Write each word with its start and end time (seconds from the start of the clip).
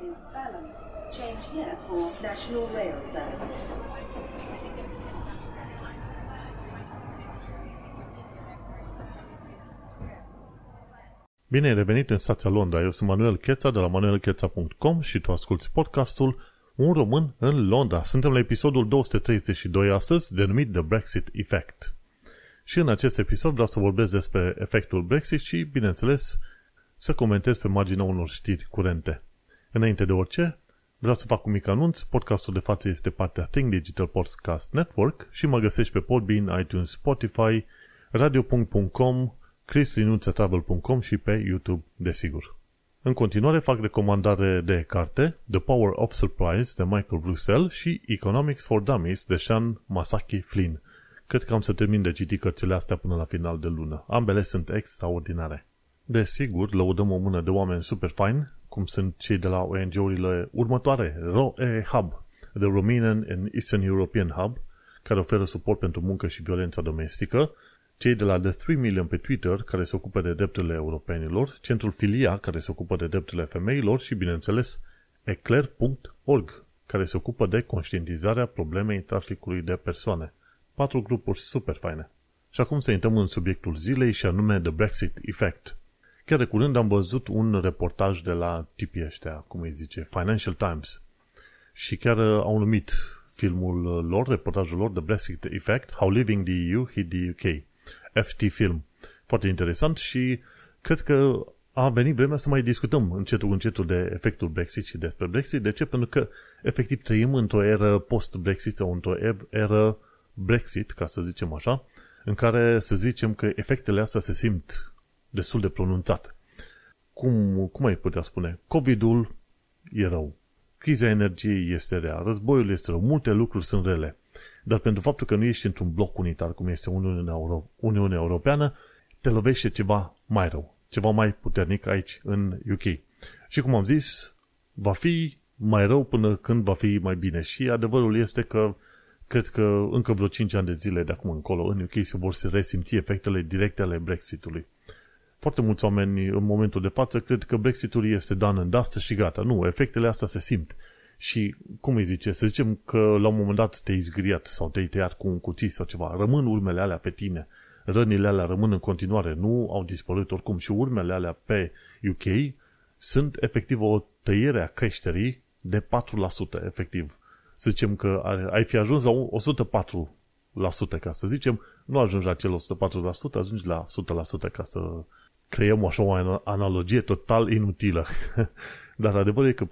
in 0.00 0.14
Balham. 0.32 0.66
Change 1.12 1.42
here 1.52 1.76
for 1.86 2.02
National 2.22 2.66
Rail 2.74 2.98
Service. 3.12 3.44
Bine 11.48 11.68
ai 11.68 11.74
revenit 11.74 12.10
în 12.10 12.18
stația 12.18 12.50
Londra. 12.50 12.80
Eu 12.80 12.90
sunt 12.90 13.08
Manuel 13.08 13.36
Cheța 13.36 13.70
de 13.70 13.78
la 13.78 13.86
manuelcheța.com 13.86 15.00
și 15.00 15.20
tu 15.20 15.32
asculti 15.32 15.70
podcastul 15.72 16.40
Un 16.74 16.92
român 16.92 17.34
în 17.38 17.68
Londra. 17.68 18.02
Suntem 18.02 18.32
la 18.32 18.38
episodul 18.38 18.88
232 18.88 19.90
astăzi, 19.90 20.34
denumit 20.34 20.72
The 20.72 20.82
Brexit 20.82 21.28
Effect. 21.32 21.94
Și 22.64 22.78
în 22.78 22.88
acest 22.88 23.18
episod 23.18 23.52
vreau 23.52 23.66
să 23.66 23.80
vorbesc 23.80 24.12
despre 24.12 24.54
efectul 24.58 25.02
Brexit 25.02 25.40
și, 25.40 25.62
bineînțeles, 25.62 26.38
să 26.96 27.14
comentez 27.14 27.58
pe 27.58 27.68
marginea 27.68 28.04
unor 28.04 28.28
știri 28.28 28.66
curente. 28.70 29.22
Înainte 29.76 30.04
de 30.04 30.12
orice, 30.12 30.58
vreau 30.98 31.14
să 31.14 31.26
fac 31.26 31.46
un 31.46 31.52
mic 31.52 31.66
anunț. 31.66 32.00
Podcastul 32.00 32.54
de 32.54 32.60
față 32.60 32.88
este 32.88 33.10
partea 33.10 33.44
Think 33.44 33.70
Digital 33.70 34.06
Podcast 34.06 34.72
Network 34.72 35.28
și 35.30 35.46
mă 35.46 35.58
găsești 35.58 35.92
pe 35.92 36.00
Podbean, 36.00 36.60
iTunes, 36.60 36.90
Spotify, 36.90 37.64
radio.com, 38.10 39.32
chrislinuțetravel.com 39.64 41.00
și 41.00 41.16
pe 41.16 41.44
YouTube, 41.46 41.84
desigur. 41.96 42.56
În 43.02 43.12
continuare 43.12 43.58
fac 43.58 43.80
recomandare 43.80 44.60
de 44.60 44.82
carte 44.82 45.38
The 45.50 45.60
Power 45.60 45.90
of 45.94 46.12
Surprise 46.12 46.74
de 46.76 46.84
Michael 46.84 47.22
Russell 47.24 47.70
și 47.70 48.00
Economics 48.06 48.64
for 48.64 48.80
Dummies 48.80 49.24
de 49.24 49.36
Sean 49.36 49.80
Masaki 49.86 50.40
Flynn. 50.40 50.82
Cred 51.26 51.44
că 51.44 51.54
am 51.54 51.60
să 51.60 51.72
termin 51.72 52.02
de 52.02 52.12
citit 52.12 52.40
cărțile 52.40 52.74
astea 52.74 52.96
până 52.96 53.16
la 53.16 53.24
final 53.24 53.58
de 53.58 53.68
lună. 53.68 54.04
Ambele 54.08 54.42
sunt 54.42 54.70
extraordinare. 54.70 55.66
Desigur, 56.04 56.74
lăudăm 56.74 57.10
o 57.10 57.16
mână 57.16 57.40
de 57.40 57.50
oameni 57.50 57.82
super 57.82 58.10
fine, 58.10 58.55
cum 58.68 58.86
sunt 58.86 59.14
cei 59.16 59.38
de 59.38 59.48
la 59.48 59.60
ONG-urile 59.60 60.48
următoare, 60.50 61.16
ROE 61.20 61.84
Hub, 61.86 62.24
The 62.52 62.64
Romanian 62.64 63.26
and 63.30 63.48
Eastern 63.52 63.82
European 63.82 64.28
Hub, 64.28 64.56
care 65.02 65.20
oferă 65.20 65.44
suport 65.44 65.78
pentru 65.78 66.00
muncă 66.00 66.28
și 66.28 66.42
violența 66.42 66.82
domestică, 66.82 67.50
cei 67.96 68.14
de 68.14 68.24
la 68.24 68.40
The 68.40 68.50
3 68.50 68.76
Million 68.76 69.06
pe 69.06 69.16
Twitter, 69.16 69.62
care 69.62 69.84
se 69.84 69.96
ocupă 69.96 70.20
de 70.20 70.34
drepturile 70.34 70.74
europenilor, 70.74 71.58
Centrul 71.60 71.90
Filia, 71.90 72.36
care 72.36 72.58
se 72.58 72.70
ocupă 72.70 72.96
de 72.96 73.06
drepturile 73.06 73.44
femeilor 73.44 74.00
și, 74.00 74.14
bineînțeles, 74.14 74.80
eclair.org, 75.24 76.64
care 76.86 77.04
se 77.04 77.16
ocupă 77.16 77.46
de 77.46 77.60
conștientizarea 77.60 78.46
problemei 78.46 79.02
traficului 79.02 79.62
de 79.62 79.76
persoane. 79.76 80.32
Patru 80.74 81.02
grupuri 81.02 81.38
super 81.38 81.76
faine. 81.76 82.10
Și 82.50 82.60
acum 82.60 82.80
să 82.80 82.92
intrăm 82.92 83.16
în 83.16 83.26
subiectul 83.26 83.76
zilei 83.76 84.12
și 84.12 84.26
anume 84.26 84.60
The 84.60 84.70
Brexit 84.70 85.18
Effect. 85.22 85.76
Chiar 86.26 86.38
de 86.38 86.44
curând 86.44 86.76
am 86.76 86.88
văzut 86.88 87.28
un 87.28 87.60
reportaj 87.60 88.20
de 88.20 88.32
la 88.32 88.66
tipii 88.74 89.04
ăștia, 89.04 89.32
cum 89.32 89.60
îi 89.60 89.70
zice, 89.70 90.08
Financial 90.10 90.54
Times. 90.54 91.02
Și 91.72 91.96
chiar 91.96 92.16
uh, 92.16 92.42
au 92.42 92.58
numit 92.58 92.92
filmul 93.32 94.06
lor, 94.06 94.28
reportajul 94.28 94.78
lor, 94.78 94.90
The 94.90 95.00
Brexit 95.00 95.44
Effect, 95.44 95.92
How 95.92 96.10
Living 96.10 96.44
the 96.44 96.54
EU 96.70 96.88
Hit 96.92 97.08
the 97.08 97.30
UK. 97.30 97.62
FT 98.24 98.52
Film. 98.52 98.84
Foarte 99.26 99.48
interesant 99.48 99.96
și 99.96 100.40
cred 100.80 101.00
că 101.00 101.46
a 101.72 101.88
venit 101.88 102.14
vremea 102.14 102.36
să 102.36 102.48
mai 102.48 102.62
discutăm 102.62 103.12
încetul 103.12 103.52
încetul 103.52 103.86
de 103.86 104.10
efectul 104.12 104.48
Brexit 104.48 104.84
și 104.84 104.98
despre 104.98 105.26
Brexit. 105.26 105.62
De 105.62 105.72
ce? 105.72 105.84
Pentru 105.84 106.08
că 106.08 106.28
efectiv 106.62 107.02
trăim 107.02 107.34
într-o 107.34 107.64
eră 107.64 107.98
post-Brexit 107.98 108.76
sau 108.76 108.92
într-o 108.92 109.14
eră 109.50 109.98
Brexit, 110.32 110.90
ca 110.90 111.06
să 111.06 111.22
zicem 111.22 111.52
așa, 111.52 111.84
în 112.24 112.34
care 112.34 112.78
să 112.78 112.94
zicem 112.94 113.34
că 113.34 113.50
efectele 113.54 114.00
astea 114.00 114.20
se 114.20 114.34
simt 114.34 114.90
destul 115.30 115.60
de 115.60 115.68
pronunțat. 115.68 116.36
Cum, 117.12 117.66
cum 117.66 117.86
ai 117.86 117.96
putea 117.96 118.22
spune? 118.22 118.58
COVID-ul 118.66 119.34
e 119.92 120.06
rău. 120.06 120.34
Criza 120.78 121.08
energiei 121.08 121.72
este 121.72 121.96
rea. 121.96 122.22
Războiul 122.24 122.70
este 122.70 122.90
rău. 122.90 123.00
Multe 123.00 123.30
lucruri 123.30 123.64
sunt 123.64 123.86
rele. 123.86 124.16
Dar 124.64 124.78
pentru 124.78 125.02
faptul 125.02 125.26
că 125.26 125.36
nu 125.36 125.44
ești 125.44 125.66
într-un 125.66 125.92
bloc 125.92 126.18
unitar, 126.18 126.52
cum 126.52 126.68
este 126.68 126.90
Uniunea, 126.90 127.32
Euro- 127.32 127.70
Uniunea 127.76 128.18
Europeană, 128.18 128.74
te 129.20 129.28
lovește 129.28 129.70
ceva 129.70 130.16
mai 130.26 130.48
rău. 130.48 130.76
Ceva 130.88 131.10
mai 131.10 131.34
puternic 131.34 131.86
aici, 131.86 132.20
în 132.24 132.58
UK. 132.72 132.82
Și 133.48 133.60
cum 133.60 133.74
am 133.74 133.84
zis, 133.84 134.34
va 134.72 134.92
fi 134.92 135.36
mai 135.54 135.86
rău 135.86 136.04
până 136.04 136.36
când 136.36 136.64
va 136.64 136.74
fi 136.74 136.98
mai 137.02 137.16
bine. 137.16 137.40
Și 137.40 137.70
adevărul 137.70 138.16
este 138.16 138.42
că 138.42 138.74
cred 139.26 139.46
că 139.46 139.88
încă 139.90 140.12
vreo 140.12 140.28
5 140.28 140.54
ani 140.54 140.66
de 140.66 140.72
zile 140.72 141.02
de 141.02 141.12
acum 141.12 141.30
încolo 141.30 141.64
în 141.64 141.80
UK 141.80 142.04
se 142.04 142.16
vor 142.16 142.34
resimți 142.50 142.96
efectele 142.96 143.42
directe 143.42 143.82
ale 143.82 143.98
Brexitului. 143.98 144.66
Foarte 145.46 145.64
mulți 145.64 145.84
oameni 145.84 146.26
în 146.26 146.44
momentul 146.44 146.80
de 146.80 146.88
față 146.88 147.20
cred 147.20 147.42
că 147.42 147.56
Brexitul 147.56 148.12
este 148.12 148.34
done 148.34 148.60
în 148.60 148.70
dust 148.70 148.96
și 148.96 149.14
gata. 149.14 149.42
Nu, 149.42 149.66
efectele 149.66 150.06
astea 150.06 150.26
se 150.26 150.38
simt. 150.38 150.76
Și, 151.16 151.54
cum 151.80 151.96
îi 151.96 152.04
zice, 152.04 152.32
să 152.32 152.46
zicem 152.46 152.80
că 152.84 152.98
la 152.98 153.28
un 153.28 153.36
moment 153.36 153.56
dat 153.56 153.80
te-ai 153.80 153.98
zgriat 153.98 154.46
sau 154.46 154.70
te-ai 154.70 154.86
tăiat 154.86 155.12
cu 155.12 155.28
un 155.28 155.40
cuțit 155.40 155.72
sau 155.72 155.86
ceva, 155.86 156.14
rămân 156.18 156.46
urmele 156.46 156.80
alea 156.80 156.96
pe 156.96 157.10
tine. 157.10 157.46
Rănile 157.84 158.28
alea 158.28 158.44
rămân 158.44 158.72
în 158.72 158.78
continuare, 158.78 159.34
nu 159.34 159.68
au 159.72 159.84
dispărut 159.84 160.32
oricum 160.32 160.56
și 160.56 160.72
urmele 160.72 161.12
alea 161.12 161.38
pe 161.44 161.72
UK 162.10 162.54
sunt 162.96 163.36
efectiv 163.40 163.80
o 163.80 164.04
tăiere 164.22 164.62
a 164.62 164.66
creșterii 164.66 165.42
de 165.60 165.80
4%, 165.80 165.86
efectiv. 166.64 167.18
Să 167.54 167.70
zicem 167.70 167.96
că 167.96 168.22
ai 168.50 168.64
fi 168.64 168.76
ajuns 168.76 169.04
la 169.04 169.12
104%, 170.96 171.00
ca 171.00 171.12
să 171.12 171.26
zicem, 171.26 171.60
nu 171.84 171.98
ajungi 171.98 172.26
la 172.26 172.34
cel 172.34 172.56
104%, 172.56 172.56
ajungi 173.32 173.66
la 173.66 173.84
100% 174.48 174.50
ca 174.52 174.64
să 174.64 174.80
creăm 175.48 175.84
așa 175.84 176.02
o 176.02 176.40
analogie 176.44 177.00
total 177.00 177.50
inutilă. 177.50 178.06
Dar 178.96 179.16
adevărul 179.16 179.48
e 179.48 179.52
că 179.52 179.66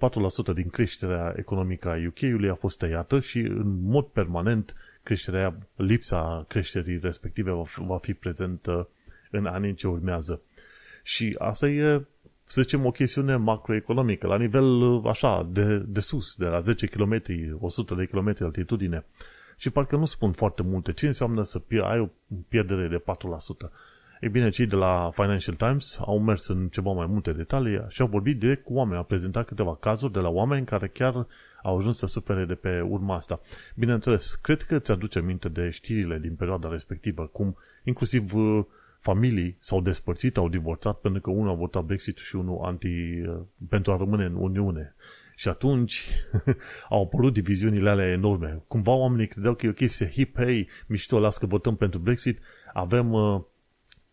4% 0.51 0.53
din 0.53 0.69
creșterea 0.69 1.33
economică 1.37 1.89
a 1.89 1.97
UK-ului 2.07 2.49
a 2.49 2.55
fost 2.55 2.77
tăiată 2.77 3.19
și 3.19 3.39
în 3.39 3.81
mod 3.81 4.05
permanent 4.05 4.75
creșterea, 5.03 5.57
lipsa 5.75 6.45
creșterii 6.47 6.99
respective 7.01 7.51
va 7.51 7.63
fi, 7.63 7.81
va 7.81 7.97
fi 7.97 8.13
prezentă 8.13 8.89
în 9.31 9.45
anii 9.45 9.73
ce 9.73 9.87
urmează. 9.87 10.41
Și 11.03 11.35
asta 11.37 11.67
e, 11.67 12.05
să 12.43 12.61
zicem, 12.61 12.85
o 12.85 12.91
chestiune 12.91 13.35
macroeconomică, 13.35 14.27
la 14.27 14.37
nivel 14.37 15.01
așa, 15.05 15.49
de, 15.51 15.77
de 15.77 15.99
sus, 15.99 16.35
de 16.35 16.45
la 16.45 16.59
10 16.59 16.85
km, 16.87 17.21
100 17.59 17.95
de 17.95 18.05
km 18.05 18.35
altitudine. 18.39 19.05
Și 19.57 19.69
parcă 19.69 19.95
nu 19.95 20.05
spun 20.05 20.31
foarte 20.31 20.63
multe. 20.63 20.93
Ce 20.93 21.07
înseamnă 21.07 21.43
să 21.43 21.61
ai 21.83 21.99
o 21.99 22.09
pierdere 22.47 22.87
de 22.87 23.03
4%? 23.67 23.71
Ei 24.21 24.29
bine, 24.29 24.49
cei 24.49 24.65
de 24.65 24.75
la 24.75 25.09
Financial 25.13 25.55
Times 25.55 25.99
au 26.05 26.19
mers 26.19 26.47
în 26.47 26.67
ceva 26.67 26.91
mai 26.91 27.05
multe 27.05 27.31
detalii 27.31 27.85
și 27.87 28.01
au 28.01 28.07
vorbit 28.07 28.39
direct 28.39 28.63
cu 28.63 28.73
oameni, 28.73 28.97
au 28.97 29.03
prezentat 29.03 29.45
câteva 29.45 29.75
cazuri 29.75 30.13
de 30.13 30.19
la 30.19 30.29
oameni 30.29 30.65
care 30.65 30.87
chiar 30.87 31.27
au 31.63 31.77
ajuns 31.77 31.97
să 31.97 32.05
sufere 32.05 32.45
de 32.45 32.55
pe 32.55 32.81
urma 32.81 33.15
asta. 33.15 33.39
Bineînțeles, 33.75 34.35
cred 34.35 34.61
că 34.61 34.79
ți-aduce 34.79 35.21
minte 35.21 35.49
de 35.49 35.69
știrile 35.69 36.19
din 36.19 36.35
perioada 36.35 36.69
respectivă, 36.69 37.25
cum 37.25 37.57
inclusiv 37.83 38.33
uh, 38.33 38.65
familii 38.99 39.57
s-au 39.59 39.81
despărțit, 39.81 40.37
au 40.37 40.49
divorțat 40.49 40.99
pentru 40.99 41.21
că 41.21 41.29
unul 41.29 41.49
a 41.49 41.53
votat 41.53 41.83
Brexit 41.83 42.17
și 42.17 42.35
unul 42.35 42.59
anti, 42.63 42.87
uh, 42.87 43.41
pentru 43.69 43.91
a 43.91 43.97
rămâne 43.97 44.25
în 44.25 44.35
Uniune. 44.35 44.95
Și 45.35 45.47
atunci 45.47 46.09
au 46.89 47.03
apărut 47.03 47.33
diviziunile 47.33 47.89
alea 47.89 48.11
enorme. 48.11 48.63
Cumva 48.67 48.91
oamenii 48.91 49.27
credeau 49.27 49.53
că 49.53 49.65
e 49.65 49.69
o 49.69 49.73
chestie 49.73 50.09
hip, 50.09 50.35
hey, 50.35 50.69
mișto, 50.87 51.19
las 51.19 51.37
că 51.37 51.45
votăm 51.45 51.75
pentru 51.75 51.99
Brexit, 51.99 52.39
avem 52.73 53.11
uh, 53.11 53.41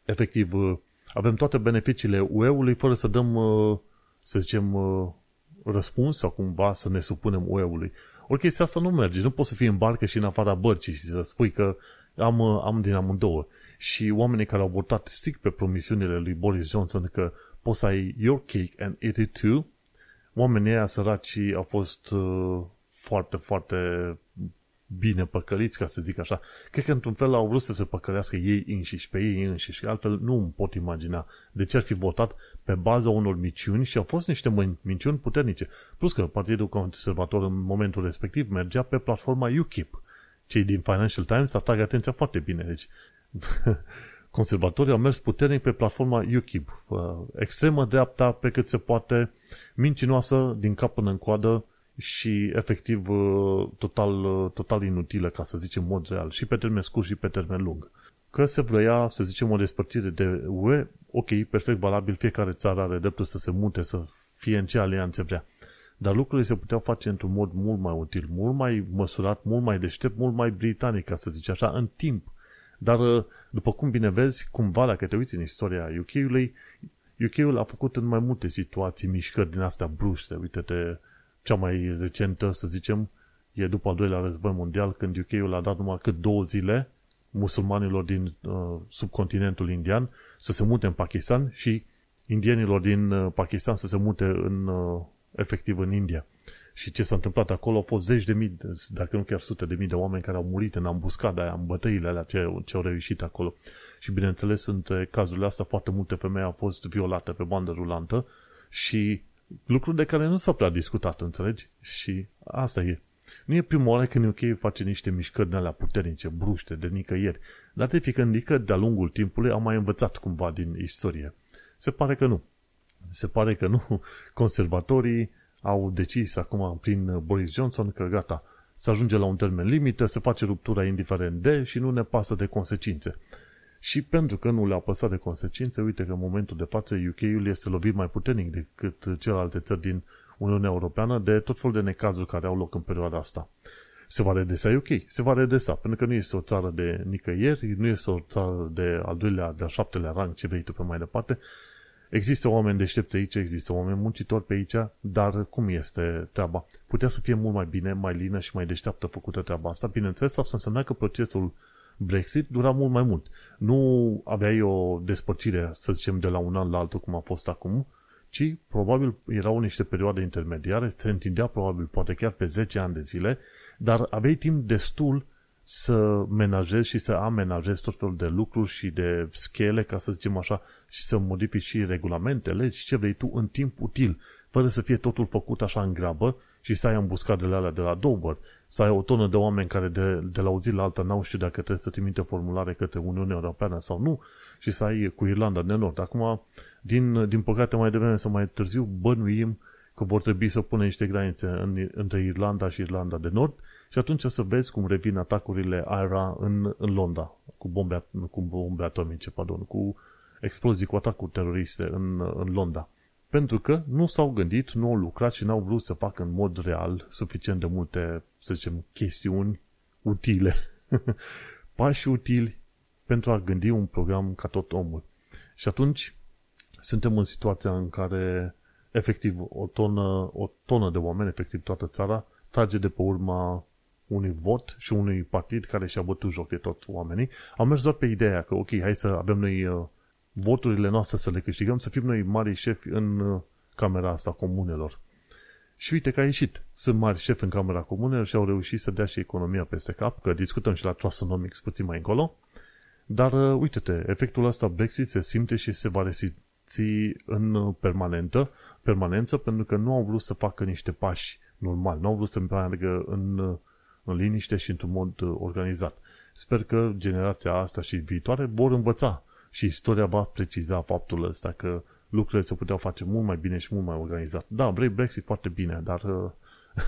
efectiv, 0.05 0.53
uh, 0.55 0.79
avem 1.15 1.35
toate 1.35 1.59
beneficiile 1.59 2.21
UE-ului 2.21 2.75
fără 2.75 2.95
să 2.95 3.09
dăm, 3.09 3.35
uh, 3.35 3.79
să 4.23 4.39
zicem, 4.39 4.75
uh, 4.75 5.09
răspuns 5.65 6.19
sau 6.19 6.31
cumva 6.31 6.73
să 6.73 6.89
ne 6.89 7.01
supunem 7.01 7.43
UE-ului. 7.47 7.93
Ori 8.29 8.41
chestia 8.41 8.65
asta 8.65 8.81
nu 8.81 8.91
merge. 8.91 9.21
Nu 9.21 9.31
poți 9.31 9.49
să 9.49 9.55
fii 9.55 9.67
în 9.67 9.79
barcă 9.79 10.07
și 10.07 10.17
în 10.17 10.25
afara 10.25 10.55
bărcii 10.55 10.93
și 10.93 11.01
să 11.01 11.21
spui 11.21 11.51
că 11.51 11.77
am, 12.17 12.41
am 12.41 12.81
din 12.81 12.95
amândouă. 12.95 13.47
Și 13.79 14.13
oamenii 14.17 14.47
care 14.47 14.63
au 14.63 14.69
votat 14.69 15.07
strict 15.07 15.41
pe 15.41 15.51
promisiunile 15.51 16.19
lui 16.19 16.35
Boris 16.35 16.71
Johnson 16.71 17.09
că 17.13 17.33
poți 17.63 17.79
să 17.79 17.87
ai 17.87 18.15
your 18.19 18.43
cake 18.45 18.73
and 18.79 18.97
eat 18.99 19.17
it 19.17 19.41
too, 19.41 19.67
oamenii 20.35 20.71
ăia 20.71 20.87
săraci 20.87 21.39
au 21.55 21.63
fost 21.63 22.11
uh, 22.11 22.63
foarte, 22.89 23.37
foarte 23.37 23.77
bine 24.99 25.25
păcăliți, 25.25 25.79
ca 25.79 25.87
să 25.87 26.01
zic 26.01 26.19
așa. 26.19 26.41
Cred 26.71 26.85
că 26.85 26.93
într-un 26.93 27.13
fel 27.13 27.35
au 27.35 27.49
vrut 27.49 27.63
să 27.63 27.73
se 27.73 27.85
păcălească 27.85 28.37
ei 28.37 28.65
înșiși, 28.67 29.09
pe 29.09 29.19
ei 29.19 29.43
înșiși. 29.43 29.87
Altfel 29.87 30.19
nu 30.19 30.35
îmi 30.35 30.53
pot 30.57 30.75
imagina 30.75 31.27
de 31.53 31.65
ce 31.65 31.77
ar 31.77 31.83
fi 31.83 31.95
votat 31.95 32.35
pe 32.63 32.75
baza 32.75 33.11
unor 33.11 33.37
miciuni 33.37 33.85
și 33.85 33.97
au 33.97 34.03
fost 34.03 34.29
niște 34.29 34.77
minciuni 34.81 35.19
puternice. 35.19 35.69
Plus 35.99 36.13
că 36.13 36.27
Partidul 36.27 36.69
Conservator 36.69 37.43
în 37.43 37.61
momentul 37.61 38.03
respectiv 38.03 38.51
mergea 38.51 38.83
pe 38.83 38.99
platforma 38.99 39.51
UKIP. 39.59 40.03
Cei 40.47 40.65
din 40.65 40.81
Financial 40.81 41.25
Times 41.25 41.55
atrag 41.55 41.81
atenția 41.81 42.13
foarte 42.13 42.39
bine. 42.39 42.63
Deci, 42.63 42.89
conservatorii 44.31 44.93
au 44.93 44.99
mers 44.99 45.19
puternic 45.19 45.63
pe 45.63 45.73
platforma 45.73 46.25
UKIP. 46.37 46.85
Extremă 47.35 47.85
dreapta 47.85 48.33
pe 48.33 48.51
cât 48.51 48.69
se 48.69 48.79
poate, 48.79 49.31
mincinoasă 49.75 50.57
din 50.59 50.75
cap 50.75 50.95
până 50.95 51.11
în 51.11 51.19
coadă, 51.19 51.65
și 51.97 52.53
efectiv 52.55 53.09
uh, 53.09 53.69
total, 53.79 54.25
uh, 54.25 54.51
total 54.51 54.83
inutilă, 54.83 55.29
ca 55.31 55.45
să 55.45 55.59
zicem, 55.59 55.83
în 55.83 55.89
mod 55.89 56.09
real, 56.09 56.31
și 56.31 56.47
pe 56.47 56.57
termen 56.57 56.83
scurt 56.83 57.07
și 57.07 57.15
pe 57.15 57.29
termen 57.29 57.63
lung. 57.63 57.91
Că 58.31 58.45
se 58.45 58.61
vrea, 58.61 59.09
să 59.09 59.25
zicem, 59.25 59.51
o 59.51 59.57
despărțire 59.57 60.11
de 60.11 60.45
UE, 60.47 60.87
ok, 61.11 61.43
perfect 61.51 61.79
valabil, 61.79 62.15
fiecare 62.15 62.51
țară 62.51 62.81
are 62.81 62.99
dreptul 62.99 63.25
să 63.25 63.39
se 63.39 63.51
mute, 63.51 63.83
să 63.83 64.05
fie 64.37 64.59
în 64.59 64.67
ce 64.67 64.79
alianțe 64.79 65.23
vrea. 65.23 65.45
dar 65.97 66.15
lucrurile 66.15 66.47
se 66.47 66.57
puteau 66.57 66.81
face 66.81 67.09
într-un 67.09 67.33
mod 67.33 67.53
mult 67.53 67.81
mai 67.81 67.95
util, 67.95 68.27
mult 68.31 68.55
mai 68.55 68.87
măsurat, 68.91 69.45
mult 69.45 69.63
mai 69.63 69.79
deștept, 69.79 70.17
mult 70.17 70.35
mai 70.35 70.51
britanic, 70.51 71.05
ca 71.05 71.15
să 71.15 71.31
zici 71.31 71.49
așa, 71.49 71.69
în 71.69 71.89
timp. 71.97 72.33
Dar, 72.79 72.99
uh, 72.99 73.25
după 73.51 73.73
cum 73.73 73.91
bine 73.91 74.09
vezi, 74.09 74.49
cumva, 74.51 74.87
dacă 74.87 75.07
te 75.07 75.17
uiți 75.17 75.35
în 75.35 75.41
istoria 75.41 75.89
UK-ului, 76.01 76.55
UK-ul 77.27 77.59
a 77.59 77.65
făcut 77.65 77.97
în 77.97 78.05
mai 78.05 78.19
multe 78.19 78.49
situații 78.49 79.09
mișcări 79.09 79.51
din 79.51 79.61
astea 79.61 79.87
bruște. 79.87 80.35
Uite-te, 80.35 80.99
cea 81.43 81.55
mai 81.55 81.97
recentă, 81.99 82.51
să 82.51 82.67
zicem, 82.67 83.11
e 83.53 83.67
după 83.67 83.89
al 83.89 83.95
doilea 83.95 84.19
război 84.19 84.53
mondial, 84.53 84.93
când 84.93 85.17
UK-ul 85.17 85.55
a 85.55 85.61
dat 85.61 85.79
numai 85.79 85.99
cât 86.03 86.21
două 86.21 86.43
zile 86.43 86.91
musulmanilor 87.31 88.05
din 88.05 88.35
uh, 88.41 88.81
subcontinentul 88.89 89.71
indian 89.71 90.11
să 90.39 90.53
se 90.53 90.65
mute 90.65 90.87
în 90.87 90.93
Pakistan 90.93 91.51
și 91.53 91.85
indienilor 92.27 92.81
din 92.81 93.11
uh, 93.11 93.33
Pakistan 93.35 93.77
să 93.77 93.87
se 93.87 93.97
mute 93.97 94.25
în, 94.25 94.67
uh, 94.67 95.03
efectiv 95.37 95.79
în 95.79 95.93
India. 95.93 96.27
Și 96.75 96.91
ce 96.91 97.03
s-a 97.03 97.15
întâmplat 97.15 97.51
acolo 97.51 97.77
au 97.77 97.83
fost 97.83 98.07
zeci 98.07 98.25
de 98.25 98.33
mii, 98.33 98.57
dacă 98.89 99.17
nu 99.17 99.23
chiar 99.23 99.41
sute 99.41 99.67
de 99.67 99.75
mii 99.75 99.87
de 99.87 99.95
oameni 99.95 100.23
care 100.23 100.37
au 100.37 100.45
murit 100.45 100.75
în 100.75 100.87
ambuscada 100.87 101.43
aia, 101.43 101.53
în 101.53 101.67
bătăile 101.67 102.09
alea 102.09 102.23
ce, 102.23 102.63
ce 102.65 102.77
au 102.77 102.83
reușit 102.83 103.23
acolo. 103.23 103.55
Și 103.99 104.13
bineînțeles, 104.13 104.67
între 104.67 105.09
cazurile 105.11 105.47
astea, 105.47 105.65
foarte 105.65 105.91
multe 105.91 106.15
femei 106.15 106.43
au 106.43 106.53
fost 106.53 106.87
violate 106.87 107.33
pe 107.33 107.45
bandă 107.45 107.71
rulantă 107.71 108.27
și 108.69 109.23
lucruri 109.67 109.97
de 109.97 110.05
care 110.05 110.27
nu 110.27 110.37
s-a 110.37 110.53
prea 110.53 110.71
discutat, 110.71 111.21
înțelegi? 111.21 111.69
Și 111.81 112.27
asta 112.45 112.81
e. 112.83 113.01
Nu 113.45 113.55
e 113.55 113.63
prima 113.63 113.87
oară 113.87 114.07
când 114.07 114.25
UK 114.25 114.59
face 114.59 114.85
niște 114.85 115.11
mișcări 115.11 115.51
de 115.51 115.57
alea 115.57 115.71
puternice, 115.71 116.29
bruște, 116.29 116.75
de 116.75 116.87
nicăieri, 116.87 117.39
dar 117.73 117.89
te 117.89 117.99
fi 117.99 118.13
gândit 118.13 118.45
că 118.45 118.59
de-a 118.59 118.77
lungul 118.77 119.09
timpului 119.09 119.51
am 119.51 119.63
mai 119.63 119.77
învățat 119.77 120.17
cumva 120.17 120.51
din 120.51 120.75
istorie. 120.77 121.35
Se 121.79 121.91
pare 121.91 122.15
că 122.15 122.27
nu. 122.27 122.43
Se 123.11 123.29
pare 123.29 123.55
că 123.55 123.67
nu. 123.67 123.83
Conservatorii 124.35 125.31
au 125.61 125.91
decis 125.91 126.37
acum 126.37 126.79
prin 126.79 127.19
Boris 127.25 127.53
Johnson 127.53 127.91
că 127.91 128.05
gata, 128.05 128.43
să 128.75 128.91
ajunge 128.91 129.17
la 129.17 129.25
un 129.25 129.37
termen 129.37 129.67
limită, 129.67 130.05
se 130.05 130.21
face 130.21 130.45
ruptura 130.45 130.85
indiferent 130.85 131.43
de 131.43 131.63
și 131.63 131.79
nu 131.79 131.91
ne 131.91 132.03
pasă 132.03 132.35
de 132.35 132.47
consecințe. 132.47 133.17
Și 133.85 134.03
pentru 134.03 134.37
că 134.37 134.51
nu 134.51 134.67
le-a 134.67 134.79
păsat 134.79 135.11
de 135.11 135.17
consecințe, 135.17 135.83
uite 135.83 136.05
că 136.05 136.13
în 136.13 136.19
momentul 136.19 136.57
de 136.57 136.65
față 136.65 136.95
UK-ul 137.09 137.47
este 137.47 137.69
lovit 137.69 137.95
mai 137.95 138.09
puternic 138.09 138.53
decât 138.53 139.19
celelalte 139.19 139.59
țări 139.59 139.81
din 139.81 140.03
Uniunea 140.39 140.71
Europeană 140.71 141.19
de 141.19 141.39
tot 141.39 141.59
felul 141.59 141.77
de 141.77 141.83
necazuri 141.83 142.27
care 142.27 142.47
au 142.47 142.57
loc 142.57 142.75
în 142.75 142.81
perioada 142.81 143.17
asta. 143.17 143.49
Se 144.09 144.23
va 144.23 144.33
redesa 144.33 144.71
UK, 144.71 144.87
se 145.07 145.23
va 145.23 145.33
redesa, 145.33 145.75
pentru 145.75 146.05
că 146.05 146.13
nu 146.13 146.17
este 146.17 146.37
o 146.37 146.41
țară 146.41 146.71
de 146.75 147.03
nicăieri, 147.09 147.75
nu 147.79 147.87
este 147.87 148.11
o 148.11 148.19
țară 148.21 148.71
de 148.73 149.03
al 149.05 149.17
doilea, 149.17 149.53
de 149.53 149.63
al 149.63 149.69
șaptelea 149.69 150.13
rang, 150.17 150.35
ce 150.35 150.47
vrei 150.47 150.63
tu 150.63 150.73
pe 150.73 150.83
mai 150.83 150.99
departe. 150.99 151.39
Există 152.11 152.49
oameni 152.49 152.79
deștepți 152.79 153.17
aici, 153.17 153.35
există 153.35 153.73
oameni 153.73 153.99
muncitori 153.99 154.45
pe 154.45 154.55
aici, 154.55 154.75
dar 155.01 155.45
cum 155.45 155.69
este 155.69 156.29
treaba? 156.33 156.65
Putea 156.87 157.09
să 157.09 157.21
fie 157.21 157.35
mult 157.35 157.55
mai 157.55 157.67
bine, 157.71 157.93
mai 157.93 158.15
lină 158.15 158.39
și 158.39 158.51
mai 158.57 158.67
deșteaptă 158.67 159.07
făcută 159.07 159.43
treaba 159.43 159.71
asta. 159.71 159.87
Bineînțeles, 159.87 160.37
asta 160.37 160.51
însemna 160.55 160.83
că 160.83 160.93
procesul 160.93 161.53
Brexit 162.05 162.49
dura 162.49 162.71
mult 162.71 162.93
mai 162.93 163.03
mult. 163.03 163.27
Nu 163.59 164.21
aveai 164.25 164.61
o 164.61 165.01
despărțire, 165.05 165.69
să 165.73 165.93
zicem, 165.93 166.19
de 166.19 166.29
la 166.29 166.39
un 166.39 166.57
an 166.57 166.71
la 166.71 166.79
altul, 166.79 167.01
cum 167.01 167.15
a 167.15 167.21
fost 167.21 167.49
acum, 167.49 167.87
ci 168.29 168.55
probabil 168.69 169.15
erau 169.27 169.59
niște 169.59 169.85
perioade 169.85 170.21
intermediare, 170.21 170.89
se 170.89 171.11
întindea 171.11 171.47
probabil 171.47 171.87
poate 171.87 172.15
chiar 172.15 172.31
pe 172.31 172.45
10 172.45 172.79
ani 172.79 172.95
de 172.95 173.01
zile, 173.01 173.39
dar 173.79 174.07
aveai 174.11 174.35
timp 174.35 174.67
destul 174.67 175.27
să 175.63 176.25
menajezi 176.29 176.89
și 176.89 176.99
să 176.99 177.13
amenajezi 177.13 177.83
tot 177.83 177.99
felul 177.99 178.17
de 178.17 178.27
lucruri 178.27 178.69
și 178.69 178.91
de 178.91 179.29
schele, 179.31 179.83
ca 179.83 179.99
să 179.99 180.13
zicem 180.13 180.37
așa, 180.37 180.63
și 180.89 181.03
să 181.03 181.19
modifici 181.19 181.63
și 181.63 181.85
regulamentele 181.85 182.69
și 182.69 182.85
ce 182.85 182.97
vrei 182.97 183.15
tu 183.15 183.31
în 183.35 183.49
timp 183.49 183.81
util, 183.81 184.21
fără 184.51 184.67
să 184.67 184.83
fie 184.83 184.97
totul 184.97 185.27
făcut 185.27 185.63
așa 185.63 185.83
în 185.83 185.93
grabă 185.93 186.37
și 186.61 186.75
să 186.75 186.87
ai 186.87 186.95
ambuscadele 186.95 187.55
alea 187.55 187.71
de 187.71 187.81
la 187.81 187.95
Dover, 187.95 188.39
să 188.73 188.83
ai 188.83 188.91
o 188.91 189.03
tonă 189.03 189.27
de 189.27 189.37
oameni 189.37 189.69
care 189.69 189.89
de, 189.89 190.15
de 190.15 190.41
la 190.41 190.51
o 190.51 190.59
zi 190.59 190.71
la 190.71 190.83
alta 190.83 191.03
n-au 191.03 191.23
știu 191.23 191.39
dacă 191.39 191.53
trebuie 191.53 191.77
să 191.77 191.91
trimite 191.91 192.21
formulare 192.21 192.75
către 192.75 192.99
Uniunea 192.99 193.37
Europeană 193.37 193.81
sau 193.81 194.01
nu 194.01 194.21
și 194.59 194.71
să 194.71 194.85
ai 194.85 195.13
cu 195.17 195.27
Irlanda 195.27 195.63
de 195.63 195.75
Nord. 195.75 196.01
Acum, 196.01 196.43
din, 196.81 197.29
din 197.29 197.43
păcate, 197.43 197.77
mai 197.77 197.91
devreme 197.91 198.17
sau 198.17 198.31
mai 198.31 198.49
târziu, 198.49 198.83
bănuim 199.01 199.59
că 199.95 200.05
vor 200.05 200.23
trebui 200.23 200.49
să 200.49 200.61
pună 200.61 200.85
niște 200.85 201.07
granițe 201.07 201.47
în, 201.47 201.89
între 201.95 202.23
Irlanda 202.23 202.69
și 202.69 202.81
Irlanda 202.81 203.19
de 203.19 203.29
Nord 203.33 203.55
și 203.91 203.99
atunci 203.99 204.25
o 204.25 204.29
să 204.29 204.43
vezi 204.43 204.73
cum 204.73 204.87
revin 204.87 205.17
atacurile 205.17 205.85
AIRA 205.87 206.37
în, 206.41 206.75
în 206.79 206.95
Londra, 206.95 207.33
cu 207.59 207.69
bombe, 207.69 208.05
cu 208.31 208.41
bombe 208.41 208.85
atomice, 208.85 209.31
pardon, 209.31 209.59
cu 209.59 209.97
explozii, 210.41 210.87
cu 210.87 210.97
atacuri 210.97 211.33
teroriste 211.33 211.89
în, 211.91 212.21
în 212.37 212.53
Londra. 212.53 212.89
Pentru 213.33 213.59
că 213.59 213.83
nu 213.87 214.07
s-au 214.07 214.31
gândit, 214.31 214.73
nu 214.73 214.87
au 214.87 214.95
lucrat 214.95 215.33
și 215.33 215.45
n-au 215.45 215.61
vrut 215.61 215.83
să 215.83 215.93
facă 215.93 216.23
în 216.23 216.31
mod 216.31 216.65
real 216.65 217.07
suficient 217.11 217.61
de 217.61 217.67
multe, 217.67 218.23
să 218.39 218.55
zicem, 218.55 218.85
chestiuni 218.93 219.61
utile, 220.03 220.55
pași 221.77 222.09
utili 222.09 222.59
pentru 223.05 223.31
a 223.31 223.39
gândi 223.39 223.71
un 223.71 223.87
program 223.87 224.35
ca 224.35 224.49
tot 224.49 224.73
omul. 224.73 225.03
Și 225.55 225.69
atunci 225.69 226.17
suntem 226.81 227.19
în 227.19 227.25
situația 227.25 227.77
în 227.77 227.91
care 227.91 228.55
efectiv 228.91 229.37
o 229.49 229.67
tonă, 229.67 230.31
o 230.33 230.51
tonă 230.65 230.91
de 230.91 230.99
oameni, 230.99 231.29
efectiv 231.29 231.63
toată 231.63 231.87
țara, 231.87 232.25
trage 232.51 232.79
de 232.79 232.89
pe 232.89 233.03
urma 233.03 233.65
unui 234.07 234.37
vot 234.41 234.77
și 234.79 234.93
unui 234.93 235.23
partid 235.23 235.65
care 235.65 235.87
și-a 235.87 236.03
bătut 236.03 236.31
joc 236.31 236.49
de 236.49 236.57
toți 236.57 236.91
oamenii. 236.91 237.29
Am 237.57 237.69
mers 237.69 237.83
doar 237.83 237.95
pe 237.95 238.07
ideea 238.07 238.43
că, 238.43 238.55
ok, 238.55 238.81
hai 238.81 238.95
să 238.95 239.09
avem 239.09 239.39
noi 239.39 239.65
uh, 239.65 239.85
voturile 240.33 240.89
noastre 240.89 241.17
să 241.17 241.31
le 241.31 241.41
câștigăm, 241.41 241.79
să 241.79 241.91
fim 241.91 242.03
noi 242.03 242.23
mari 242.23 242.55
șefi 242.55 242.89
în 242.89 243.19
uh, 243.19 243.41
camera 243.75 244.11
asta 244.11 244.31
comunelor. 244.31 245.01
Și 245.83 245.93
uite 245.93 246.11
că 246.11 246.21
a 246.21 246.25
ieșit. 246.25 246.63
Sunt 246.73 246.99
mari 246.99 247.19
șefi 247.19 247.45
în 247.45 247.51
Camera 247.51 247.81
Comunelor 247.81 248.27
și 248.27 248.37
au 248.37 248.45
reușit 248.45 248.81
să 248.81 248.91
dea 248.91 249.05
și 249.05 249.21
economia 249.21 249.65
peste 249.65 249.93
cap, 249.93 250.23
că 250.23 250.33
discutăm 250.33 250.75
și 250.75 250.85
la 250.85 250.93
Trustonomics 250.93 251.61
puțin 251.61 251.85
mai 251.85 251.97
încolo. 251.97 252.37
Dar 253.07 253.33
uh, 253.33 253.61
uite-te, 253.61 254.05
efectul 254.07 254.45
ăsta 254.45 254.69
Brexit 254.69 255.09
se 255.09 255.21
simte 255.21 255.57
și 255.57 255.73
se 255.73 255.89
va 255.89 256.03
resimți 256.03 256.83
în 257.27 257.55
uh, 257.55 257.75
permanentă, 257.81 258.51
permanență, 258.83 259.37
pentru 259.37 259.65
că 259.65 259.77
nu 259.77 259.95
au 259.95 260.03
vrut 260.03 260.21
să 260.21 260.35
facă 260.35 260.65
niște 260.65 260.93
pași 260.93 261.39
normal, 261.59 261.99
nu 261.99 262.09
au 262.09 262.15
vrut 262.15 262.29
să 262.29 262.41
meargă 262.41 263.05
în, 263.07 263.39
uh, 263.39 263.57
în 264.05 264.17
liniște 264.17 264.57
și 264.57 264.71
într-un 264.71 264.91
mod 264.91 265.13
organizat. 265.21 265.99
Sper 266.33 266.65
că 266.65 266.93
generația 266.97 267.53
asta 267.53 267.81
și 267.81 267.97
viitoare 267.97 268.45
vor 268.45 268.73
învăța 268.73 269.23
și 269.55 269.67
istoria 269.67 270.07
va 270.07 270.23
preciza 270.23 270.83
faptul 270.83 271.25
ăsta 271.25 271.53
că 271.53 271.83
lucrurile 272.09 272.41
se 272.41 272.55
puteau 272.55 272.79
face 272.79 273.05
mult 273.05 273.27
mai 273.27 273.37
bine 273.37 273.59
și 273.59 273.75
mult 273.75 273.87
mai 273.87 273.97
organizat. 273.97 274.45
Da, 274.49 274.71
vrei 274.71 274.89
Brexit 274.89 275.25
foarte 275.25 275.49
bine, 275.49 275.81
dar 275.83 276.03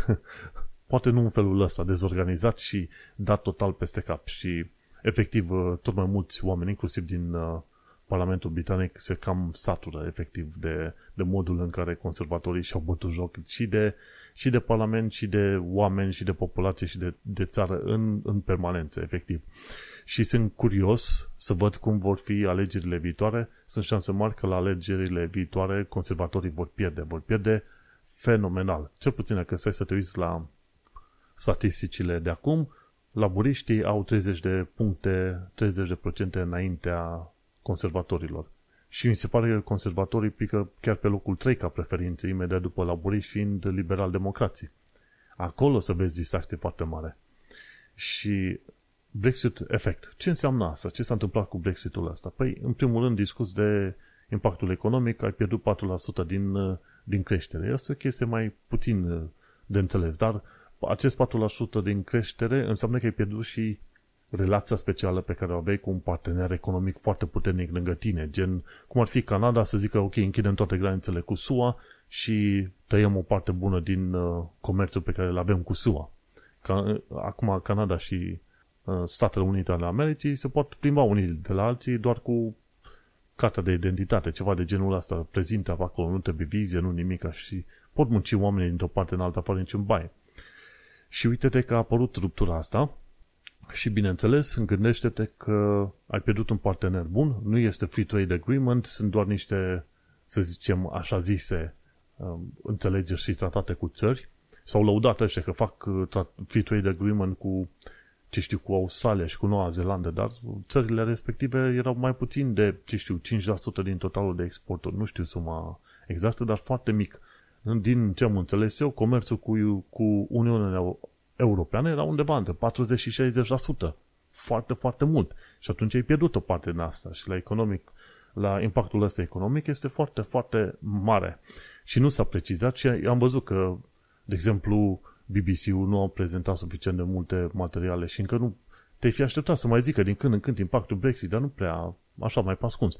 poate 0.87 1.11
nu 1.11 1.21
în 1.21 1.31
felul 1.31 1.61
ăsta, 1.61 1.85
dezorganizat 1.85 2.59
și 2.59 2.89
dat 3.15 3.43
total 3.43 3.73
peste 3.73 4.01
cap 4.01 4.27
și 4.27 4.67
efectiv 5.03 5.49
tot 5.83 5.95
mai 5.95 6.07
mulți 6.07 6.45
oameni, 6.45 6.71
inclusiv 6.71 7.05
din 7.07 7.33
uh, 7.35 7.61
Parlamentul 8.07 8.51
Britanic, 8.51 8.99
se 8.99 9.15
cam 9.15 9.51
satură 9.53 10.05
efectiv 10.07 10.55
de, 10.55 10.95
de 11.15 11.23
modul 11.23 11.61
în 11.61 11.71
care 11.71 11.95
conservatorii 11.95 12.63
și-au 12.63 12.81
bătut 12.81 13.11
joc 13.11 13.45
și 13.47 13.67
de, 13.67 13.95
și 14.35 14.51
de 14.51 14.59
Parlament, 14.59 15.13
și 15.13 15.27
de 15.27 15.57
oameni, 15.61 16.13
și 16.13 16.25
de 16.25 16.33
populație, 16.33 16.87
și 16.87 16.99
de, 16.99 17.15
de 17.23 17.45
țară 17.45 17.81
în, 17.85 18.21
în 18.25 18.41
permanență, 18.41 19.01
efectiv 19.01 19.43
și 20.05 20.23
sunt 20.23 20.53
curios 20.55 21.31
să 21.37 21.53
văd 21.53 21.77
cum 21.77 21.99
vor 21.99 22.19
fi 22.19 22.45
alegerile 22.49 22.97
viitoare. 22.97 23.49
Sunt 23.67 23.85
șanse 23.85 24.13
mari 24.13 24.35
că 24.35 24.47
la 24.47 24.57
alegerile 24.57 25.27
viitoare 25.27 25.85
conservatorii 25.85 26.51
vor 26.51 26.67
pierde, 26.67 27.03
vor 27.03 27.21
pierde 27.21 27.63
fenomenal. 28.03 28.91
Cel 28.99 29.13
puțin 29.13 29.37
dacă 29.37 29.57
stai 29.57 29.73
să 29.73 29.85
te 29.85 29.95
uiți 29.95 30.19
la 30.19 30.47
statisticile 31.35 32.19
de 32.19 32.31
acum, 32.31 32.69
laburiștii 33.11 33.85
au 33.85 34.05
30 34.05 34.41
de 34.41 34.67
puncte, 34.75 35.41
30 35.55 35.89
de 35.89 35.95
procente 35.95 36.41
înaintea 36.41 37.33
conservatorilor. 37.63 38.51
Și 38.95 39.09
mi 39.09 39.17
se 39.17 39.29
pare 39.29 39.53
că 39.53 39.61
conservatorii 39.61 40.31
pică 40.31 40.71
chiar 40.81 40.95
pe 40.95 41.09
locul 41.09 41.37
3 41.37 41.57
ca 41.57 41.69
preferință, 41.69 42.27
imediat 42.27 42.61
după 42.61 42.85
laburiști 42.85 43.31
fiind 43.31 43.67
liberal-democrații. 43.69 44.71
Acolo 45.37 45.79
să 45.79 45.93
vezi 45.93 46.17
distracție 46.17 46.57
foarte 46.57 46.85
mare. 46.85 47.17
Și 47.95 48.61
Brexit 49.11 49.65
effect. 49.69 50.15
Ce 50.17 50.29
înseamnă 50.29 50.65
asta? 50.65 50.89
Ce 50.89 51.03
s-a 51.03 51.13
întâmplat 51.13 51.49
cu 51.49 51.59
Brexitul 51.59 52.11
ăsta? 52.11 52.33
Păi, 52.37 52.59
în 52.63 52.73
primul 52.73 53.03
rând, 53.03 53.17
discuț 53.17 53.51
de 53.51 53.95
impactul 54.31 54.71
economic, 54.71 55.23
ai 55.23 55.33
pierdut 55.33 55.63
4% 55.63 56.27
din, 56.27 56.55
uh, 56.55 56.79
din 57.05 57.23
creștere. 57.23 57.73
Asta 57.73 57.93
e 57.93 57.95
o 57.95 57.99
chestie 57.99 58.27
mai 58.27 58.53
puțin 58.67 59.11
uh, 59.11 59.23
de 59.67 59.79
înțeles, 59.79 60.17
dar 60.17 60.43
acest 60.89 61.17
4% 61.17 61.83
din 61.83 62.03
creștere 62.03 62.67
înseamnă 62.69 62.99
că 62.99 63.05
ai 63.05 63.13
pierdut 63.13 63.45
și 63.45 63.79
relația 64.37 64.77
specială 64.77 65.21
pe 65.21 65.33
care 65.33 65.53
o 65.53 65.57
aveai 65.57 65.79
cu 65.79 65.91
un 65.91 65.99
partener 65.99 66.53
economic 66.53 66.99
foarte 66.99 67.27
puternic 67.27 67.73
lângă 67.73 67.95
tine, 67.95 68.29
gen 68.31 68.65
cum 68.87 69.01
ar 69.01 69.07
fi 69.07 69.23
Canada 69.23 69.63
să 69.63 69.79
zică 69.79 69.99
ok, 69.99 70.17
închidem 70.17 70.55
toate 70.55 70.77
granițele 70.77 71.21
cu 71.21 71.35
SUA 71.35 71.77
și 72.09 72.69
tăiem 72.87 73.17
o 73.17 73.21
parte 73.21 73.53
bună 73.53 73.81
din 73.81 74.15
uh, 74.15 74.45
comerțul 74.61 75.01
pe 75.01 75.13
care 75.13 75.29
îl 75.29 75.39
avem 75.39 75.59
cu 75.59 75.73
SUA. 75.73 76.11
Ca, 76.63 77.01
acum 77.15 77.61
Canada 77.63 77.97
și 77.97 78.39
Uh, 78.85 79.03
Statele 79.05 79.45
Unite 79.45 79.73
ale 79.73 79.87
Americii 79.87 80.35
se 80.35 80.49
pot 80.49 80.75
plimba 80.75 81.03
unii 81.03 81.27
de 81.27 81.53
la 81.53 81.65
alții 81.65 81.99
doar 81.99 82.21
cu 82.21 82.57
cartea 83.35 83.63
de 83.63 83.73
identitate, 83.73 84.31
ceva 84.31 84.55
de 84.55 84.65
genul 84.65 84.93
ăsta, 84.95 85.27
prezintă 85.31 85.77
acolo, 85.79 86.11
nu 86.11 86.19
trebuie 86.19 86.47
vizie, 86.47 86.79
nu 86.79 86.91
nimic 86.91 87.31
și 87.31 87.65
pot 87.93 88.09
munci 88.09 88.33
oamenii 88.33 88.69
dintr-o 88.69 88.87
parte 88.87 89.15
în 89.15 89.21
alta 89.21 89.41
fără 89.41 89.59
niciun 89.59 89.85
baie. 89.85 90.11
Și 91.09 91.27
uite-te 91.27 91.61
că 91.61 91.75
a 91.75 91.77
apărut 91.77 92.17
ruptura 92.17 92.57
asta 92.57 92.91
și 93.75 93.91
bineînțeles, 93.91 94.59
gândește-te 94.59 95.31
că 95.37 95.89
ai 96.07 96.21
pierdut 96.21 96.51
un 96.51 96.57
partener 96.57 97.03
bun, 97.03 97.37
nu 97.45 97.59
este 97.59 97.87
free 97.87 98.05
trade 98.05 98.35
agreement, 98.35 98.85
sunt 98.85 99.11
doar 99.11 99.27
niște, 99.27 99.85
să 100.27 100.41
zicem, 100.41 100.91
așa 100.93 101.19
zise, 101.19 101.75
um, 102.17 102.53
înțelegeri 102.63 103.21
și 103.21 103.35
tratate 103.35 103.73
cu 103.73 103.89
țări. 103.89 104.29
S-au 104.65 104.85
lăudat 104.85 105.21
ăștia 105.21 105.43
că 105.43 105.51
fac 105.51 105.87
uh, 105.87 106.25
free 106.47 106.63
trade 106.63 106.89
agreement 106.89 107.39
cu, 107.39 107.69
ce 108.29 108.41
știu, 108.41 108.59
cu 108.59 108.73
Australia 108.73 109.27
și 109.27 109.37
cu 109.37 109.47
Noua 109.47 109.69
Zeelandă, 109.69 110.11
dar 110.11 110.31
țările 110.69 111.05
respective 111.05 111.59
erau 111.59 111.95
mai 111.95 112.15
puțin 112.15 112.55
de, 112.55 112.75
ce 112.85 112.97
știu, 112.97 113.21
5% 113.81 113.83
din 113.85 113.99
totalul 113.99 114.37
de 114.37 114.45
exporturi. 114.45 114.97
Nu 114.97 115.05
știu 115.05 115.25
suma 115.25 115.81
exactă, 116.07 116.45
dar 116.45 116.57
foarte 116.57 116.93
mic. 116.93 117.21
Din 117.81 118.13
ce 118.13 118.25
am 118.25 118.37
înțeles 118.37 118.81
eu, 118.81 118.91
comerțul 118.91 119.37
cu, 119.37 119.85
cu 119.91 120.27
Uniunea 120.31 120.97
Europeană 121.37 121.91
era 121.91 122.03
undeva 122.03 122.37
între 122.37 122.53
40 122.53 122.99
și 122.99 123.31
60%. 123.89 123.95
Foarte, 124.31 124.75
foarte 124.75 125.05
mult. 125.05 125.35
Și 125.59 125.71
atunci 125.71 125.95
ai 125.95 126.03
pierdut 126.03 126.37
o 126.37 126.41
parte 126.41 126.71
din 126.71 126.81
asta 126.81 127.13
și 127.13 127.29
la 127.29 127.37
economic, 127.37 127.93
la 128.33 128.61
impactul 128.61 129.03
ăsta 129.03 129.23
economic 129.23 129.67
este 129.67 129.89
foarte, 129.89 130.21
foarte 130.21 130.75
mare. 130.79 131.41
Și 131.85 132.01
nu 132.01 132.09
s-a 132.09 132.25
precizat 132.25 132.77
și 132.77 132.89
am 132.89 133.19
văzut 133.19 133.45
că, 133.45 133.77
de 134.25 134.35
exemplu, 134.35 135.01
BBC-ul 135.27 135.89
nu 135.89 136.03
a 136.03 136.09
prezentat 136.09 136.57
suficient 136.57 136.97
de 136.97 137.03
multe 137.03 137.49
materiale 137.53 138.07
și 138.07 138.21
încă 138.21 138.37
nu 138.37 138.57
te-ai 138.99 139.13
fi 139.13 139.23
așteptat 139.23 139.57
să 139.57 139.69
mai 139.69 139.81
zică 139.81 140.03
din 140.03 140.15
când 140.15 140.33
în 140.33 140.41
când 140.41 140.59
impactul 140.59 140.97
Brexit, 140.97 141.29
dar 141.29 141.41
nu 141.41 141.49
prea 141.49 141.95
așa 142.21 142.41
mai 142.41 142.57
pascuns. 142.57 142.99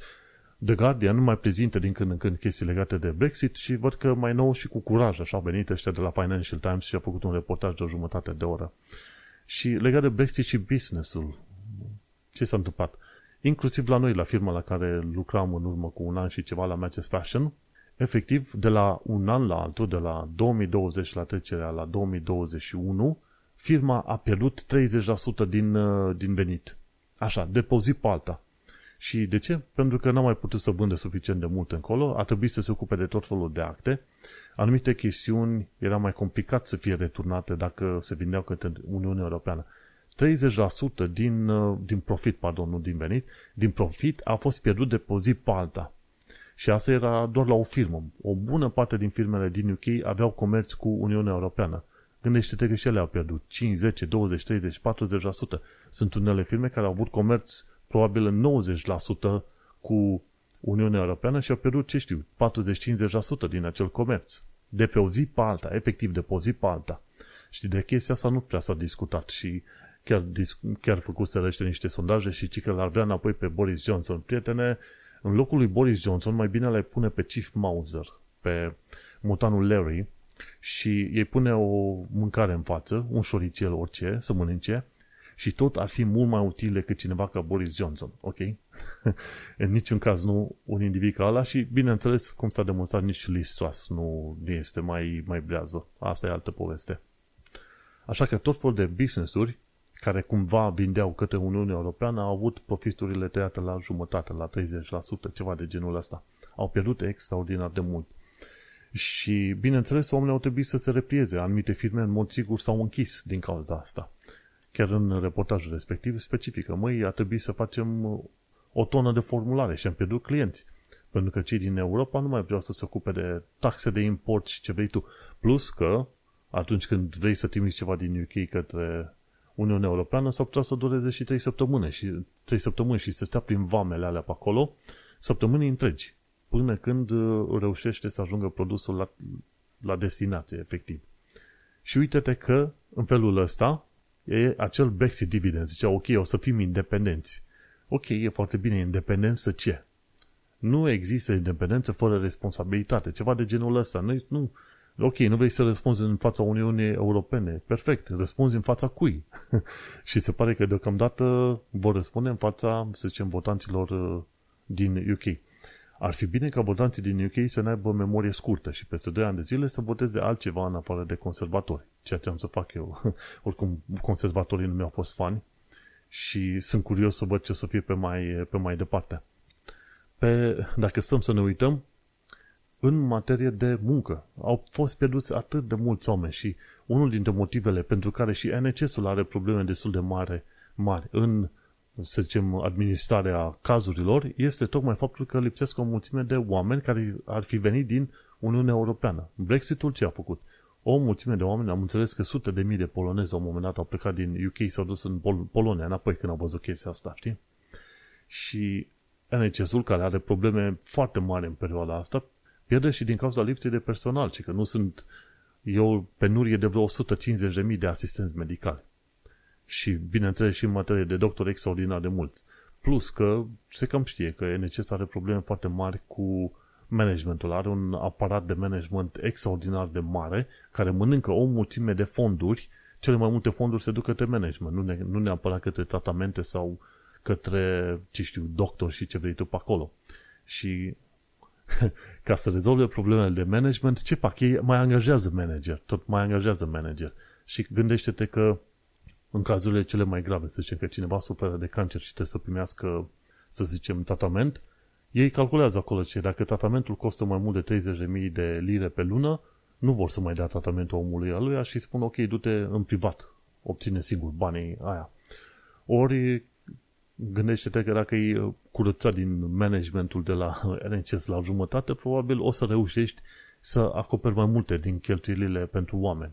The 0.65 0.75
Guardian 0.75 1.17
nu 1.17 1.23
mai 1.23 1.39
prezintă 1.39 1.79
din 1.79 1.93
când 1.93 2.11
în 2.11 2.17
când 2.17 2.39
chestii 2.39 2.67
legate 2.67 2.99
de 2.99 3.11
Brexit 3.11 3.55
și 3.55 3.77
văd 3.77 3.95
că 3.95 4.15
mai 4.15 4.33
nou 4.33 4.53
și 4.53 4.69
cu 4.69 4.81
curaj 4.81 5.21
așa 5.21 5.37
au 5.37 5.43
venit 5.43 5.71
ăștia 5.71 5.93
de 5.93 6.01
la 6.01 6.11
Financial 6.11 6.59
Times 6.59 6.85
și 6.85 6.95
au 6.95 7.01
făcut 7.01 7.23
un 7.23 7.33
reportaj 7.33 7.75
de 7.75 7.83
o 7.83 7.89
jumătate 7.89 8.33
de 8.33 8.45
oră. 8.45 8.73
Și 9.47 9.69
legat 9.69 10.03
de 10.03 10.09
Brexit 10.09 10.45
și 10.45 10.59
business-ul, 10.59 11.39
ce 12.33 12.45
s-a 12.45 12.57
întâmplat? 12.57 12.95
Inclusiv 13.41 13.89
la 13.89 13.97
noi, 13.97 14.15
la 14.15 14.23
firma 14.23 14.53
la 14.53 14.61
care 14.61 15.01
lucram 15.13 15.55
în 15.55 15.65
urmă 15.65 15.89
cu 15.89 16.03
un 16.03 16.17
an 16.17 16.29
și 16.29 16.43
ceva 16.43 16.65
la 16.65 16.75
Matches 16.75 17.09
Fashion, 17.09 17.53
efectiv, 17.97 18.53
de 18.53 18.69
la 18.69 19.01
un 19.03 19.29
an 19.29 19.47
la 19.47 19.63
altul, 19.63 19.89
de 19.89 19.97
la 19.97 20.29
2020 20.35 21.15
la 21.15 21.25
trecerea 21.25 21.69
la 21.69 21.85
2021, 21.85 23.19
firma 23.55 24.01
a 24.01 24.17
pierdut 24.17 24.65
30% 24.65 25.45
din, 25.49 25.75
uh, 25.75 26.17
din 26.17 26.35
venit. 26.35 26.77
Așa, 27.17 27.49
depozit 27.51 27.97
pe 27.97 28.09
alta. 28.09 28.44
Și 29.05 29.27
de 29.27 29.39
ce? 29.39 29.61
Pentru 29.75 29.99
că 29.99 30.11
n-a 30.11 30.21
mai 30.21 30.37
putut 30.37 30.61
să 30.61 30.71
vândă 30.71 30.95
suficient 30.95 31.41
de 31.41 31.47
mult 31.47 31.73
încolo, 31.73 32.19
a 32.19 32.23
trebuit 32.25 32.51
să 32.51 32.61
se 32.61 32.71
ocupe 32.71 32.97
de 32.97 33.07
tot 33.07 33.27
felul 33.27 33.53
de 33.53 33.61
acte. 33.61 34.01
Anumite 34.55 34.95
chestiuni 34.95 35.69
era 35.79 35.97
mai 35.97 36.13
complicat 36.13 36.67
să 36.67 36.77
fie 36.77 36.95
returnate 36.95 37.55
dacă 37.55 37.99
se 38.01 38.15
vindeau 38.15 38.43
către 38.43 38.73
Uniunea 38.85 39.23
Europeană. 39.23 39.67
30% 40.17 41.07
din, 41.11 41.49
uh, 41.49 41.79
din 41.85 41.99
profit, 41.99 42.37
pardon, 42.37 42.71
nu 42.71 42.79
din 42.79 42.97
venit, 42.97 43.27
din 43.55 43.71
profit 43.71 44.21
a 44.25 44.35
fost 44.35 44.63
pierdut 44.63 44.89
de 44.89 44.99
pe 44.99 45.15
zi 45.19 45.35
pe 45.35 45.51
alta. 45.51 45.93
Și 46.55 46.71
asta 46.71 46.91
era 46.91 47.27
doar 47.27 47.47
la 47.47 47.55
o 47.55 47.63
firmă. 47.63 48.05
O 48.23 48.35
bună 48.35 48.69
parte 48.69 48.97
din 48.97 49.11
firmele 49.11 49.49
din 49.49 49.71
UK 49.71 50.05
aveau 50.05 50.31
comerț 50.31 50.73
cu 50.73 50.89
Uniunea 50.89 51.33
Europeană. 51.33 51.85
Gândește-te 52.23 52.69
că 52.69 52.75
și 52.75 52.89
ele 52.89 52.99
au 52.99 53.07
pierdut 53.07 53.43
5, 53.47 53.77
10, 53.77 54.07
20, 54.07 54.43
30, 54.43 54.79
40%. 54.79 54.83
Sunt 55.91 56.15
unele 56.15 56.43
firme 56.43 56.69
care 56.69 56.87
au 56.87 56.93
avut 56.93 57.09
comerț 57.09 57.65
probabil 57.95 58.27
în 58.27 58.63
90% 59.41 59.43
cu 59.81 60.23
Uniunea 60.61 61.01
Europeană 61.01 61.41
și 61.41 61.51
au 61.51 61.57
pierdut, 61.57 61.87
ce 61.87 61.99
știu, 61.99 62.27
40-50% 63.47 63.49
din 63.49 63.65
acel 63.65 63.91
comerț. 63.91 64.43
De 64.69 64.87
pe 64.87 64.99
o 64.99 65.11
zi 65.11 65.27
pe 65.27 65.41
alta, 65.41 65.69
efectiv 65.73 66.13
de 66.13 66.21
pe 66.21 66.35
o 66.35 66.41
zi 66.41 66.53
pe 66.53 66.67
alta. 66.67 67.03
Și 67.51 67.69
de 67.69 67.83
chestia 67.83 68.15
asta 68.15 68.29
nu 68.29 68.41
prea 68.41 68.61
s-a 68.61 68.75
discutat 68.75 69.29
și 69.29 69.63
chiar, 70.03 70.25
chiar 70.81 70.99
făcut 70.99 71.29
să 71.29 71.53
niște 71.59 71.89
sondaje 71.89 72.31
și 72.31 72.49
ci 72.49 72.61
că 72.61 72.73
l-ar 72.73 72.89
vrea 72.89 73.03
înapoi 73.03 73.33
pe 73.33 73.49
Boris 73.49 73.85
Johnson. 73.85 74.19
Prietene, 74.19 74.79
în 75.23 75.35
locul 75.35 75.59
lui 75.59 75.67
Boris 75.67 76.03
Johnson 76.03 76.35
mai 76.35 76.49
bine 76.49 76.71
le 76.71 76.83
pune 76.83 77.09
pe 77.09 77.23
Chief 77.23 77.51
Mauser, 77.53 78.07
pe 78.41 78.75
mutanul 79.21 79.69
Larry 79.69 80.07
și 80.61 81.11
îi 81.15 81.25
pune 81.25 81.55
o 81.55 81.95
mâncare 82.13 82.53
în 82.53 82.63
față, 82.63 83.07
un 83.11 83.21
șoricel 83.21 83.73
orice, 83.73 84.17
să 84.21 84.33
mănânce 84.33 84.85
și 85.35 85.53
tot 85.53 85.77
ar 85.77 85.89
fi 85.89 86.05
mult 86.05 86.29
mai 86.29 86.47
util 86.47 86.73
decât 86.73 86.99
cineva 86.99 87.29
ca 87.29 87.41
Boris 87.41 87.77
Johnson, 87.77 88.11
ok? 88.21 88.39
în 89.59 89.73
niciun 89.73 89.99
caz 89.99 90.25
nu 90.25 90.57
un 90.65 90.83
individ 90.83 91.15
ca 91.15 91.25
ăla 91.25 91.43
și, 91.43 91.61
bineînțeles, 91.73 92.31
cum 92.31 92.49
s-a 92.49 92.63
demonstrat, 92.63 93.03
nici 93.03 93.27
Liz 93.27 93.51
Truss 93.51 93.89
nu 93.89 94.37
este 94.45 94.81
mai, 94.81 95.23
mai 95.27 95.41
brează. 95.41 95.87
Asta 95.99 96.27
e 96.27 96.31
altă 96.31 96.51
poveste. 96.51 97.01
Așa 98.07 98.27
că 98.27 98.37
tot 98.37 98.61
felul 98.61 98.77
de 98.77 98.85
business-uri 98.85 99.59
care 99.95 100.21
cumva 100.21 100.71
vindeau 100.71 101.13
către 101.13 101.37
Uniunea 101.37 101.75
Europeană 101.75 102.21
au 102.21 102.35
avut 102.35 102.59
profiturile 102.59 103.29
tăiate 103.29 103.61
la 103.61 103.79
jumătate, 103.81 104.33
la 104.33 104.51
30%, 105.29 105.33
ceva 105.33 105.55
de 105.55 105.67
genul 105.67 105.97
ăsta. 105.97 106.25
Au 106.57 106.69
pierdut 106.69 107.01
extraordinar 107.01 107.71
de 107.71 107.81
mult. 107.81 108.07
Și, 108.93 109.57
bineînțeles, 109.61 110.11
oamenii 110.11 110.33
au 110.33 110.41
trebuit 110.41 110.67
să 110.67 110.77
se 110.77 110.91
replieze. 110.91 111.39
Anumite 111.39 111.73
firme, 111.73 112.03
în 112.03 112.11
mod 112.11 112.31
sigur, 112.31 112.59
s-au 112.59 112.81
închis 112.81 113.23
din 113.25 113.41
cauza 113.41 113.75
asta 113.75 114.11
chiar 114.77 114.91
în 114.91 115.21
reportajul 115.21 115.73
respectiv, 115.73 116.19
specifică. 116.19 116.75
Măi, 116.75 117.05
a 117.05 117.11
trebuit 117.11 117.41
să 117.41 117.53
facem 117.53 118.05
uh, 118.05 118.19
o 118.73 118.85
tonă 118.85 119.13
de 119.13 119.21
formulare 119.21 119.75
și 119.77 119.87
am 119.87 119.93
pierdut 119.93 120.23
clienți. 120.23 120.65
Pentru 121.11 121.31
că 121.31 121.41
cei 121.41 121.59
din 121.59 121.77
Europa 121.77 122.21
nu 122.21 122.29
mai 122.29 122.43
vreau 122.43 122.61
să 122.61 122.73
se 122.73 122.85
ocupe 122.85 123.13
de 123.13 123.43
taxe 123.59 123.91
de 123.91 124.01
import 124.01 124.47
și 124.47 124.61
ce 124.61 124.73
vrei 124.73 124.87
tu. 124.87 125.05
Plus 125.41 125.71
că, 125.71 126.07
atunci 126.51 126.87
când 126.87 127.15
vrei 127.15 127.35
să 127.35 127.47
trimiți 127.47 127.77
ceva 127.77 127.97
din 127.97 128.21
UK 128.21 128.49
către 128.49 129.15
Uniunea 129.55 129.89
Europeană, 129.89 130.31
s-ar 130.31 130.47
putea 130.47 130.63
să 130.63 130.75
dureze 130.75 131.11
și 131.11 131.25
3 131.25 131.39
săptămâni 131.39 131.91
și 131.91 132.25
3 132.45 132.59
săptămâni 132.59 132.99
și 132.99 133.11
să 133.11 133.25
stea 133.25 133.41
prin 133.41 133.65
vamele 133.65 134.07
alea 134.07 134.21
pe 134.21 134.31
acolo 134.31 134.75
săptămâni 135.19 135.69
întregi, 135.69 136.15
până 136.49 136.77
când 136.77 137.11
uh, 137.11 137.59
reușește 137.61 138.09
să 138.09 138.21
ajungă 138.21 138.49
produsul 138.49 138.97
la, 138.97 139.11
la 139.81 139.97
destinație, 139.97 140.59
efectiv. 140.59 141.01
Și 141.83 141.99
uite-te 141.99 142.35
că, 142.35 142.73
în 142.95 143.05
felul 143.05 143.37
ăsta, 143.37 143.87
e 144.25 144.55
acel 144.57 144.89
Brexit 144.89 145.29
dividend. 145.29 145.67
Zicea, 145.67 145.89
ok, 145.89 146.07
o 146.17 146.23
să 146.23 146.37
fim 146.37 146.61
independenți. 146.61 147.43
Ok, 147.89 148.09
e 148.09 148.29
foarte 148.29 148.57
bine, 148.57 148.79
independență 148.79 149.51
ce? 149.51 149.85
Nu 150.59 150.91
există 150.91 151.33
independență 151.33 151.93
fără 151.93 152.19
responsabilitate. 152.19 153.11
Ceva 153.11 153.35
de 153.35 153.45
genul 153.45 153.77
ăsta. 153.77 154.01
Nu, 154.01 154.25
nu, 154.29 154.51
ok, 154.99 155.19
nu 155.19 155.37
vrei 155.37 155.49
să 155.49 155.63
răspunzi 155.63 156.03
în 156.03 156.17
fața 156.17 156.43
Uniunii 156.43 156.93
Europene. 156.93 157.63
Perfect, 157.67 158.09
răspunzi 158.09 158.55
în 158.55 158.61
fața 158.61 158.89
cui? 158.89 159.25
și 160.05 160.21
se 160.21 160.33
pare 160.33 160.55
că 160.55 160.67
deocamdată 160.67 161.61
vor 161.71 161.95
răspunde 161.95 162.29
în 162.29 162.37
fața, 162.37 162.89
să 162.93 163.09
zicem, 163.09 163.29
votanților 163.29 163.91
uh, 163.91 164.23
din 164.67 165.11
UK. 165.11 165.39
Ar 166.05 166.15
fi 166.15 166.27
bine 166.27 166.49
ca 166.49 166.61
votanții 166.61 167.03
din 167.03 167.25
UK 167.25 167.49
să 167.49 167.61
ne 167.61 167.69
aibă 167.69 167.93
memorie 167.93 168.31
scurtă 168.31 168.71
și 168.71 168.87
peste 168.87 169.11
2 169.11 169.25
ani 169.25 169.37
de 169.37 169.43
zile 169.43 169.67
să 169.67 169.81
voteze 169.81 170.19
altceva 170.19 170.67
în 170.67 170.75
afară 170.75 171.05
de 171.05 171.15
conservatori, 171.15 171.85
ceea 172.03 172.19
ce 172.19 172.29
am 172.29 172.37
să 172.37 172.47
fac 172.47 172.73
eu. 172.75 173.03
Oricum, 173.43 173.83
conservatorii 174.01 174.67
nu 174.67 174.75
mi-au 174.75 174.89
fost 174.89 175.15
fani 175.15 175.43
și 176.09 176.61
sunt 176.61 176.83
curios 176.83 177.17
să 177.17 177.25
văd 177.25 177.43
ce 177.43 177.53
o 177.53 177.55
să 177.55 177.67
fie 177.67 177.81
pe 177.81 177.93
mai, 177.93 178.47
pe 178.51 178.57
mai 178.57 178.77
departe. 178.77 179.23
Pe, 180.19 180.57
dacă 180.77 181.01
stăm 181.01 181.21
să 181.21 181.33
ne 181.33 181.41
uităm, 181.41 181.83
în 182.81 182.99
materie 182.99 183.51
de 183.51 183.79
muncă, 183.83 184.27
au 184.41 184.65
fost 184.71 184.99
pierduți 184.99 185.35
atât 185.35 185.69
de 185.69 185.75
mulți 185.75 186.09
oameni 186.09 186.33
și 186.33 186.57
unul 186.87 187.11
dintre 187.11 187.33
motivele 187.33 187.83
pentru 187.83 188.11
care 188.11 188.33
și 188.33 188.49
NHS-ul 188.49 189.07
are 189.07 189.23
probleme 189.25 189.63
destul 189.63 189.91
de 189.91 190.01
mare, 190.01 190.45
mari 190.75 191.09
în 191.11 191.49
să 192.03 192.23
zicem, 192.23 192.55
administrarea 192.55 193.59
cazurilor, 193.63 194.33
este 194.37 194.67
tocmai 194.67 194.95
faptul 194.95 195.27
că 195.27 195.41
lipsesc 195.41 195.79
o 195.79 195.83
mulțime 195.83 196.23
de 196.23 196.37
oameni 196.37 196.81
care 196.81 197.17
ar 197.25 197.43
fi 197.43 197.57
venit 197.57 197.87
din 197.87 198.13
Uniunea 198.39 198.75
Europeană. 198.75 199.29
Brexitul 199.35 199.93
ce 199.93 200.05
a 200.05 200.09
făcut? 200.11 200.41
O 200.83 200.97
mulțime 200.97 201.35
de 201.35 201.43
oameni, 201.43 201.71
am 201.71 201.81
înțeles 201.81 202.13
că 202.13 202.23
sute 202.23 202.51
de 202.51 202.63
mii 202.63 202.77
de 202.77 202.87
polonezi 202.87 203.33
la 203.33 203.39
un 203.39 203.45
moment 203.45 203.63
dat 203.63 203.77
au 203.77 203.85
plecat 203.85 204.15
din 204.15 204.47
UK, 204.47 204.71
s-au 204.71 204.85
dus 204.85 205.03
în 205.03 205.19
Pol- 205.19 205.49
Polonia 205.53 205.85
înapoi 205.85 206.17
când 206.17 206.33
au 206.33 206.39
văzut 206.39 206.61
chestia 206.61 206.91
asta, 206.91 207.13
știi? 207.15 207.39
Și 208.27 208.87
NHS-ul, 209.29 209.83
care 209.83 210.03
are 210.03 210.19
probleme 210.19 210.79
foarte 210.83 211.19
mari 211.19 211.47
în 211.47 211.53
perioada 211.53 211.97
asta, 211.97 212.25
pierde 212.67 212.91
și 212.91 213.05
din 213.05 213.17
cauza 213.17 213.43
lipsei 213.43 213.71
de 213.71 213.79
personal, 213.79 214.31
ci 214.31 214.43
că 214.43 214.53
nu 214.53 214.65
sunt 214.65 215.05
eu 215.63 216.07
penurie 216.19 216.57
de 216.57 216.67
vreo 216.67 216.87
150.000 216.89 217.79
de 217.79 217.87
asistenți 217.87 218.37
medicali 218.37 218.85
și, 219.67 219.91
bineînțeles, 219.93 220.55
și 220.55 220.65
în 220.65 220.71
materie 220.71 221.05
de 221.05 221.17
doctor 221.17 221.49
extraordinar 221.49 222.01
de 222.01 222.09
mulți. 222.09 222.45
Plus 222.81 223.11
că 223.11 223.45
se 223.69 223.87
cam 223.87 224.05
știe 224.05 224.31
că 224.31 224.57
NCS 224.57 224.91
are 224.91 225.05
probleme 225.05 225.41
foarte 225.41 225.69
mari 225.69 226.03
cu 226.07 226.53
managementul. 226.89 227.53
Are 227.53 227.69
un 227.69 227.95
aparat 227.95 228.47
de 228.47 228.53
management 228.53 229.19
extraordinar 229.21 229.87
de 229.87 229.99
mare 229.99 230.47
care 230.71 230.91
mănâncă 230.91 231.31
o 231.31 231.45
mulțime 231.45 231.93
de 231.93 232.05
fonduri. 232.05 232.69
Cele 232.99 233.17
mai 233.17 233.31
multe 233.31 233.51
fonduri 233.51 233.83
se 233.83 233.91
duc 233.91 234.05
către 234.05 234.25
management, 234.25 234.75
nu, 234.75 234.83
ne, 234.83 234.99
nu 235.09 235.19
neapărat 235.19 235.61
către 235.61 235.85
tratamente 235.85 236.43
sau 236.43 236.79
către, 237.23 238.01
ce 238.11 238.23
știu, 238.23 238.51
doctor 238.55 238.93
și 238.93 239.07
ce 239.07 239.19
vrei 239.19 239.35
tu 239.35 239.45
pe 239.45 239.57
acolo. 239.57 239.93
Și 240.45 240.97
ca 242.23 242.35
să 242.35 242.51
rezolve 242.51 242.87
problemele 242.87 243.31
de 243.31 243.43
management, 243.43 244.03
ce 244.03 244.15
fac? 244.15 244.41
Ei 244.41 244.59
mai 244.63 244.79
angajează 244.79 245.31
manager, 245.35 245.83
tot 245.87 246.07
mai 246.07 246.23
angajează 246.23 246.67
manager. 246.67 247.13
Și 247.45 247.67
gândește-te 247.71 248.27
că 248.27 248.61
în 249.35 249.43
cazurile 249.43 249.83
cele 249.83 250.03
mai 250.03 250.23
grave, 250.23 250.49
să 250.49 250.61
zicem 250.61 250.79
că 250.79 250.87
cineva 250.87 251.19
suferă 251.19 251.57
de 251.57 251.67
cancer 251.67 252.01
și 252.01 252.07
trebuie 252.07 252.27
să 252.27 252.39
primească, 252.39 253.09
să 253.51 253.65
zicem, 253.65 254.03
tratament, 254.03 254.61
ei 255.11 255.31
calculează 255.31 255.79
acolo 255.79 256.03
ce 256.03 256.21
dacă 256.21 256.45
tratamentul 256.45 256.95
costă 256.95 257.25
mai 257.25 257.39
mult 257.39 257.67
de 257.67 257.81
30.000 258.27 258.33
de 258.33 258.59
lire 258.63 258.89
pe 258.89 259.03
lună, 259.03 259.41
nu 259.79 259.93
vor 259.93 260.11
să 260.11 260.21
mai 260.21 260.35
dea 260.35 260.47
tratamentul 260.47 260.99
omului 260.99 261.33
aluia 261.33 261.63
și 261.63 261.79
spun 261.79 262.03
ok, 262.03 262.17
du-te 262.17 262.51
în 262.51 262.83
privat, 262.83 263.29
obține 263.63 264.01
singur 264.01 264.31
banii 264.31 264.77
aia. 264.83 265.11
Ori 265.87 266.45
gândește-te 267.15 267.83
că 267.83 267.93
dacă 267.93 268.15
e 268.15 268.53
curățat 268.71 269.15
din 269.15 269.57
managementul 269.57 270.23
de 270.23 270.33
la 270.33 270.61
NHS 270.91 271.27
la 271.27 271.41
jumătate, 271.41 271.95
probabil 271.95 272.41
o 272.41 272.51
să 272.51 272.65
reușești 272.65 273.23
să 273.61 273.91
acoperi 273.95 274.35
mai 274.35 274.47
multe 274.47 274.77
din 274.77 274.99
cheltuielile 274.99 275.67
pentru 275.67 275.97
oameni. 275.97 276.33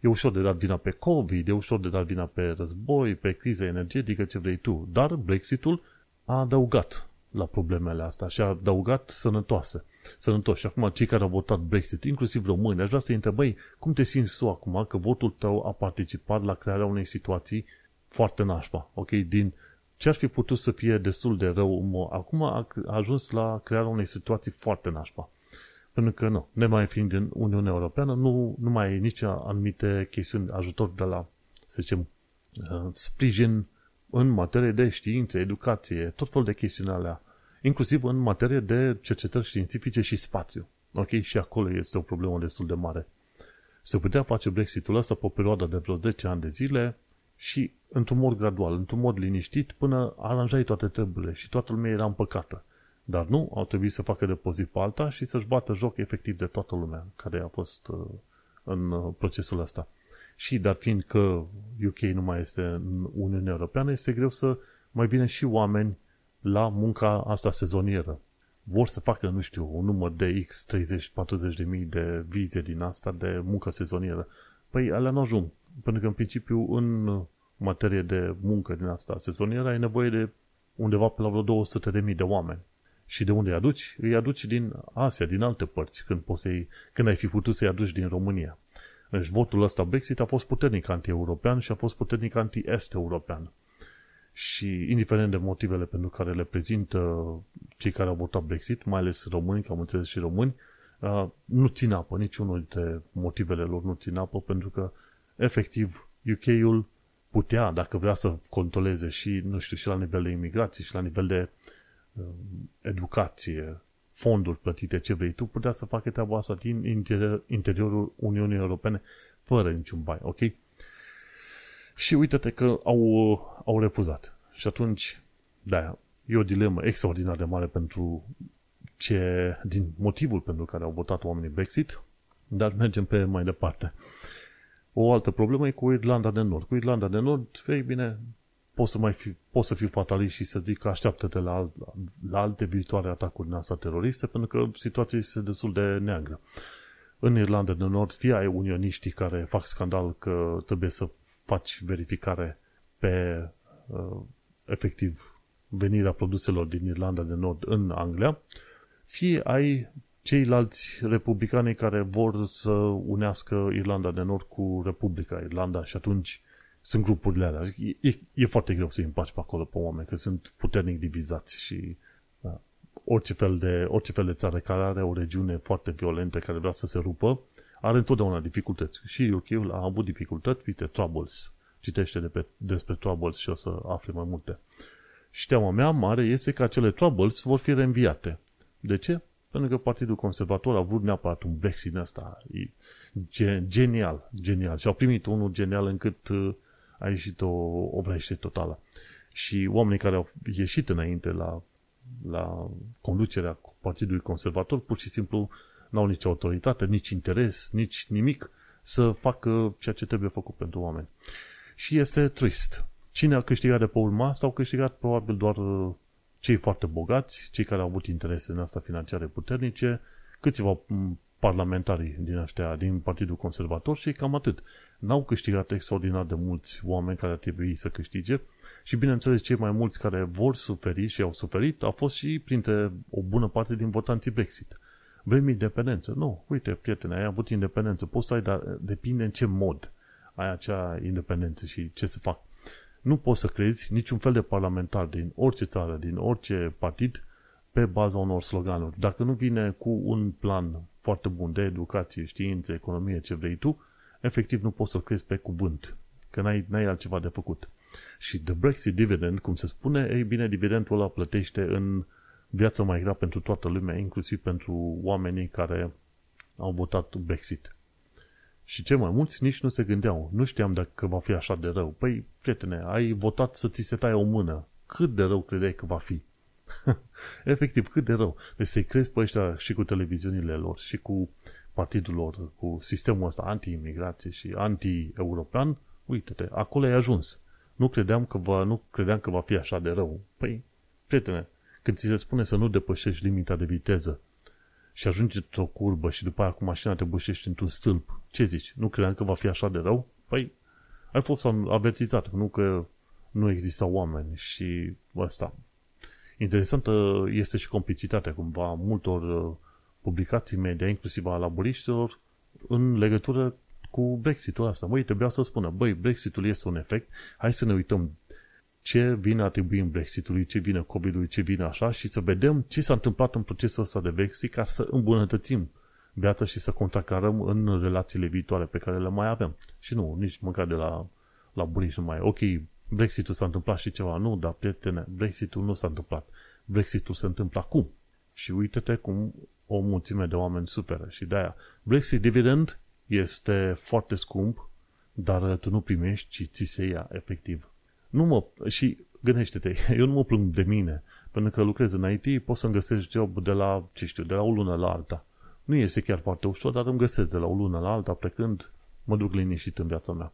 E 0.00 0.08
ușor 0.08 0.32
de 0.32 0.40
dat 0.40 0.56
vina 0.56 0.76
pe 0.76 0.90
COVID, 0.90 1.48
e 1.48 1.52
ușor 1.52 1.80
de 1.80 1.88
dat 1.88 2.06
vina 2.06 2.24
pe 2.24 2.54
război, 2.58 3.14
pe 3.14 3.32
criza 3.32 3.64
energetică, 3.64 4.24
ce 4.24 4.38
vrei 4.38 4.56
tu. 4.56 4.88
Dar 4.92 5.14
Brexitul 5.14 5.82
a 6.24 6.38
adăugat 6.38 7.08
la 7.30 7.44
problemele 7.44 8.02
astea 8.02 8.28
și 8.28 8.40
a 8.40 8.44
adăugat 8.44 9.10
sănătoase. 9.10 9.84
Sănătoși. 10.18 10.60
Și 10.60 10.66
acum 10.66 10.88
cei 10.88 11.06
care 11.06 11.22
au 11.22 11.28
votat 11.28 11.58
Brexit, 11.58 12.04
inclusiv 12.04 12.46
români, 12.46 12.80
aș 12.80 12.88
vrea 12.88 12.98
să-i 12.98 13.14
întrebăi 13.14 13.56
cum 13.78 13.92
te 13.92 14.02
simți 14.02 14.38
tu 14.38 14.48
acum 14.48 14.84
că 14.88 14.96
votul 14.96 15.34
tău 15.38 15.66
a 15.66 15.72
participat 15.72 16.42
la 16.44 16.54
crearea 16.54 16.86
unei 16.86 17.04
situații 17.04 17.64
foarte 18.08 18.42
nașpa. 18.42 18.90
Ok? 18.94 19.10
Din 19.10 19.54
ce 19.96 20.08
ar 20.08 20.14
fi 20.14 20.28
putut 20.28 20.58
să 20.58 20.70
fie 20.70 20.98
destul 20.98 21.36
de 21.36 21.46
rău, 21.46 22.10
acum 22.12 22.42
a 22.42 22.66
ajuns 22.86 23.30
la 23.30 23.60
crearea 23.64 23.88
unei 23.88 24.06
situații 24.06 24.52
foarte 24.52 24.90
nașpa. 24.90 25.30
Pentru 25.98 26.16
că 26.16 26.28
nu, 26.28 26.48
ne 26.52 26.66
mai 26.66 26.86
fiind 26.86 27.12
în 27.12 27.30
Uniunea 27.32 27.72
Europeană, 27.72 28.14
nu, 28.14 28.56
nu 28.60 28.70
mai 28.70 28.92
e 28.92 28.96
nici 28.96 29.22
anumite 29.22 30.08
chestiuni 30.10 30.50
ajutor 30.50 30.90
de 30.90 31.04
la, 31.04 31.26
să 31.66 31.76
zicem, 31.80 32.08
uh, 32.70 32.90
sprijin 32.92 33.66
în 34.10 34.28
materie 34.28 34.72
de 34.72 34.88
știință, 34.88 35.38
educație, 35.38 36.12
tot 36.16 36.28
felul 36.28 36.46
de 36.46 36.54
chestiuni 36.54 36.90
alea, 36.90 37.22
inclusiv 37.62 38.04
în 38.04 38.16
materie 38.16 38.60
de 38.60 38.96
cercetări 39.00 39.44
științifice 39.44 40.00
și 40.00 40.16
spațiu. 40.16 40.68
Ok? 40.92 41.10
Și 41.20 41.38
acolo 41.38 41.76
este 41.76 41.98
o 41.98 42.02
problemă 42.02 42.38
destul 42.38 42.66
de 42.66 42.74
mare. 42.74 43.06
Se 43.82 43.98
putea 43.98 44.22
face 44.22 44.50
Brexitul 44.50 44.96
ăsta 44.96 45.14
pe 45.14 45.26
o 45.26 45.28
perioadă 45.28 45.66
de 45.66 45.76
vreo 45.76 45.96
10 45.96 46.26
ani 46.26 46.40
de 46.40 46.48
zile 46.48 46.98
și 47.36 47.72
într-un 47.88 48.18
mod 48.18 48.36
gradual, 48.36 48.72
într-un 48.72 49.00
mod 49.00 49.18
liniștit, 49.18 49.72
până 49.72 50.14
aranjai 50.18 50.64
toate 50.64 50.88
treburile 50.88 51.32
și 51.32 51.48
toată 51.48 51.72
lumea 51.72 51.90
era 51.90 52.04
împăcată. 52.04 52.64
Dar 53.10 53.26
nu, 53.26 53.50
au 53.54 53.64
trebuit 53.64 53.92
să 53.92 54.02
facă 54.02 54.26
depozit 54.26 54.68
pe 54.68 54.78
alta 54.78 55.10
și 55.10 55.24
să-și 55.24 55.46
bată 55.46 55.74
joc 55.74 55.96
efectiv 55.96 56.36
de 56.36 56.46
toată 56.46 56.74
lumea 56.74 57.06
care 57.16 57.40
a 57.40 57.46
fost 57.46 57.88
uh, 57.88 58.06
în 58.62 58.90
uh, 58.90 59.14
procesul 59.18 59.60
ăsta. 59.60 59.88
Și 60.36 60.58
dar 60.58 60.74
fiind 60.74 61.02
că 61.02 61.44
UK 61.86 61.98
nu 61.98 62.22
mai 62.22 62.40
este 62.40 62.62
în 62.62 63.08
Uniunea 63.14 63.52
Europeană, 63.52 63.90
este 63.90 64.12
greu 64.12 64.28
să 64.28 64.58
mai 64.90 65.06
vină 65.06 65.24
și 65.24 65.44
oameni 65.44 65.96
la 66.40 66.68
munca 66.68 67.20
asta 67.26 67.50
sezonieră. 67.50 68.20
Vor 68.62 68.86
să 68.86 69.00
facă, 69.00 69.28
nu 69.28 69.40
știu, 69.40 69.68
un 69.72 69.84
număr 69.84 70.10
de 70.10 70.44
X, 70.46 70.66
30-40 71.52 71.56
de 71.56 71.64
mii 71.64 71.84
de 71.84 72.24
vize 72.28 72.60
din 72.60 72.80
asta 72.80 73.12
de 73.12 73.40
muncă 73.44 73.70
sezonieră. 73.70 74.26
Păi 74.70 74.92
alea 74.92 75.10
nu 75.10 75.20
ajung. 75.20 75.46
Pentru 75.82 76.02
că 76.02 76.08
în 76.08 76.14
principiu 76.14 76.74
în 76.74 77.20
materie 77.56 78.02
de 78.02 78.34
muncă 78.40 78.74
din 78.74 78.86
asta 78.86 79.18
sezonieră 79.18 79.68
ai 79.68 79.78
nevoie 79.78 80.10
de 80.10 80.28
undeva 80.74 81.08
pe 81.08 81.22
la 81.22 81.28
vreo 81.28 81.42
200 81.42 81.90
de 81.90 82.00
mii 82.00 82.14
de 82.14 82.22
oameni. 82.22 82.60
Și 83.10 83.24
de 83.24 83.32
unde 83.32 83.50
îi 83.50 83.56
aduci? 83.56 83.96
Îi 84.00 84.14
aduci 84.14 84.44
din 84.44 84.72
Asia, 84.92 85.26
din 85.26 85.42
alte 85.42 85.64
părți, 85.64 86.04
când, 86.04 86.20
poți 86.20 86.40
să 86.40 86.48
când 86.92 87.08
ai 87.08 87.16
fi 87.16 87.26
putut 87.26 87.54
să-i 87.54 87.68
aduci 87.68 87.92
din 87.92 88.08
România. 88.08 88.58
Deci 89.10 89.28
votul 89.28 89.62
ăsta 89.62 89.84
Brexit 89.84 90.20
a 90.20 90.24
fost 90.24 90.46
puternic 90.46 90.88
anti-european 90.88 91.58
și 91.58 91.72
a 91.72 91.74
fost 91.74 91.96
puternic 91.96 92.34
anti-est-european. 92.34 93.52
Și 94.32 94.90
indiferent 94.90 95.30
de 95.30 95.36
motivele 95.36 95.84
pentru 95.84 96.08
care 96.08 96.32
le 96.32 96.44
prezintă 96.44 97.24
cei 97.76 97.90
care 97.90 98.08
au 98.08 98.14
votat 98.14 98.42
Brexit, 98.42 98.84
mai 98.84 99.00
ales 99.00 99.28
români, 99.28 99.62
că 99.62 99.72
am 99.72 99.80
înțeles 99.80 100.06
și 100.06 100.18
români, 100.18 100.54
uh, 100.98 101.26
nu 101.44 101.66
țin 101.66 101.92
apă, 101.92 102.16
niciunul 102.16 102.56
dintre 102.56 103.02
motivele 103.12 103.62
lor 103.62 103.82
nu 103.82 103.94
țin 103.94 104.16
apă, 104.16 104.40
pentru 104.40 104.70
că 104.70 104.92
efectiv 105.36 106.08
UK-ul 106.32 106.84
putea, 107.30 107.70
dacă 107.70 107.98
vrea 107.98 108.14
să 108.14 108.36
controleze 108.50 109.08
și, 109.08 109.40
nu 109.44 109.58
știu, 109.58 109.76
și 109.76 109.86
la 109.86 109.96
nivel 109.96 110.22
de 110.22 110.30
imigrație 110.30 110.84
și 110.84 110.94
la 110.94 111.00
nivel 111.00 111.26
de 111.26 111.40
uh, 111.40 111.76
educație, 112.80 113.80
fonduri 114.10 114.58
plătite, 114.58 114.98
ce 114.98 115.14
vrei 115.14 115.32
tu, 115.32 115.46
putea 115.46 115.70
să 115.70 115.84
facă 115.84 116.10
treaba 116.10 116.36
asta 116.36 116.54
din 116.54 116.84
interior, 116.84 117.42
interiorul 117.46 118.12
Uniunii 118.16 118.56
Europene 118.56 119.02
fără 119.42 119.72
niciun 119.72 120.02
bai, 120.02 120.18
ok? 120.22 120.38
Și 121.94 122.14
uite-te 122.14 122.50
că 122.50 122.80
au, 122.84 123.62
au 123.64 123.80
refuzat. 123.80 124.38
Și 124.52 124.66
atunci, 124.66 125.20
da, 125.62 125.98
e 126.26 126.36
o 126.36 126.42
dilemă 126.42 126.84
extraordinar 126.84 127.36
de 127.36 127.44
mare 127.44 127.66
pentru 127.66 128.24
ce, 128.96 129.56
din 129.64 129.92
motivul 129.96 130.40
pentru 130.40 130.64
care 130.64 130.84
au 130.84 130.90
votat 130.90 131.24
oamenii 131.24 131.48
Brexit, 131.48 132.02
dar 132.48 132.72
mergem 132.72 133.04
pe 133.04 133.24
mai 133.24 133.44
departe. 133.44 133.92
O 134.92 135.12
altă 135.12 135.30
problemă 135.30 135.66
e 135.66 135.70
cu 135.70 135.92
Irlanda 135.92 136.30
de 136.30 136.40
Nord. 136.40 136.66
Cu 136.66 136.74
Irlanda 136.74 137.08
de 137.08 137.18
Nord, 137.18 137.64
ei 137.66 137.82
bine, 137.82 138.18
pot 138.78 138.88
să, 138.88 138.98
mai 138.98 139.12
fi, 139.12 139.34
pot 139.50 139.64
să 139.64 139.74
fiu 139.74 139.88
fatalist 139.88 140.34
și 140.34 140.44
să 140.44 140.58
zic 140.58 140.78
că 140.78 140.88
așteaptă-te 140.88 141.38
la, 141.38 141.70
la 142.30 142.40
alte 142.40 142.64
viitoare 142.64 143.08
atacuri 143.08 143.48
din 143.48 143.56
asta 143.56 143.76
teroriste, 143.76 144.26
pentru 144.26 144.48
că 144.48 144.78
situația 144.78 145.18
este 145.18 145.40
destul 145.40 145.72
de 145.72 145.80
neagră. 145.80 146.40
În 147.18 147.36
Irlanda 147.36 147.72
de 147.72 147.84
Nord, 147.84 148.12
fie 148.12 148.34
ai 148.34 148.46
unioniștii 148.46 149.10
care 149.10 149.46
fac 149.48 149.66
scandal 149.66 150.14
că 150.18 150.58
trebuie 150.66 150.90
să 150.90 151.08
faci 151.44 151.82
verificare 151.84 152.58
pe 152.98 153.44
uh, 153.86 154.20
efectiv 154.64 155.40
venirea 155.68 156.12
produselor 156.12 156.66
din 156.66 156.84
Irlanda 156.84 157.22
de 157.22 157.34
Nord 157.34 157.62
în 157.66 157.90
Anglia, 157.90 158.38
fie 159.04 159.40
ai 159.44 159.92
ceilalți 160.22 160.98
republicani 161.02 161.74
care 161.74 162.00
vor 162.00 162.46
să 162.46 162.72
unească 163.06 163.68
Irlanda 163.72 164.10
de 164.10 164.22
Nord 164.22 164.42
cu 164.42 164.82
Republica 164.84 165.40
Irlanda 165.44 165.84
și 165.84 165.96
atunci 165.96 166.42
sunt 166.80 167.04
grupurile 167.04 167.44
alea. 167.44 167.74
E, 167.76 168.08
e, 168.08 168.18
e 168.34 168.46
foarte 168.46 168.74
greu 168.74 168.90
să-i 168.90 169.04
împaci 169.04 169.32
pe 169.32 169.40
acolo 169.40 169.64
pe 169.64 169.78
oameni, 169.78 170.08
că 170.08 170.16
sunt 170.16 170.52
puternic 170.56 170.98
divizați 170.98 171.60
și 171.60 171.96
da, 172.40 172.60
orice, 173.04 173.32
fel 173.32 173.58
de, 173.58 173.84
orice 173.88 174.12
fel 174.12 174.26
de 174.26 174.32
țară 174.32 174.58
care 174.58 174.82
are 174.82 175.02
o 175.02 175.12
regiune 175.12 175.56
foarte 175.56 175.90
violentă 175.90 176.38
care 176.38 176.58
vrea 176.58 176.70
să 176.70 176.86
se 176.86 176.98
rupă, 176.98 177.40
are 177.80 177.96
întotdeauna 177.96 178.40
dificultăți. 178.40 179.00
Și 179.04 179.22
UK 179.22 179.46
a 179.70 179.82
avut 179.82 180.04
dificultăți, 180.04 180.64
uite, 180.66 180.84
Troubles. 180.84 181.52
Citește 181.80 182.20
de 182.20 182.26
pe, 182.26 182.46
despre 182.56 182.94
Troubles 182.94 183.36
și 183.36 183.50
o 183.50 183.54
să 183.54 183.78
afli 183.86 184.12
mai 184.12 184.24
multe. 184.28 184.58
Și 185.30 185.46
teama 185.46 185.70
mea 185.70 185.90
mare 185.90 186.24
este 186.24 186.52
că 186.52 186.62
acele 186.62 186.90
Troubles 186.90 187.40
vor 187.42 187.58
fi 187.58 187.72
reînviate. 187.74 188.38
De 188.80 188.96
ce? 188.96 189.20
Pentru 189.50 189.70
că 189.70 189.76
Partidul 189.76 190.14
Conservator 190.14 190.76
a 190.76 190.80
vrut 190.80 191.02
neapărat 191.02 191.42
un 191.42 191.58
Brexit 191.58 191.94
ăsta. 191.94 192.38
E 192.52 192.68
genial, 193.68 194.30
genial. 194.34 194.76
Și 194.76 194.86
au 194.86 194.94
primit 194.94 195.26
unul 195.26 195.50
genial 195.50 195.86
încât 195.86 196.28
uh, 196.28 196.54
a 196.98 197.08
ieșit 197.08 197.40
o 197.40 197.48
obrește 197.90 198.34
totală. 198.34 198.80
Și 199.32 199.68
oamenii 199.70 199.98
care 199.98 200.16
au 200.16 200.30
ieșit 200.52 200.88
înainte 200.88 201.30
la, 201.30 201.62
la 202.30 202.70
conducerea 203.00 203.58
Partidului 203.80 204.20
Conservator 204.20 204.80
pur 204.80 204.98
și 204.98 205.08
simplu 205.08 205.48
n-au 205.88 206.06
nici 206.06 206.24
autoritate, 206.24 206.84
nici 206.84 207.08
interes, 207.08 207.70
nici 207.72 208.06
nimic 208.08 208.50
să 208.82 209.10
facă 209.10 209.74
ceea 209.78 209.94
ce 209.94 210.06
trebuie 210.06 210.28
făcut 210.28 210.54
pentru 210.54 210.80
oameni. 210.80 211.08
Și 211.74 211.98
este 211.98 212.28
trist. 212.28 212.84
Cine 213.10 213.34
a 213.34 213.40
câștigat 213.40 213.78
de 213.78 213.86
pe 213.86 213.98
urma 213.98 214.28
asta? 214.28 214.46
Au 214.46 214.52
câștigat 214.52 214.96
probabil 214.96 215.36
doar 215.36 215.56
uh, 215.56 215.94
cei 216.38 216.56
foarte 216.56 216.86
bogați, 216.86 217.48
cei 217.52 217.64
care 217.64 217.80
au 217.80 217.86
avut 217.86 218.06
interese 218.06 218.52
în 218.52 218.58
asta 218.58 218.80
financiare 218.80 219.26
puternice, 219.26 220.00
câțiva 220.40 220.78
parlamentari 221.38 222.16
din 222.18 222.36
ăștia, 222.36 222.76
din 222.76 223.00
Partidul 223.00 223.36
Conservator 223.36 223.96
și 223.96 224.12
cam 224.12 224.34
atât. 224.34 224.62
N-au 224.98 225.24
câștigat 225.24 225.70
extraordinar 225.70 226.24
de 226.24 226.34
mulți 226.34 226.80
oameni 226.84 227.18
care 227.18 227.32
ar 227.32 227.38
trebui 227.38 227.74
să 227.74 227.88
câștige 227.88 228.40
și 228.82 228.96
bineînțeles 228.96 229.40
cei 229.40 229.56
mai 229.56 229.70
mulți 229.70 229.98
care 229.98 230.22
vor 230.22 230.54
suferi 230.54 231.06
și 231.06 231.22
au 231.22 231.32
suferit 231.32 231.82
au 231.82 231.90
fost 231.90 232.16
și 232.16 232.38
printre 232.38 232.92
o 233.10 233.22
bună 233.22 233.48
parte 233.48 233.76
din 233.76 233.90
votanții 233.90 234.30
Brexit. 234.30 234.78
Vrem 235.22 235.48
independență? 235.48 236.12
Nu. 236.16 236.44
Uite, 236.46 236.70
prietene, 236.70 237.14
ai 237.14 237.24
avut 237.24 237.48
independență. 237.48 238.06
Poți 238.06 238.26
să 238.26 238.34
ai, 238.34 238.42
dar 238.42 238.58
depinde 238.80 239.24
în 239.24 239.30
ce 239.30 239.46
mod 239.46 239.92
ai 240.34 240.50
acea 240.50 240.98
independență 241.02 241.66
și 241.66 241.92
ce 241.92 242.06
să 242.06 242.18
fac. 242.18 242.40
Nu 243.00 243.16
poți 243.16 243.40
să 243.40 243.46
crezi 243.46 243.92
niciun 243.92 244.18
fel 244.18 244.32
de 244.32 244.42
parlamentar 244.42 245.04
din 245.04 245.32
orice 245.34 245.64
țară, 245.64 245.96
din 245.96 246.16
orice 246.16 246.74
partid, 246.78 247.22
pe 247.72 247.84
baza 247.84 248.18
unor 248.18 248.42
sloganuri. 248.42 248.98
Dacă 248.98 249.22
nu 249.22 249.32
vine 249.32 249.74
cu 249.78 250.00
un 250.04 250.30
plan 250.30 250.82
foarte 250.98 251.28
bun 251.28 251.52
de 251.52 251.62
educație, 251.62 252.24
știință, 252.24 252.72
economie, 252.72 253.20
ce 253.20 253.34
vrei 253.34 253.56
tu, 253.56 253.80
efectiv 254.20 254.62
nu 254.62 254.70
poți 254.70 254.90
să-l 254.90 255.02
crezi 255.02 255.26
pe 255.26 255.36
cuvânt, 255.36 255.96
că 256.30 256.40
n-ai, 256.40 256.64
n-ai 256.68 256.84
altceva 256.84 257.20
de 257.20 257.28
făcut. 257.28 257.68
Și 258.18 258.40
the 258.40 258.54
Brexit 258.54 258.94
dividend, 258.94 259.38
cum 259.38 259.54
se 259.54 259.66
spune, 259.66 260.08
ei 260.12 260.24
bine, 260.24 260.48
dividendul 260.48 260.96
ăla 260.96 261.08
plătește 261.08 261.62
în 261.62 262.04
viața 262.50 262.82
mai 262.82 263.00
grea 263.00 263.12
pentru 263.12 263.40
toată 263.40 263.68
lumea, 263.68 263.96
inclusiv 263.96 264.38
pentru 264.38 264.98
oamenii 265.02 265.48
care 265.48 265.90
au 266.56 266.72
votat 266.72 267.16
Brexit. 267.16 267.76
Și 268.64 268.82
cei 268.82 268.96
mai 268.96 269.10
mulți 269.10 269.42
nici 269.42 269.62
nu 269.62 269.68
se 269.68 269.84
gândeau. 269.84 270.30
Nu 270.32 270.44
știam 270.44 270.72
dacă 270.72 271.06
va 271.06 271.18
fi 271.18 271.32
așa 271.32 271.56
de 271.56 271.68
rău. 271.68 271.94
Păi, 271.98 272.24
prietene, 272.40 272.78
ai 272.82 273.12
votat 273.12 273.54
să 273.54 273.68
ți 273.68 273.82
se 273.82 273.96
taie 273.96 274.12
o 274.12 274.22
mână. 274.22 274.66
Cât 274.86 275.14
de 275.14 275.22
rău 275.22 275.42
credeai 275.42 275.74
că 275.74 275.86
va 275.86 275.98
fi? 275.98 276.20
Efectiv, 277.44 277.88
cât 277.88 278.04
de 278.04 278.12
rău. 278.12 278.36
Deci 278.56 278.66
să-i 278.66 278.84
crezi 278.84 279.10
pe 279.10 279.20
ăștia 279.20 279.56
și 279.56 279.74
cu 279.74 279.84
televiziunile 279.84 280.54
lor 280.54 280.78
și 280.78 280.96
cu 280.96 281.30
partidul 281.78 282.14
lor, 282.14 282.50
cu 282.56 282.78
sistemul 282.80 283.26
ăsta 283.26 283.42
anti-imigrație 283.42 284.30
și 284.30 284.52
anti-european, 284.56 285.76
uite-te, 286.04 286.48
acolo 286.50 286.86
ai 286.86 286.92
ajuns. 286.92 287.42
Nu 287.74 287.88
credeam 287.88 288.24
că 288.24 288.38
va, 288.38 288.62
nu 288.62 288.82
credeam 288.90 289.18
că 289.18 289.30
va 289.30 289.40
fi 289.40 289.54
așa 289.54 289.78
de 289.78 289.90
rău. 289.90 290.20
Păi, 290.36 290.64
prietene, 291.06 291.46
când 291.82 291.96
ți 291.96 292.06
se 292.06 292.16
spune 292.16 292.42
să 292.44 292.56
nu 292.56 292.68
depășești 292.68 293.24
limita 293.24 293.56
de 293.56 293.64
viteză 293.64 294.20
și 294.92 295.08
ajungi 295.08 295.36
într-o 295.36 295.64
curbă 295.64 296.10
și 296.10 296.24
după 296.24 296.42
aia 296.42 296.50
cu 296.50 296.64
mașina 296.64 296.94
te 296.94 297.04
bușești 297.04 297.48
într-un 297.48 297.68
stâlp, 297.68 298.20
ce 298.30 298.44
zici? 298.44 298.72
Nu 298.76 298.88
credeam 298.88 299.14
că 299.14 299.24
va 299.24 299.34
fi 299.34 299.46
așa 299.46 299.68
de 299.68 299.78
rău? 299.78 300.06
Păi, 300.28 300.52
ai 301.12 301.22
fost 301.22 301.44
avertizat, 301.68 302.30
nu 302.30 302.48
că 302.48 302.86
nu 303.30 303.50
existau 303.50 303.92
oameni 303.92 304.30
și 304.34 304.92
ăsta. 305.16 305.54
Interesantă 306.38 307.24
este 307.30 307.56
și 307.56 307.68
complicitatea 307.68 308.34
cumva 308.34 308.72
multor 308.74 309.22
uh, 309.22 309.56
publicații 310.00 310.56
media, 310.56 310.88
inclusiv 310.88 311.26
a 311.26 311.36
laboriștilor, 311.36 312.18
în 312.68 312.98
legătură 312.98 313.54
cu 313.90 314.16
Brexitul 314.16 314.66
ăsta. 314.66 314.86
Băi, 314.86 315.04
trebuia 315.04 315.28
să 315.28 315.42
spună, 315.42 315.70
băi, 315.70 315.94
Brexitul 315.94 316.46
este 316.46 316.68
un 316.68 316.76
efect, 316.76 317.08
hai 317.36 317.52
să 317.52 317.64
ne 317.64 317.72
uităm 317.72 318.10
ce 318.82 319.14
vine 319.14 319.42
a 319.42 319.48
trebui 319.48 319.78
în 319.78 319.90
Brexitului, 319.90 320.46
ce 320.46 320.58
vine 320.58 320.80
COVID-ului, 320.80 321.28
ce 321.28 321.40
vine 321.40 321.64
așa 321.64 321.90
și 321.90 322.08
să 322.08 322.20
vedem 322.20 322.64
ce 322.68 322.80
s-a 322.80 322.92
întâmplat 322.92 323.34
în 323.34 323.42
procesul 323.42 323.82
ăsta 323.82 324.00
de 324.00 324.10
Brexit 324.10 324.52
ca 324.52 324.64
să 324.64 324.88
îmbunătățim 324.90 325.70
viața 326.12 326.44
și 326.44 326.58
să 326.58 326.70
contracarăm 326.70 327.42
în 327.42 327.80
relațiile 327.80 328.26
viitoare 328.26 328.64
pe 328.64 328.78
care 328.78 328.98
le 328.98 329.08
mai 329.08 329.28
avem. 329.28 329.56
Și 329.78 329.94
nu, 329.94 330.16
nici 330.18 330.38
măcar 330.38 330.66
de 330.66 330.74
la, 330.74 331.06
la 331.52 331.64
bunici 331.64 331.96
nu 331.96 332.04
mai. 332.04 332.18
Ok, 332.20 332.38
Brexitul 332.88 333.34
s-a 333.34 333.44
întâmplat 333.44 333.78
și 333.78 333.90
ceva. 333.90 334.16
Nu, 334.16 334.36
dar 334.36 334.52
prietene, 334.52 335.04
Brexitul 335.08 335.64
nu 335.64 335.74
s-a 335.74 335.86
întâmplat. 335.86 336.28
Brexitul 336.64 337.14
se 337.14 337.26
întâmplă 337.26 337.60
acum. 337.60 337.90
Și 338.32 338.50
uite-te 338.50 338.94
cum 338.94 339.34
o 339.68 339.78
mulțime 339.78 340.26
de 340.26 340.34
oameni 340.34 340.68
suferă. 340.68 341.06
Și 341.08 341.24
de-aia, 341.24 341.54
Brexit 341.82 342.20
dividend 342.20 342.78
este 343.06 343.72
foarte 343.76 344.14
scump, 344.14 344.68
dar 345.12 345.56
tu 345.56 345.70
nu 345.70 345.80
primești, 345.80 346.28
ci 346.28 346.50
ți 346.50 346.64
se 346.64 346.84
ia 346.84 347.08
efectiv. 347.12 347.70
Nu 348.10 348.24
mă, 348.24 348.44
și 348.66 348.98
gândește-te, 349.20 349.74
eu 349.98 350.06
nu 350.06 350.12
mă 350.12 350.24
plâng 350.24 350.54
de 350.54 350.62
mine, 350.62 351.02
pentru 351.30 351.50
că 351.50 351.62
lucrez 351.62 351.92
în 351.92 352.10
IT, 352.10 352.44
pot 352.44 352.56
să-mi 352.56 352.72
găsesc 352.72 353.10
job 353.10 353.42
de 353.42 353.50
la, 353.50 353.88
ce 353.92 354.06
știu, 354.06 354.24
de 354.24 354.34
la 354.34 354.42
o 354.42 354.52
lună 354.52 354.74
la 354.74 354.92
alta. 354.92 355.24
Nu 355.64 355.74
este 355.74 356.00
chiar 356.00 356.18
foarte 356.18 356.46
ușor, 356.46 356.72
dar 356.72 356.86
îmi 356.86 356.98
găsesc 356.98 357.30
de 357.30 357.36
la 357.36 357.46
o 357.46 357.54
lună 357.54 357.78
la 357.78 357.92
alta, 357.92 358.12
plecând, 358.12 358.72
mă 359.04 359.16
duc 359.16 359.32
liniștit 359.32 359.78
în 359.78 359.86
viața 359.86 360.12
mea. 360.12 360.32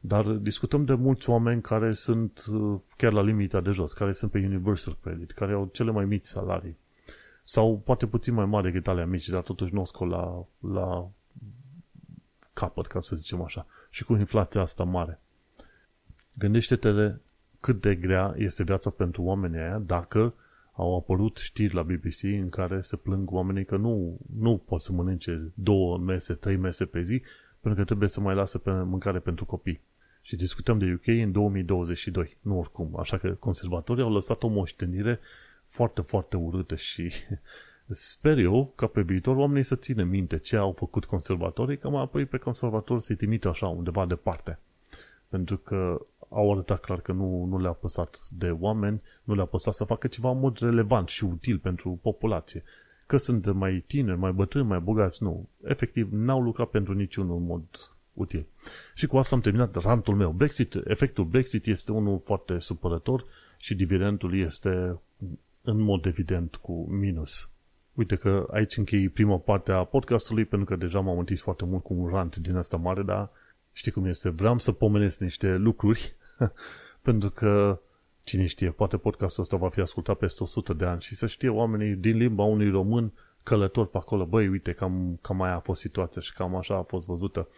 Dar 0.00 0.24
discutăm 0.24 0.84
de 0.84 0.94
mulți 0.94 1.30
oameni 1.30 1.62
care 1.62 1.92
sunt 1.92 2.44
uh, 2.52 2.78
chiar 2.96 3.12
la 3.12 3.22
limita 3.22 3.60
de 3.60 3.70
jos, 3.70 3.92
care 3.92 4.12
sunt 4.12 4.30
pe 4.30 4.38
Universal 4.38 4.96
Credit, 5.02 5.30
care 5.30 5.52
au 5.52 5.68
cele 5.72 5.90
mai 5.90 6.04
mici 6.04 6.24
salarii. 6.24 6.76
Sau 7.50 7.82
poate 7.84 8.06
puțin 8.06 8.34
mai 8.34 8.44
mari 8.44 8.64
decât 8.64 8.88
alea 8.88 9.06
mici, 9.06 9.28
dar 9.28 9.42
totuși 9.42 9.74
nu 9.74 9.84
scot 9.84 10.08
la, 10.08 10.46
la 10.72 11.10
capăt, 12.52 12.86
ca 12.86 13.00
să 13.00 13.16
zicem 13.16 13.42
așa. 13.42 13.66
Și 13.90 14.04
cu 14.04 14.14
inflația 14.14 14.60
asta 14.60 14.84
mare. 14.84 15.20
Gândește-te 16.38 17.14
cât 17.60 17.80
de 17.80 17.94
grea 17.94 18.34
este 18.36 18.62
viața 18.62 18.90
pentru 18.90 19.22
oamenii 19.22 19.58
aia 19.58 19.78
dacă 19.78 20.34
au 20.72 20.96
apărut 20.96 21.36
știri 21.36 21.74
la 21.74 21.82
BBC 21.82 22.22
în 22.22 22.48
care 22.48 22.80
se 22.80 22.96
plâng 22.96 23.30
oamenii 23.30 23.64
că 23.64 23.76
nu, 23.76 24.18
nu 24.38 24.56
pot 24.56 24.82
să 24.82 24.92
mănânce 24.92 25.52
două 25.54 25.98
mese, 25.98 26.34
trei 26.34 26.56
mese 26.56 26.84
pe 26.84 27.02
zi, 27.02 27.22
pentru 27.60 27.80
că 27.80 27.86
trebuie 27.86 28.08
să 28.08 28.20
mai 28.20 28.34
lasă 28.34 28.58
pe 28.58 28.70
mâncare 28.70 29.18
pentru 29.18 29.44
copii. 29.44 29.80
Și 30.22 30.36
discutăm 30.36 30.78
de 30.78 30.92
UK 30.92 31.06
în 31.06 31.32
2022, 31.32 32.36
nu 32.40 32.58
oricum. 32.58 32.96
Așa 32.98 33.18
că 33.18 33.30
conservatorii 33.30 34.02
au 34.02 34.12
lăsat 34.12 34.42
o 34.42 34.48
moștenire 34.48 35.20
foarte, 35.68 36.00
foarte 36.00 36.36
urâtă 36.36 36.76
și 36.76 37.12
sper 37.88 38.38
eu 38.38 38.72
ca 38.74 38.86
pe 38.86 39.00
viitor 39.00 39.36
oamenii 39.36 39.62
să 39.62 39.76
țină 39.76 40.02
minte 40.02 40.38
ce 40.38 40.56
au 40.56 40.72
făcut 40.72 41.04
conservatorii, 41.04 41.78
că 41.78 41.88
mai 41.88 42.02
apoi 42.02 42.24
pe 42.24 42.36
conservatori 42.36 43.02
să-i 43.02 43.16
trimită 43.16 43.48
așa 43.48 43.66
undeva 43.66 44.06
departe. 44.06 44.58
Pentru 45.28 45.56
că 45.56 46.00
au 46.28 46.52
arătat 46.52 46.80
clar 46.80 47.00
că 47.00 47.12
nu, 47.12 47.44
nu 47.44 47.58
le-a 47.58 47.72
păsat 47.72 48.18
de 48.38 48.50
oameni, 48.50 49.02
nu 49.24 49.34
le-a 49.34 49.44
păsat 49.44 49.74
să 49.74 49.84
facă 49.84 50.06
ceva 50.06 50.30
în 50.30 50.38
mod 50.38 50.58
relevant 50.58 51.08
și 51.08 51.24
util 51.24 51.58
pentru 51.58 51.98
populație. 52.02 52.62
Că 53.06 53.16
sunt 53.16 53.52
mai 53.52 53.84
tineri, 53.86 54.18
mai 54.18 54.32
bătrâni, 54.32 54.66
mai 54.66 54.78
bogați, 54.78 55.22
nu. 55.22 55.48
Efectiv, 55.64 56.08
n-au 56.12 56.42
lucrat 56.42 56.68
pentru 56.68 56.92
niciunul 56.92 57.36
în 57.36 57.44
mod 57.44 57.64
util. 58.12 58.46
Și 58.94 59.06
cu 59.06 59.16
asta 59.16 59.34
am 59.34 59.40
terminat 59.40 59.74
rantul 59.74 60.14
meu. 60.14 60.30
Brexit, 60.30 60.74
efectul 60.84 61.24
Brexit 61.24 61.66
este 61.66 61.92
unul 61.92 62.20
foarte 62.24 62.58
supărător 62.58 63.24
și 63.56 63.74
dividendul 63.74 64.38
este 64.38 64.98
în 65.62 65.80
mod 65.80 66.06
evident 66.06 66.56
cu 66.56 66.90
minus. 66.90 67.50
Uite 67.94 68.16
că 68.16 68.48
aici 68.50 68.76
închei 68.76 69.08
prima 69.08 69.38
parte 69.38 69.72
a 69.72 69.84
podcastului 69.84 70.44
pentru 70.44 70.68
că 70.68 70.76
deja 70.76 71.00
m-am 71.00 71.18
întins 71.18 71.40
foarte 71.40 71.64
mult 71.64 71.82
cu 71.82 71.94
un 71.94 72.08
rant 72.08 72.36
din 72.36 72.56
asta 72.56 72.76
mare, 72.76 73.02
dar 73.02 73.30
știi 73.72 73.92
cum 73.92 74.04
este, 74.04 74.28
vreau 74.28 74.58
să 74.58 74.72
pomenesc 74.72 75.20
niște 75.20 75.56
lucruri 75.56 76.16
pentru 77.02 77.30
că 77.30 77.80
cine 78.22 78.46
știe, 78.46 78.70
poate 78.70 78.96
podcastul 78.96 79.42
ăsta 79.42 79.56
va 79.56 79.68
fi 79.68 79.80
ascultat 79.80 80.16
peste 80.16 80.42
100 80.42 80.72
de 80.72 80.84
ani 80.84 81.00
și 81.00 81.14
să 81.14 81.26
știe 81.26 81.48
oamenii 81.48 81.94
din 81.94 82.16
limba 82.16 82.42
unui 82.42 82.70
român 82.70 83.12
călător 83.42 83.86
pe 83.86 83.96
acolo, 83.96 84.24
băi, 84.24 84.48
uite, 84.48 84.72
cam, 84.72 85.18
cam 85.22 85.42
aia 85.42 85.54
a 85.54 85.60
fost 85.60 85.80
situația 85.80 86.20
și 86.20 86.32
cam 86.32 86.56
așa 86.56 86.76
a 86.76 86.82
fost 86.82 87.06
văzută. 87.06 87.48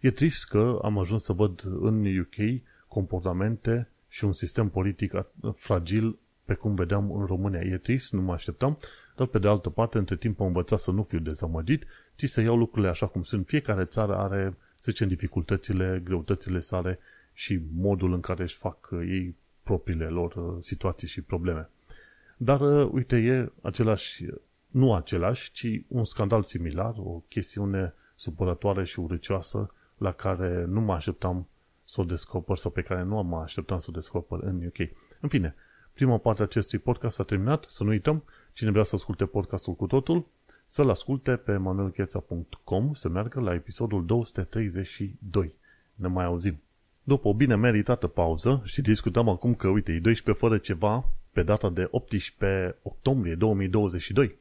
E 0.00 0.10
trist 0.10 0.48
că 0.48 0.78
am 0.82 0.98
ajuns 0.98 1.24
să 1.24 1.32
văd 1.32 1.62
în 1.80 2.18
UK 2.18 2.62
comportamente 2.88 3.88
și 4.08 4.24
un 4.24 4.32
sistem 4.32 4.68
politic 4.68 5.12
fragil 5.54 6.18
pe 6.50 6.56
cum 6.56 6.74
vedeam 6.74 7.12
în 7.12 7.26
România. 7.26 7.60
E 7.60 7.76
trist, 7.76 8.12
nu 8.12 8.20
mă 8.20 8.32
așteptam, 8.32 8.76
dar 9.16 9.26
pe 9.26 9.38
de 9.38 9.48
altă 9.48 9.70
parte, 9.70 9.98
între 9.98 10.16
timp 10.16 10.40
am 10.40 10.46
învățat 10.46 10.78
să 10.78 10.90
nu 10.90 11.02
fiu 11.02 11.18
dezamăgit, 11.18 11.84
ci 12.16 12.28
să 12.28 12.40
iau 12.40 12.56
lucrurile 12.56 12.90
așa 12.90 13.06
cum 13.06 13.22
sunt. 13.22 13.46
Fiecare 13.46 13.84
țară 13.84 14.16
are, 14.16 14.54
să 14.74 14.90
zicem, 14.90 15.08
dificultățile, 15.08 16.00
greutățile 16.04 16.60
sale 16.60 16.98
și 17.32 17.60
modul 17.74 18.12
în 18.12 18.20
care 18.20 18.42
își 18.42 18.56
fac 18.56 18.88
uh, 18.90 19.00
ei 19.00 19.36
propriile 19.62 20.04
lor 20.04 20.34
uh, 20.34 20.56
situații 20.58 21.08
și 21.08 21.22
probleme. 21.22 21.68
Dar, 22.36 22.60
uh, 22.60 22.90
uite, 22.92 23.16
e 23.16 23.52
același, 23.62 24.24
nu 24.66 24.94
același, 24.94 25.52
ci 25.52 25.80
un 25.88 26.04
scandal 26.04 26.42
similar, 26.42 26.94
o 26.96 27.22
chestiune 27.28 27.94
supărătoare 28.14 28.84
și 28.84 29.00
urâcioasă 29.00 29.74
la 29.96 30.12
care 30.12 30.64
nu 30.68 30.80
mă 30.80 30.92
așteptam 30.92 31.46
să 31.84 32.00
o 32.00 32.04
descoper 32.04 32.56
sau 32.56 32.70
pe 32.70 32.82
care 32.82 33.02
nu 33.02 33.22
mă 33.22 33.38
așteptam 33.38 33.78
să 33.78 33.86
o 33.90 33.92
descoper 33.92 34.38
în 34.42 34.66
UK. 34.66 34.78
În 35.20 35.28
fine, 35.28 35.54
prima 36.00 36.18
parte 36.18 36.40
a 36.40 36.44
acestui 36.44 36.78
podcast 36.78 37.20
a 37.20 37.22
terminat, 37.22 37.64
să 37.68 37.84
nu 37.84 37.90
uităm, 37.90 38.24
cine 38.52 38.70
vrea 38.70 38.82
să 38.82 38.94
asculte 38.94 39.26
podcastul 39.26 39.74
cu 39.74 39.86
totul, 39.86 40.26
să-l 40.66 40.90
asculte 40.90 41.36
pe 41.36 41.56
manuelcheța.com, 41.56 42.92
să 42.92 43.08
meargă 43.08 43.40
la 43.40 43.54
episodul 43.54 44.06
232. 44.06 45.54
Ne 45.94 46.08
mai 46.08 46.24
auzim! 46.24 46.60
După 47.02 47.28
o 47.28 47.34
bine 47.34 47.56
meritată 47.56 48.06
pauză, 48.06 48.62
și 48.64 48.82
discutăm 48.82 49.28
acum 49.28 49.54
că, 49.54 49.68
uite, 49.68 49.92
e 49.92 50.00
12 50.00 50.44
fără 50.44 50.58
ceva 50.58 51.10
pe 51.32 51.42
data 51.42 51.70
de 51.70 51.88
18 51.90 52.76
octombrie 52.82 53.34
2022. 53.34 54.34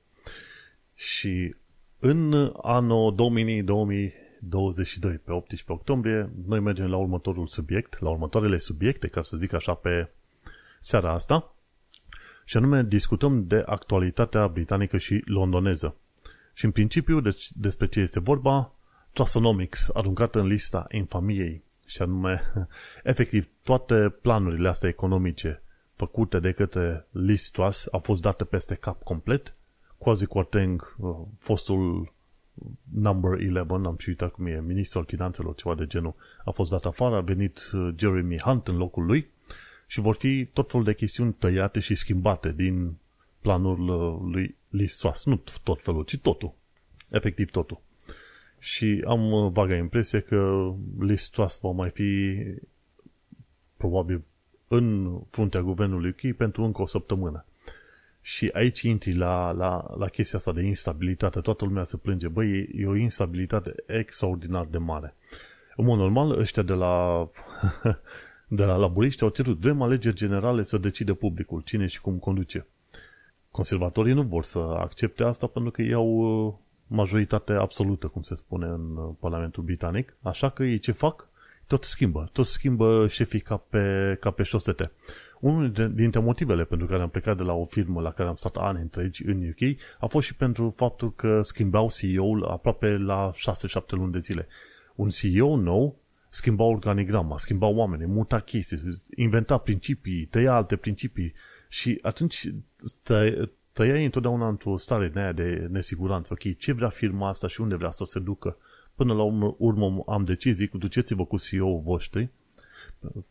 Și 0.95 1.55
în 1.99 2.51
anul 2.61 3.15
2022, 3.15 5.13
pe 5.13 5.31
18 5.31 5.71
octombrie, 5.71 6.29
noi 6.45 6.59
mergem 6.59 6.89
la 6.89 6.97
următorul 6.97 7.47
subiect, 7.47 8.01
la 8.01 8.09
următoarele 8.09 8.57
subiecte, 8.57 9.07
ca 9.07 9.21
să 9.21 9.37
zic 9.37 9.53
așa, 9.53 9.73
pe 9.73 10.09
seara 10.79 11.11
asta, 11.11 11.53
și 12.45 12.57
anume 12.57 12.83
discutăm 12.83 13.47
de 13.47 13.63
actualitatea 13.65 14.47
britanică 14.47 14.97
și 14.97 15.21
londoneză. 15.25 15.95
Și 16.53 16.65
în 16.65 16.71
principiu, 16.71 17.19
deci, 17.19 17.51
despre 17.55 17.87
ce 17.87 17.99
este 17.99 18.19
vorba, 18.19 18.73
Trustonomics, 19.13 19.89
aruncată 19.93 20.39
în 20.39 20.47
lista 20.47 20.85
infamiei 20.91 21.63
și 21.85 22.01
anume, 22.01 22.41
efectiv, 23.03 23.49
toate 23.63 24.15
planurile 24.21 24.69
astea 24.69 24.89
economice 24.89 25.61
făcute 25.95 26.39
de 26.39 26.51
către 26.51 27.07
Liz 27.11 27.49
Truss 27.49 27.87
au 27.91 27.99
fost 27.99 28.21
date 28.21 28.43
peste 28.43 28.75
cap 28.75 29.03
complet. 29.03 29.53
Quasi 29.97 30.25
Kwarteng, 30.25 30.95
uh, 30.97 31.15
fostul 31.37 32.13
number 32.93 33.31
11, 33.31 33.87
am 33.87 33.95
și 33.97 34.09
uitat 34.09 34.31
cum 34.31 34.45
e, 34.45 34.61
ministrul 34.61 35.05
finanțelor, 35.05 35.55
ceva 35.55 35.75
de 35.75 35.85
genul, 35.87 36.15
a 36.45 36.51
fost 36.51 36.71
dat 36.71 36.85
afară, 36.85 37.15
a 37.15 37.21
venit 37.21 37.71
uh, 37.73 37.93
Jeremy 37.95 38.39
Hunt 38.41 38.67
în 38.67 38.77
locul 38.77 39.05
lui 39.05 39.29
și 39.89 39.99
vor 39.99 40.15
fi 40.15 40.45
tot 40.53 40.71
felul 40.71 40.85
de 40.85 40.93
chestiuni 40.93 41.33
tăiate 41.33 41.79
și 41.79 41.95
schimbate 41.95 42.51
din 42.51 42.95
planul 43.41 43.89
uh, 43.89 44.31
lui 44.33 44.55
Liz 44.69 44.93
Truss. 44.93 45.25
Nu 45.25 45.41
tot 45.63 45.81
felul, 45.81 46.03
ci 46.03 46.17
totul. 46.17 46.53
Efectiv 47.09 47.51
totul 47.51 47.81
și 48.59 49.03
am 49.07 49.31
uh, 49.31 49.51
vaga 49.51 49.75
impresie 49.75 50.19
că 50.19 50.71
Liz 50.99 51.29
Truss 51.29 51.59
va 51.61 51.69
mai 51.69 51.89
fi 51.89 52.37
probabil 53.77 54.21
în 54.67 55.17
fruntea 55.29 55.61
guvernului 55.61 56.09
UK 56.09 56.35
pentru 56.35 56.63
încă 56.63 56.81
o 56.81 56.85
săptămână. 56.85 57.45
Și 58.21 58.49
aici 58.53 58.81
intri 58.81 59.13
la, 59.15 59.51
la, 59.51 59.93
la 59.97 60.07
chestia 60.07 60.37
asta 60.37 60.51
de 60.51 60.61
instabilitate. 60.61 61.39
Toată 61.39 61.65
lumea 61.65 61.83
se 61.83 61.97
plânge. 61.97 62.27
Băi, 62.27 62.69
e 62.75 62.85
o 62.85 62.95
instabilitate 62.95 63.73
extraordinar 63.85 64.65
de 64.65 64.77
mare. 64.77 65.15
În 65.75 65.85
mod 65.85 65.97
normal, 65.97 66.39
ăștia 66.39 66.63
de 66.63 66.73
la, 66.73 67.27
de 68.49 68.63
la 68.63 68.75
laburiști 68.75 69.23
au 69.23 69.29
cerut. 69.29 69.59
Vrem 69.59 69.81
alegeri 69.81 70.15
generale 70.15 70.63
să 70.63 70.77
decide 70.77 71.13
publicul 71.13 71.61
cine 71.61 71.85
și 71.85 72.01
cum 72.01 72.17
conduce. 72.17 72.67
Conservatorii 73.51 74.13
nu 74.13 74.21
vor 74.21 74.43
să 74.43 74.59
accepte 74.59 75.23
asta 75.23 75.47
pentru 75.47 75.71
că 75.71 75.81
ei 75.81 75.93
au 75.93 76.07
uh, 76.07 76.53
majoritate 76.87 77.53
absolută, 77.53 78.07
cum 78.07 78.21
se 78.21 78.35
spune 78.35 78.65
în 78.65 78.95
uh, 78.95 79.09
Parlamentul 79.19 79.63
Britanic. 79.63 80.17
Așa 80.21 80.49
că 80.49 80.63
ei 80.63 80.79
ce 80.79 80.91
fac? 80.91 81.27
Tot 81.67 81.83
schimbă. 81.83 82.29
Tot 82.33 82.45
schimbă 82.45 83.07
șefii 83.07 83.39
ca 83.39 83.57
pe, 83.57 84.17
ca 84.19 84.31
pe 84.31 84.43
șosete. 84.43 84.91
Unul 85.39 85.71
dintre 85.93 86.19
motivele 86.19 86.63
pentru 86.63 86.87
care 86.87 87.01
am 87.01 87.09
plecat 87.09 87.37
de 87.37 87.43
la 87.43 87.53
o 87.53 87.65
firmă 87.65 88.01
la 88.01 88.11
care 88.11 88.29
am 88.29 88.35
stat 88.35 88.55
ani 88.55 88.81
întregi 88.81 89.25
în 89.25 89.49
UK 89.49 89.77
a 89.99 90.05
fost 90.05 90.27
și 90.27 90.35
pentru 90.35 90.73
faptul 90.75 91.13
că 91.13 91.41
schimbau 91.41 91.89
CEO-ul 91.89 92.45
aproape 92.45 92.97
la 92.97 93.31
6-7 93.31 93.89
luni 93.89 94.11
de 94.11 94.19
zile. 94.19 94.47
Un 94.95 95.09
CEO 95.09 95.55
nou 95.55 95.98
schimba 96.29 96.63
organigrama, 96.63 97.37
schimba 97.37 97.67
oameni, 97.67 98.05
muta 98.05 98.39
chestii, 98.39 99.01
inventa 99.15 99.57
principii, 99.57 100.25
tăia 100.25 100.53
alte 100.53 100.75
principii 100.75 101.33
și 101.69 101.99
atunci 102.01 102.49
tăiai 103.71 104.05
întotdeauna 104.05 104.47
într-o 104.47 104.77
stare 104.77 105.07
de, 105.07 105.31
de 105.31 105.67
nesiguranță. 105.71 106.33
Ok, 106.33 106.57
ce 106.57 106.71
vrea 106.71 106.89
firma 106.89 107.27
asta 107.27 107.47
și 107.47 107.61
unde 107.61 107.75
vrea 107.75 107.91
să 107.91 108.03
se 108.03 108.19
ducă? 108.19 108.57
Până 108.95 109.13
la 109.13 109.23
urmă 109.57 110.03
am 110.07 110.23
decizii, 110.23 110.67
cu 110.67 110.77
duceți-vă 110.77 111.25
cu 111.25 111.37
CEO-ul 111.37 111.81
voștri, 111.81 112.29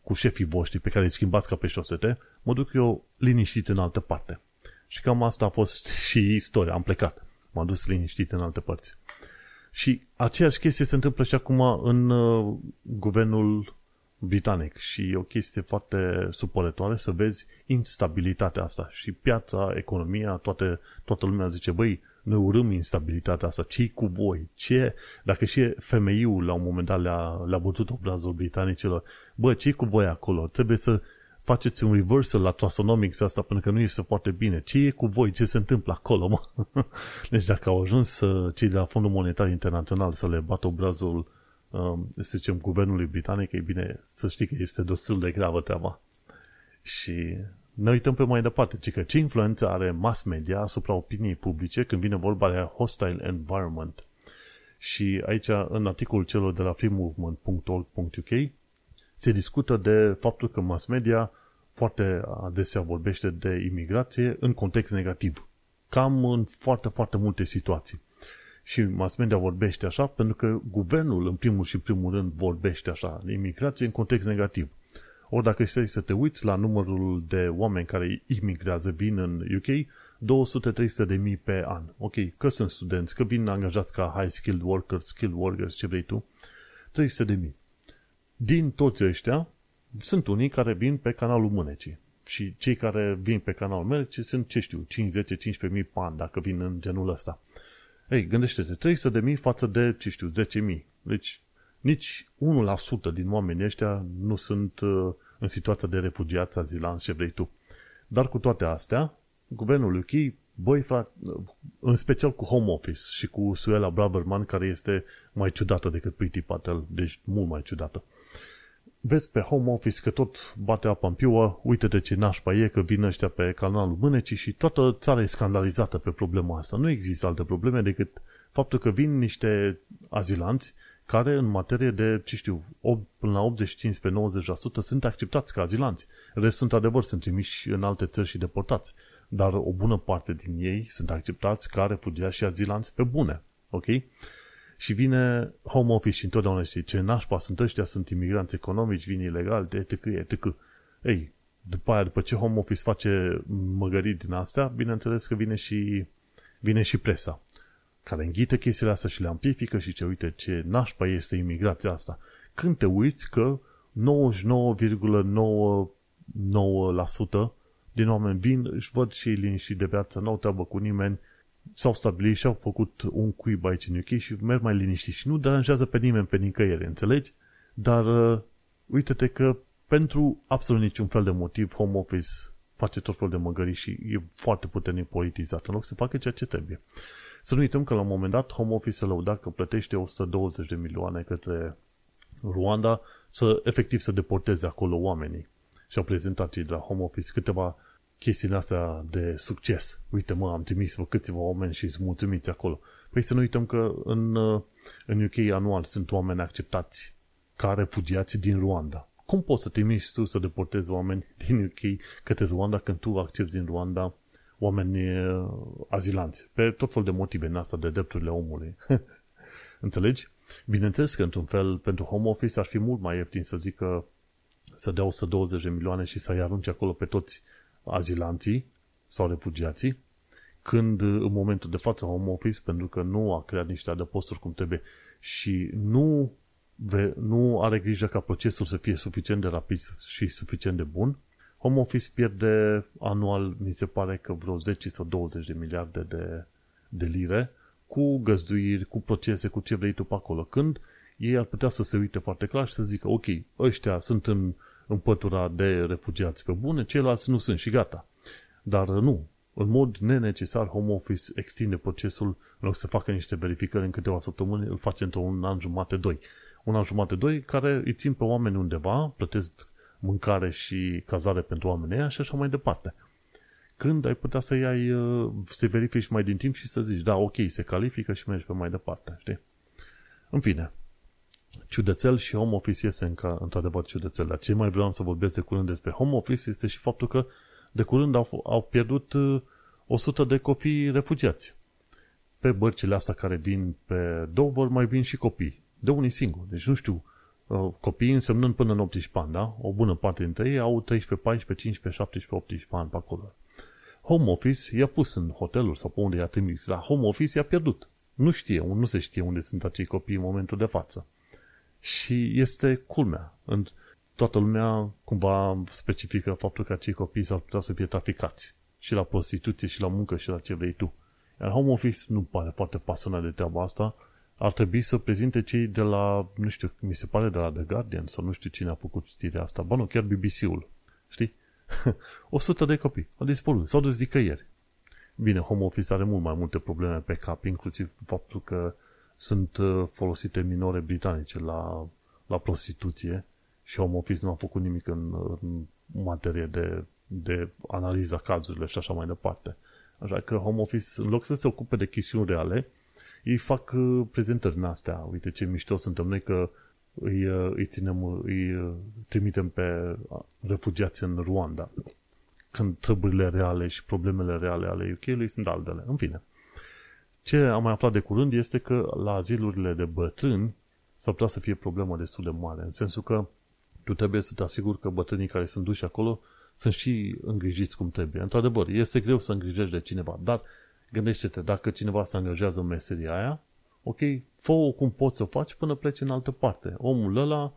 cu 0.01 0.13
șefii 0.13 0.45
voștri 0.45 0.79
pe 0.79 0.89
care 0.89 1.03
îi 1.03 1.11
schimbați 1.11 1.47
ca 1.47 1.55
pe 1.55 1.67
șosete, 1.67 2.17
mă 2.41 2.53
duc 2.53 2.73
eu 2.73 3.05
liniștit 3.17 3.67
în 3.67 3.77
altă 3.77 3.99
parte. 3.99 4.39
Și 4.87 5.01
cam 5.01 5.23
asta 5.23 5.45
a 5.45 5.49
fost 5.49 5.87
și 5.87 6.33
istoria. 6.33 6.73
Am 6.73 6.83
plecat. 6.83 7.25
M-am 7.51 7.65
dus 7.65 7.87
liniștit 7.87 8.31
în 8.31 8.39
alte 8.39 8.59
părți. 8.59 8.97
Și 9.79 10.01
aceeași 10.15 10.59
chestie 10.59 10.85
se 10.85 10.95
întâmplă 10.95 11.23
și 11.23 11.35
acum 11.35 11.61
în 11.83 12.09
uh, 12.09 12.57
guvernul 12.81 13.75
britanic 14.17 14.77
și 14.77 15.11
e 15.11 15.15
o 15.15 15.21
chestie 15.21 15.61
foarte 15.61 16.27
supărătoare 16.29 16.95
să 16.95 17.11
vezi 17.11 17.45
instabilitatea 17.65 18.63
asta 18.63 18.87
și 18.91 19.11
piața, 19.11 19.71
economia, 19.75 20.31
toate, 20.31 20.79
toată 21.03 21.25
lumea 21.25 21.47
zice, 21.47 21.71
băi, 21.71 22.01
noi 22.23 22.37
urâm 22.37 22.71
instabilitatea 22.71 23.47
asta, 23.47 23.63
ce 23.63 23.89
cu 23.89 24.05
voi? 24.05 24.49
Ce? 24.53 24.95
Dacă 25.23 25.45
și 25.45 25.73
femeiul 25.77 26.45
la 26.45 26.53
un 26.53 26.63
moment 26.63 26.87
dat 26.87 27.01
le-a, 27.01 27.43
le-a 27.45 27.57
bătut 27.57 27.89
obrazul 27.89 28.33
britanicilor, 28.33 29.03
bă, 29.35 29.53
ce 29.53 29.71
cu 29.71 29.85
voi 29.85 30.05
acolo? 30.05 30.47
Trebuie 30.47 30.77
să 30.77 31.01
faceți 31.51 31.83
un 31.83 31.93
reversal 31.93 32.41
la 32.41 32.51
Trussonomics 32.51 33.21
asta 33.21 33.41
pentru 33.41 33.69
că 33.69 33.75
nu 33.77 33.81
este 33.81 34.01
foarte 34.01 34.31
bine. 34.31 34.61
Ce 34.61 34.77
e 34.77 34.89
cu 34.89 35.05
voi? 35.05 35.31
Ce 35.31 35.45
se 35.45 35.57
întâmplă 35.57 35.93
acolo, 35.93 36.27
mă? 36.27 36.41
Deci 37.29 37.45
dacă 37.45 37.69
au 37.69 37.81
ajuns 37.81 38.21
cei 38.53 38.67
de 38.67 38.77
la 38.77 38.85
Fondul 38.85 39.11
Monetar 39.11 39.49
Internațional 39.49 40.13
să 40.13 40.27
le 40.27 40.39
bată 40.39 40.67
obrazul 40.67 41.27
Um, 41.69 42.13
să 42.15 42.37
zicem, 42.37 42.57
guvernului 42.57 43.05
britanic, 43.05 43.51
e 43.51 43.59
bine 43.59 43.99
să 44.01 44.27
știi 44.27 44.47
că 44.47 44.55
este 44.59 44.83
destul 44.83 45.19
de 45.19 45.31
gravă 45.31 45.61
treaba. 45.61 46.01
Și 46.81 47.37
ne 47.73 47.89
uităm 47.89 48.13
pe 48.13 48.23
mai 48.23 48.41
departe, 48.41 48.77
ci 48.79 48.91
că 48.91 49.03
ce 49.03 49.17
influență 49.17 49.69
are 49.69 49.91
mass 49.91 50.23
media 50.23 50.59
asupra 50.59 50.93
opiniei 50.93 51.35
publice 51.35 51.83
când 51.83 52.01
vine 52.01 52.15
vorba 52.15 52.51
de 52.51 52.57
hostile 52.57 53.17
environment. 53.21 54.05
Și 54.77 55.23
aici, 55.25 55.47
în 55.69 55.87
articolul 55.87 56.25
celor 56.25 56.53
de 56.53 56.61
la 56.61 56.73
freemovement.org.uk, 56.73 58.49
se 59.13 59.31
discută 59.31 59.77
de 59.77 60.17
faptul 60.19 60.49
că 60.49 60.61
mass 60.61 60.85
media 60.85 61.31
foarte 61.79 62.21
adesea 62.43 62.81
vorbește 62.81 63.29
de 63.29 63.65
imigrație 63.69 64.37
în 64.39 64.53
context 64.53 64.93
negativ. 64.93 65.47
Cam 65.89 66.25
în 66.25 66.43
foarte, 66.43 66.89
foarte 66.89 67.17
multe 67.17 67.43
situații 67.43 68.01
și 68.63 68.81
mass 68.81 69.15
media 69.15 69.37
vorbește 69.37 69.85
așa 69.85 70.07
pentru 70.07 70.35
că 70.35 70.59
guvernul, 70.71 71.27
în 71.27 71.35
primul 71.35 71.63
și 71.63 71.77
primul 71.77 72.13
rând, 72.13 72.31
vorbește 72.31 72.89
așa 72.89 73.21
de 73.23 73.33
imigrație 73.33 73.85
în 73.85 73.91
context 73.91 74.27
negativ. 74.27 74.69
Ori 75.29 75.43
dacă 75.43 75.63
știi 75.63 75.87
să 75.87 76.01
te 76.01 76.13
uiți 76.13 76.45
la 76.45 76.55
numărul 76.55 77.23
de 77.27 77.47
oameni 77.47 77.85
care 77.85 78.23
imigrează, 78.27 78.91
vin 78.91 79.17
în 79.17 79.45
UK, 79.55 79.67
200-300 81.03 81.07
de 81.07 81.15
mii 81.15 81.37
pe 81.37 81.63
an. 81.65 81.83
Ok, 81.97 82.15
că 82.37 82.47
sunt 82.47 82.69
studenți, 82.69 83.15
că 83.15 83.23
vin 83.23 83.47
angajați 83.47 83.93
ca 83.93 84.13
high 84.17 84.29
skilled 84.29 84.61
workers, 84.61 85.05
skilled 85.05 85.35
workers, 85.35 85.75
ce 85.75 85.87
vrei 85.87 86.03
tu, 86.03 86.25
300 86.91 87.23
de 87.23 87.39
mii. 87.39 87.55
Din 88.35 88.71
toți 88.71 89.05
ăștia, 89.05 89.47
sunt 89.97 90.27
unii 90.27 90.49
care 90.49 90.73
vin 90.73 90.97
pe 90.97 91.11
canalul 91.11 91.49
Mânecii. 91.49 91.97
Și 92.25 92.55
cei 92.57 92.75
care 92.75 93.17
vin 93.21 93.39
pe 93.39 93.51
canalul 93.51 93.83
Mânecii 93.83 94.23
sunt, 94.23 94.47
ce 94.47 94.59
știu, 94.59 94.85
5, 94.87 95.09
10, 95.09 95.35
15 95.35 95.79
mii 95.79 95.89
pe 95.93 95.99
an, 95.99 96.17
dacă 96.17 96.39
vin 96.39 96.61
în 96.61 96.81
genul 96.81 97.09
ăsta. 97.09 97.41
Ei, 98.09 98.27
gândește-te, 98.27 98.73
300 98.73 99.19
de 99.19 99.25
mii 99.25 99.35
față 99.35 99.67
de, 99.67 99.95
ce 99.99 100.09
știu, 100.09 100.27
10 100.27 100.59
mii. 100.59 100.85
Deci, 101.01 101.41
nici 101.79 102.27
1% 103.09 103.13
din 103.13 103.31
oamenii 103.31 103.65
ăștia 103.65 104.05
nu 104.19 104.35
sunt 104.35 104.79
uh, 104.79 105.13
în 105.39 105.47
situația 105.47 105.87
de 105.87 105.99
refugiați, 105.99 106.59
azilanți, 106.59 107.03
ce 107.03 107.11
vrei 107.11 107.29
tu. 107.29 107.49
Dar 108.07 108.29
cu 108.29 108.39
toate 108.39 108.65
astea, 108.65 109.13
guvernul 109.47 109.95
UK, 109.95 110.33
băi, 110.53 110.81
frate, 110.81 111.09
în 111.79 111.95
special 111.95 112.33
cu 112.33 112.45
Home 112.45 112.71
Office 112.71 112.99
și 113.11 113.27
cu 113.27 113.53
Suela 113.53 113.89
Braverman, 113.89 114.45
care 114.45 114.67
este 114.67 115.03
mai 115.31 115.51
ciudată 115.51 115.89
decât 115.89 116.15
Priti 116.15 116.41
Patel, 116.41 116.85
deci 116.87 117.19
mult 117.23 117.47
mai 117.47 117.61
ciudată. 117.61 118.03
Vezi 119.01 119.31
pe 119.31 119.39
Home 119.39 119.71
Office 119.71 120.01
că 120.01 120.09
tot 120.09 120.55
bate 120.55 120.87
apa 120.87 121.07
în 121.07 121.13
piuă, 121.13 121.59
uite-te 121.63 121.99
ce 121.99 122.15
nașpa 122.15 122.53
e, 122.53 122.67
că 122.67 122.81
vin 122.81 123.03
ăștia 123.03 123.27
pe 123.27 123.51
canalul 123.55 123.97
Mânecii 123.99 124.35
și 124.35 124.53
toată 124.53 124.97
țara 124.99 125.21
e 125.21 125.25
scandalizată 125.25 125.97
pe 125.97 126.11
problema 126.11 126.57
asta. 126.57 126.77
Nu 126.77 126.89
există 126.89 127.27
alte 127.27 127.43
probleme 127.43 127.81
decât 127.81 128.21
faptul 128.51 128.79
că 128.79 128.89
vin 128.89 129.17
niște 129.17 129.79
azilanți 130.09 130.73
care 131.05 131.33
în 131.33 131.45
materie 131.45 131.91
de, 131.91 132.21
ce 132.25 132.35
știu, 132.35 132.63
8, 132.81 133.07
până 133.17 133.31
la 133.31 133.53
85-90% 133.53 134.79
sunt 134.79 135.05
acceptați 135.05 135.53
ca 135.53 135.61
azilanți. 135.61 136.07
Restul, 136.33 136.63
într-adevăr, 136.63 137.03
sunt 137.03 137.21
trimiși 137.21 137.69
în 137.69 137.83
alte 137.83 138.05
țări 138.05 138.27
și 138.27 138.37
deportați. 138.37 138.93
Dar 139.27 139.53
o 139.53 139.71
bună 139.71 139.97
parte 139.97 140.33
din 140.33 140.55
ei 140.57 140.85
sunt 140.89 141.09
acceptați 141.09 141.69
ca 141.69 141.85
refugiați 141.85 142.35
și 142.35 142.43
azilanți 142.43 142.93
pe 142.93 143.03
bune. 143.03 143.41
Ok? 143.69 143.85
Și 144.79 144.93
vine 144.93 145.53
home 145.63 145.93
office 145.93 146.17
și 146.17 146.23
întotdeauna 146.23 146.63
știi 146.63 146.83
ce 146.83 146.99
nașpa 146.99 147.37
sunt 147.37 147.59
ăștia, 147.59 147.83
sunt 147.83 148.09
imigranți 148.09 148.55
economici, 148.55 149.07
vin 149.07 149.19
ilegal, 149.19 149.67
etc., 149.71 150.05
etc. 150.05 150.55
Ei, 151.01 151.31
după 151.61 151.91
aia, 151.91 152.03
după 152.03 152.21
ce 152.21 152.35
home 152.35 152.59
office 152.59 152.81
face 152.81 153.41
măgării 153.75 154.13
din 154.13 154.33
astea, 154.33 154.65
bineînțeles 154.65 155.27
că 155.27 155.35
vine 155.35 155.55
și, 155.55 156.05
vine 156.59 156.81
și 156.81 156.97
presa 156.97 157.41
care 158.03 158.23
înghite 158.23 158.57
chestiile 158.57 158.91
astea 158.91 159.09
și 159.09 159.21
le 159.21 159.27
amplifică 159.27 159.77
și 159.77 159.93
ce 159.93 160.05
uite 160.05 160.33
ce 160.35 160.63
nașpa 160.67 161.07
este 161.07 161.35
imigrația 161.35 161.91
asta. 161.91 162.19
Când 162.53 162.77
te 162.77 162.85
uiți 162.85 163.29
că 163.29 163.59
99,99% 163.59 163.63
din 167.91 168.09
oameni 168.09 168.39
vin, 168.39 168.67
își 168.71 168.91
văd 168.93 169.11
și 169.11 169.29
liniști 169.29 169.75
de 169.75 169.85
viață, 169.85 170.19
nu 170.19 170.29
au 170.29 170.37
treabă 170.37 170.65
cu 170.65 170.77
nimeni, 170.77 171.19
s-au 171.73 171.93
stabilit 171.93 172.37
și 172.37 172.45
au 172.45 172.57
făcut 172.61 173.01
un 173.11 173.31
cuib 173.31 173.65
aici 173.65 173.87
în 173.87 173.97
UK 173.97 174.19
și 174.19 174.35
merg 174.41 174.61
mai 174.61 174.75
liniștit 174.75 175.13
și 175.13 175.27
nu 175.27 175.37
deranjează 175.37 175.85
pe 175.85 175.97
nimeni 175.97 176.25
pe 176.25 176.37
nicăieri, 176.37 176.85
înțelegi? 176.85 177.33
Dar 177.73 178.31
uh, 178.31 178.41
uite-te 178.85 179.27
că 179.27 179.57
pentru 179.87 180.43
absolut 180.47 180.81
niciun 180.81 181.07
fel 181.07 181.23
de 181.23 181.31
motiv 181.31 181.73
Home 181.73 181.97
Office 181.97 182.27
face 182.75 182.99
tot 183.01 183.17
felul 183.17 183.29
de 183.29 183.37
măgării 183.37 183.73
și 183.73 183.91
e 183.91 184.21
foarte 184.35 184.67
puternic 184.67 185.07
politizat 185.07 185.65
în 185.65 185.73
loc 185.73 185.85
să 185.85 185.95
facă 185.95 186.17
ceea 186.17 186.33
ce 186.33 186.45
trebuie. 186.45 186.81
Să 187.41 187.55
nu 187.55 187.61
uităm 187.61 187.83
că 187.83 187.93
la 187.93 188.01
un 188.01 188.07
moment 188.07 188.31
dat 188.31 188.53
Home 188.53 188.73
Office 188.73 188.95
se 188.95 189.05
lăuda 189.05 189.35
că 189.35 189.49
plătește 189.49 189.95
120 189.97 190.67
de 190.67 190.75
milioane 190.75 191.21
către 191.21 191.77
Rwanda 192.41 193.01
să 193.29 193.61
efectiv 193.63 193.99
să 193.99 194.11
deporteze 194.11 194.65
acolo 194.65 194.97
oamenii. 194.97 195.47
Și 195.87 195.97
au 195.97 196.03
prezentat 196.03 196.49
cei 196.49 196.63
de 196.63 196.71
la 196.71 196.77
Home 196.77 197.03
Office 197.03 197.31
câteva 197.31 197.75
chestiile 198.19 198.55
astea 198.55 199.05
de 199.09 199.35
succes. 199.35 199.99
Uite 200.09 200.33
mă, 200.33 200.51
am 200.51 200.63
trimis 200.63 200.95
vă 200.95 201.05
câțiva 201.05 201.37
oameni 201.37 201.73
și 201.73 201.83
îți 201.83 202.03
mulțumiți 202.03 202.49
acolo. 202.49 202.79
Păi 203.09 203.21
să 203.21 203.33
nu 203.33 203.39
uităm 203.39 203.65
că 203.65 203.93
în, 204.03 204.35
în 205.05 205.23
UK 205.23 205.37
anual 205.37 205.83
sunt 205.83 206.11
oameni 206.11 206.41
acceptați 206.41 207.15
ca 207.55 207.73
refugiați 207.73 208.39
din 208.39 208.59
Rwanda. 208.59 209.09
Cum 209.25 209.41
poți 209.41 209.61
să 209.61 209.69
trimiți 209.69 210.13
tu 210.13 210.25
să 210.25 210.39
deportezi 210.39 210.89
oameni 210.89 211.25
din 211.45 211.63
UK 211.63 212.01
către 212.23 212.45
Rwanda 212.45 212.77
când 212.77 212.99
tu 212.99 213.19
accepti 213.19 213.51
din 213.51 213.65
Rwanda 213.65 214.13
oameni 214.57 214.99
azilanți? 215.89 216.49
Pe 216.53 216.71
tot 216.71 216.91
fel 216.93 217.03
de 217.03 217.11
motive 217.11 217.45
în 217.45 217.55
asta 217.55 217.77
de 217.77 217.89
drepturile 217.89 218.29
omului. 218.29 218.75
Înțelegi? 219.79 220.27
Bineînțeles 220.65 221.15
că, 221.15 221.23
într-un 221.23 221.45
fel, 221.45 221.77
pentru 221.77 222.03
home 222.03 222.29
office 222.29 222.59
ar 222.59 222.65
fi 222.65 222.79
mult 222.79 223.01
mai 223.01 223.17
ieftin 223.17 223.43
să 223.43 223.57
zică 223.57 224.05
să 224.75 224.91
dea 224.91 225.03
120 225.03 225.63
de 225.63 225.69
milioane 225.69 226.03
și 226.03 226.19
să-i 226.19 226.41
arunce 226.41 226.69
acolo 226.69 226.93
pe 226.93 227.05
toți 227.05 227.43
azilanții 227.83 228.65
sau 229.07 229.27
refugiații, 229.27 229.97
când 230.61 231.01
în 231.01 231.31
momentul 231.31 231.69
de 231.69 231.77
față 231.77 232.05
Home 232.05 232.29
Office, 232.29 232.59
pentru 232.63 232.87
că 232.87 233.01
nu 233.01 233.33
a 233.33 233.43
creat 233.43 233.67
niște 233.67 233.89
adăposturi 233.89 234.39
cum 234.39 234.53
trebuie 234.53 234.81
și 235.19 235.69
nu, 235.73 236.31
ve, 236.75 237.13
nu 237.19 237.61
are 237.61 237.79
grijă 237.79 238.07
ca 238.07 238.19
procesul 238.19 238.65
să 238.65 238.77
fie 238.77 238.95
suficient 238.95 239.41
de 239.41 239.47
rapid 239.47 239.79
și 240.07 240.27
suficient 240.27 240.77
de 240.77 240.83
bun, 240.83 241.17
Home 241.59 241.79
Office 241.79 242.09
pierde 242.13 242.85
anual, 242.99 243.55
mi 243.57 243.71
se 243.71 243.85
pare 243.85 244.17
că 244.17 244.33
vreo 244.33 244.57
10 244.57 244.89
sau 244.89 245.05
20 245.05 245.45
de 245.45 245.53
miliarde 245.53 246.05
de, 246.09 246.45
de 246.89 247.05
lire 247.05 247.51
cu 247.87 248.17
găzduiri, 248.17 248.85
cu 248.85 249.01
procese, 249.01 249.47
cu 249.47 249.59
ce 249.59 249.75
vrei 249.75 249.93
tu 249.93 250.03
pe 250.03 250.13
acolo. 250.13 250.43
Când 250.43 250.79
ei 251.17 251.37
ar 251.37 251.43
putea 251.43 251.69
să 251.69 251.83
se 251.83 251.97
uite 251.97 252.19
foarte 252.19 252.45
clar 252.45 252.67
și 252.67 252.73
să 252.73 252.83
zică, 252.83 253.07
ok, 253.07 253.25
ăștia 253.59 253.99
sunt 253.99 254.27
în, 254.27 254.53
în 254.89 254.97
pătura 254.97 255.47
de 255.47 255.85
refugiați 255.85 256.45
pe 256.45 256.51
bune, 256.51 256.83
ceilalți 256.83 257.29
nu 257.29 257.37
sunt 257.37 257.59
și 257.59 257.69
gata. 257.69 258.07
Dar 258.63 258.87
nu, 258.87 259.27
în 259.53 259.69
mod 259.69 259.97
nenecesar, 259.97 260.67
Home 260.67 260.91
Office 260.91 261.23
extinde 261.35 261.77
procesul, 261.77 262.27
în 262.27 262.35
loc 262.59 262.75
să 262.75 262.87
facă 262.87 263.11
niște 263.11 263.35
verificări 263.35 263.85
în 263.85 263.91
câteva 263.91 264.19
săptămâni, 264.19 264.67
îl 264.67 264.77
face 264.77 265.03
într-un 265.03 265.43
an 265.43 265.59
jumate, 265.59 265.97
doi. 265.97 266.19
Un 266.63 266.75
an 266.75 266.83
jumate, 266.83 267.15
doi, 267.15 267.41
care 267.41 267.81
îi 267.85 267.93
țin 267.93 268.13
pe 268.13 268.23
oameni 268.23 268.55
undeva, 268.55 269.13
plătesc 269.17 269.67
mâncare 269.99 270.49
și 270.49 271.03
cazare 271.05 271.41
pentru 271.41 271.67
oamenii 271.67 271.97
ăia 271.97 272.07
și 272.07 272.21
așa 272.21 272.37
mai 272.37 272.49
departe. 272.49 272.93
Când 273.77 274.05
ai 274.05 274.15
putea 274.15 274.39
să 274.39 274.55
iai, 274.55 274.91
uh, 274.91 275.31
să 275.45 275.67
verifici 275.67 276.07
mai 276.07 276.23
din 276.23 276.37
timp 276.37 276.55
și 276.55 276.67
să 276.67 276.81
zici, 276.81 277.01
da, 277.01 277.15
ok, 277.15 277.35
se 277.47 277.63
califică 277.63 278.13
și 278.13 278.29
mergi 278.29 278.45
pe 278.45 278.53
mai 278.53 278.69
departe, 278.69 279.15
știi? 279.19 279.39
În 280.29 280.39
fine, 280.39 280.71
ciudățel 281.67 282.17
și 282.17 282.35
home 282.35 282.55
office 282.55 282.87
este 282.87 283.05
încă, 283.05 283.37
într-adevăr 283.41 283.85
ciudățel. 283.85 284.25
Dar 284.27 284.37
ce 284.37 284.53
mai 284.53 284.69
vreau 284.69 284.91
să 284.91 285.03
vorbesc 285.03 285.33
de 285.33 285.41
curând 285.41 285.67
despre 285.67 285.91
home 285.91 286.15
office 286.15 286.49
este 286.49 286.67
și 286.67 286.77
faptul 286.77 287.07
că 287.07 287.25
de 287.71 287.83
curând 287.83 288.15
au, 288.15 288.41
au 288.43 288.61
pierdut 288.61 289.13
100 289.87 290.21
uh, 290.21 290.27
de 290.27 290.37
copii 290.37 290.91
refugiați. 290.91 291.55
Pe 292.39 292.51
bărcile 292.51 292.95
astea 292.95 293.13
care 293.13 293.35
vin 293.35 293.75
pe 293.85 294.29
Dover 294.33 294.67
mai 294.67 294.85
vin 294.85 295.01
și 295.01 295.17
copii. 295.17 295.63
De 295.79 295.91
unii 295.91 296.09
singuri. 296.09 296.49
Deci 296.49 296.67
nu 296.67 296.73
știu, 296.73 297.03
uh, 297.47 297.69
copiii 297.79 298.13
însemnând 298.13 298.55
până 298.55 298.71
în 298.71 298.79
18 298.79 299.19
ani, 299.19 299.31
da? 299.31 299.55
O 299.61 299.71
bună 299.73 299.95
parte 299.95 300.23
dintre 300.23 300.49
ei 300.49 300.59
au 300.59 300.81
13, 300.81 301.27
14, 301.27 301.67
15, 301.67 302.01
17, 302.01 302.35
18 302.35 302.75
ani 302.75 302.89
pe 302.89 302.95
acolo. 302.95 303.33
Home 304.01 304.31
Office 304.31 304.77
i-a 304.77 304.87
pus 304.87 305.15
în 305.15 305.29
hoteluri 305.29 305.79
sau 305.79 305.89
pe 305.89 305.99
unde 305.99 306.17
i-a 306.17 306.25
trimis, 306.25 306.65
dar 306.65 306.77
Home 306.77 307.07
Office 307.07 307.37
i-a 307.37 307.43
pierdut. 307.43 307.89
Nu 308.13 308.31
știe, 308.31 308.59
nu 308.59 308.85
se 308.85 308.99
știe 308.99 309.21
unde 309.21 309.39
sunt 309.39 309.63
acei 309.63 309.85
copii 309.85 310.15
în 310.15 310.21
momentul 310.21 310.57
de 310.57 310.65
față. 310.65 311.05
Și 311.79 312.39
este 312.39 312.75
culmea. 312.75 313.37
Toată 314.15 314.39
lumea 314.39 314.91
cumva 315.03 315.63
specifică 315.69 316.33
faptul 316.33 316.63
că 316.63 316.73
acei 316.73 316.93
copii 316.93 317.23
s-ar 317.23 317.39
putea 317.39 317.59
să 317.59 317.73
fie 317.73 317.85
traficați. 317.85 318.55
Și 318.79 318.93
la 318.93 319.03
prostituție, 319.03 319.67
și 319.67 319.81
la 319.81 319.87
muncă, 319.87 320.17
și 320.17 320.29
la 320.29 320.39
ce 320.39 320.53
vrei 320.53 320.73
tu. 320.73 320.93
Iar 321.41 321.49
Home 321.49 321.71
Office 321.71 321.99
nu 322.07 322.21
pare 322.21 322.51
foarte 322.55 322.77
pasionat 322.77 323.21
de 323.21 323.31
treaba 323.31 323.63
asta. 323.63 323.95
Ar 324.35 324.51
trebui 324.51 324.81
să 324.81 324.97
prezinte 324.97 325.41
cei 325.41 325.67
de 325.67 325.81
la, 325.81 326.31
nu 326.35 326.49
știu, 326.49 326.71
mi 326.79 326.95
se 326.95 327.05
pare 327.05 327.29
de 327.29 327.37
la 327.37 327.51
The 327.51 327.63
Guardian 327.63 328.07
sau 328.07 328.23
nu 328.23 328.31
știu 328.31 328.49
cine 328.49 328.69
a 328.69 328.75
făcut 328.75 329.05
știrea 329.05 329.41
asta. 329.41 329.61
Bă, 329.61 329.75
nu, 329.75 329.85
chiar 329.85 330.03
BBC-ul. 330.03 330.69
Știi? 331.07 331.33
100 332.29 332.65
de 332.65 332.75
copii 332.75 333.07
au 333.17 333.25
dispărut, 333.25 333.67
s-au 333.67 333.79
dus 333.79 333.97
dicăieri. 333.97 334.45
Bine, 335.15 335.39
home 335.39 335.63
office 335.63 335.93
are 335.93 336.03
mult 336.03 336.23
mai 336.23 336.33
multe 336.33 336.59
probleme 336.59 336.99
pe 336.99 337.13
cap, 337.13 337.45
inclusiv 337.45 337.89
faptul 338.05 338.41
că 338.41 338.75
sunt 339.21 339.57
uh, 339.57 339.87
folosite 339.91 340.41
minore 340.41 340.79
britanice 340.79 341.39
la, 341.39 341.87
la 342.27 342.37
prostituție 342.37 343.25
și 343.63 343.75
home 343.75 343.97
office 343.97 344.25
nu 344.25 344.31
a 344.31 344.35
făcut 344.35 344.61
nimic 344.61 344.87
în, 344.87 345.13
în 345.41 345.65
materie 346.03 346.45
de, 346.45 346.83
de 347.07 347.49
analiza 347.67 348.17
cazurilor 348.17 348.69
și 348.69 348.77
așa 348.77 348.93
mai 348.93 349.07
departe. 349.07 349.55
Așa 349.97 350.19
că 350.19 350.35
home 350.35 350.61
office, 350.61 350.85
în 350.97 351.09
loc 351.09 351.25
să 351.25 351.35
se 351.35 351.47
ocupe 351.47 351.75
de 351.75 351.87
chestiuni 351.87 352.25
reale, 352.25 352.67
ei 353.23 353.37
fac 353.37 353.71
uh, 353.75 354.07
prezentări 354.11 354.55
în 354.55 354.63
astea. 354.63 355.07
Uite 355.11 355.31
ce 355.31 355.45
mișto 355.45 355.75
suntem 355.75 356.07
noi 356.07 356.21
că 356.21 356.49
îi, 356.93 357.25
uh, 357.25 357.51
îi, 357.55 357.65
ținem, 357.65 358.21
îi 358.23 358.53
uh, 358.55 358.71
trimitem 359.07 359.49
pe 359.49 359.97
refugiați 360.39 361.03
în 361.03 361.15
Ruanda. 361.15 361.69
Când 362.51 362.77
treburile 362.77 363.29
reale 363.29 363.67
și 363.67 363.85
problemele 363.85 364.37
reale 364.37 364.67
ale 364.67 364.97
UK-ului 364.97 365.27
sunt 365.27 365.47
altele. 365.47 365.83
În 365.87 365.95
fine. 365.95 366.21
Ce 367.29 367.37
am 367.37 367.63
mai 367.63 367.71
aflat 367.71 367.91
de 367.91 367.99
curând 367.99 368.33
este 368.33 368.57
că 368.57 368.97
la 369.03 369.13
azilurile 369.13 369.73
de 369.73 369.85
bătrâni 369.85 370.55
s-ar 370.97 371.13
putea 371.13 371.27
să 371.27 371.39
fie 371.39 371.53
problemă 371.53 371.97
destul 371.97 372.23
de 372.23 372.29
mare, 372.29 372.61
în 372.61 372.71
sensul 372.71 373.01
că 373.01 373.27
tu 373.83 373.93
trebuie 373.93 374.21
să 374.21 374.33
te 374.35 374.43
asiguri 374.43 374.79
că 374.79 374.89
bătrânii 374.89 375.27
care 375.27 375.45
sunt 375.45 375.65
duși 375.65 375.85
acolo 375.85 376.19
sunt 376.55 376.73
și 376.73 377.15
îngrijiți 377.21 377.77
cum 377.77 377.91
trebuie. 377.91 378.21
Într-adevăr, 378.21 378.67
este 378.67 378.99
greu 378.99 379.19
să 379.19 379.31
îngrijești 379.31 379.71
de 379.71 379.79
cineva, 379.79 380.19
dar 380.23 380.41
gândește-te, 380.91 381.41
dacă 381.41 381.69
cineva 381.69 382.03
se 382.03 382.17
angajează 382.17 382.59
în 382.59 382.67
meseria 382.67 383.17
aia, 383.17 383.39
ok, 383.83 383.99
fă 384.35 384.53
cum 384.77 384.91
poți 384.91 385.17
să 385.17 385.23
o 385.23 385.25
faci 385.25 385.53
până 385.53 385.75
pleci 385.75 386.01
în 386.01 386.09
altă 386.09 386.31
parte. 386.31 386.73
Omul 386.77 387.17
ăla 387.17 387.53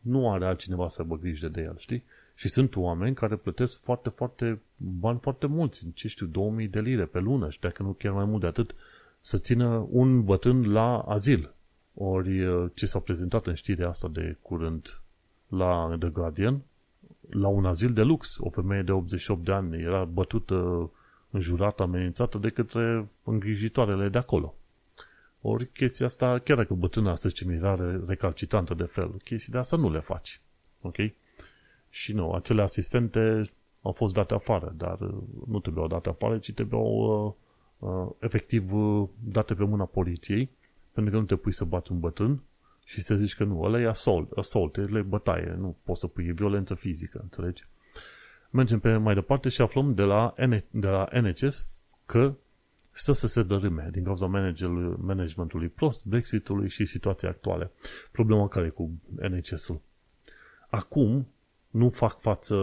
nu 0.00 0.32
are 0.32 0.46
altcineva 0.46 0.88
să 0.88 1.02
aibă 1.02 1.18
grijă 1.18 1.48
de 1.48 1.60
el, 1.60 1.74
știi? 1.78 2.04
Și 2.38 2.48
sunt 2.48 2.76
oameni 2.76 3.14
care 3.14 3.36
plătesc 3.36 3.80
foarte, 3.80 4.08
foarte 4.08 4.60
bani 4.76 5.18
foarte 5.18 5.46
mulți, 5.46 5.86
ce 5.94 6.08
știu, 6.08 6.26
2000 6.26 6.68
de 6.68 6.80
lire 6.80 7.04
pe 7.04 7.18
lună 7.18 7.50
și 7.50 7.60
dacă 7.60 7.82
nu 7.82 7.92
chiar 7.92 8.12
mai 8.12 8.24
mult 8.24 8.40
de 8.40 8.46
atât, 8.46 8.74
să 9.20 9.38
țină 9.38 9.86
un 9.90 10.24
bătrân 10.24 10.72
la 10.72 10.98
azil. 10.98 11.52
Ori 11.94 12.40
ce 12.74 12.86
s-a 12.86 12.98
prezentat 12.98 13.46
în 13.46 13.54
știrea 13.54 13.88
asta 13.88 14.08
de 14.08 14.36
curând 14.42 15.00
la 15.48 15.96
The 15.98 16.08
Guardian, 16.08 16.60
la 17.30 17.48
un 17.48 17.64
azil 17.64 17.92
de 17.92 18.02
lux, 18.02 18.36
o 18.40 18.50
femeie 18.50 18.82
de 18.82 18.92
88 18.92 19.44
de 19.44 19.52
ani 19.52 19.82
era 19.82 20.04
bătută, 20.04 20.90
înjurată, 21.30 21.82
amenințată 21.82 22.38
de 22.38 22.48
către 22.48 23.08
îngrijitoarele 23.24 24.08
de 24.08 24.18
acolo. 24.18 24.54
Ori 25.40 25.66
chestia 25.72 26.06
asta, 26.06 26.38
chiar 26.38 26.56
dacă 26.56 26.74
bătrâna 26.74 27.14
să 27.14 27.28
zicem, 27.28 27.50
era 27.50 28.00
recalcitantă 28.06 28.74
de 28.74 28.84
fel, 28.84 29.10
chestii 29.24 29.52
de 29.52 29.58
asta 29.58 29.76
nu 29.76 29.90
le 29.90 30.00
faci. 30.00 30.40
Ok? 30.80 30.96
Și 31.98 32.12
nu, 32.12 32.32
acele 32.32 32.62
asistente 32.62 33.42
au 33.82 33.92
fost 33.92 34.14
date 34.14 34.34
afară, 34.34 34.74
dar 34.76 35.00
uh, 35.00 35.14
nu 35.46 35.60
trebuiau 35.60 35.88
date 35.88 36.08
afară, 36.08 36.38
ci 36.38 36.52
trebuiau 36.52 36.86
uh, 36.86 37.88
uh, 37.90 38.10
efectiv 38.18 38.72
uh, 38.72 39.08
date 39.24 39.54
pe 39.54 39.64
mâna 39.64 39.84
poliției, 39.84 40.50
pentru 40.92 41.12
că 41.12 41.18
nu 41.18 41.24
te 41.24 41.36
pui 41.36 41.52
să 41.52 41.64
bați 41.64 41.92
un 41.92 42.00
bătrân 42.00 42.42
și 42.84 43.00
să 43.00 43.14
zici 43.14 43.34
că 43.34 43.44
nu, 43.44 43.62
ăla 43.62 43.80
e 43.80 43.88
assault, 43.88 44.30
assault, 44.30 44.76
e 44.76 45.02
bătaie, 45.02 45.54
nu 45.58 45.76
poți 45.82 46.00
să 46.00 46.06
pui, 46.06 46.26
e 46.26 46.32
violență 46.32 46.74
fizică, 46.74 47.18
înțelegi? 47.22 47.66
Mergem 48.50 48.78
pe 48.80 48.96
mai 48.96 49.14
departe 49.14 49.48
și 49.48 49.60
aflăm 49.60 49.94
de 49.94 50.02
la, 50.02 50.34
N- 50.34 50.70
de 50.70 50.88
la 50.88 51.08
NHS 51.20 51.80
că 52.06 52.34
stă 52.90 53.12
să 53.12 53.26
se 53.26 53.42
dărâme 53.42 53.88
din 53.92 54.04
cauza 54.04 54.26
managementului 54.96 55.68
prost, 55.68 56.06
Brexitului 56.06 56.68
și 56.68 56.84
situația 56.84 57.28
actuală. 57.28 57.70
Problema 58.12 58.48
care 58.48 58.66
e 58.66 58.68
cu 58.68 58.90
NHS-ul? 59.20 59.80
Acum 60.68 61.26
nu 61.70 61.90
fac 61.90 62.20
față 62.20 62.56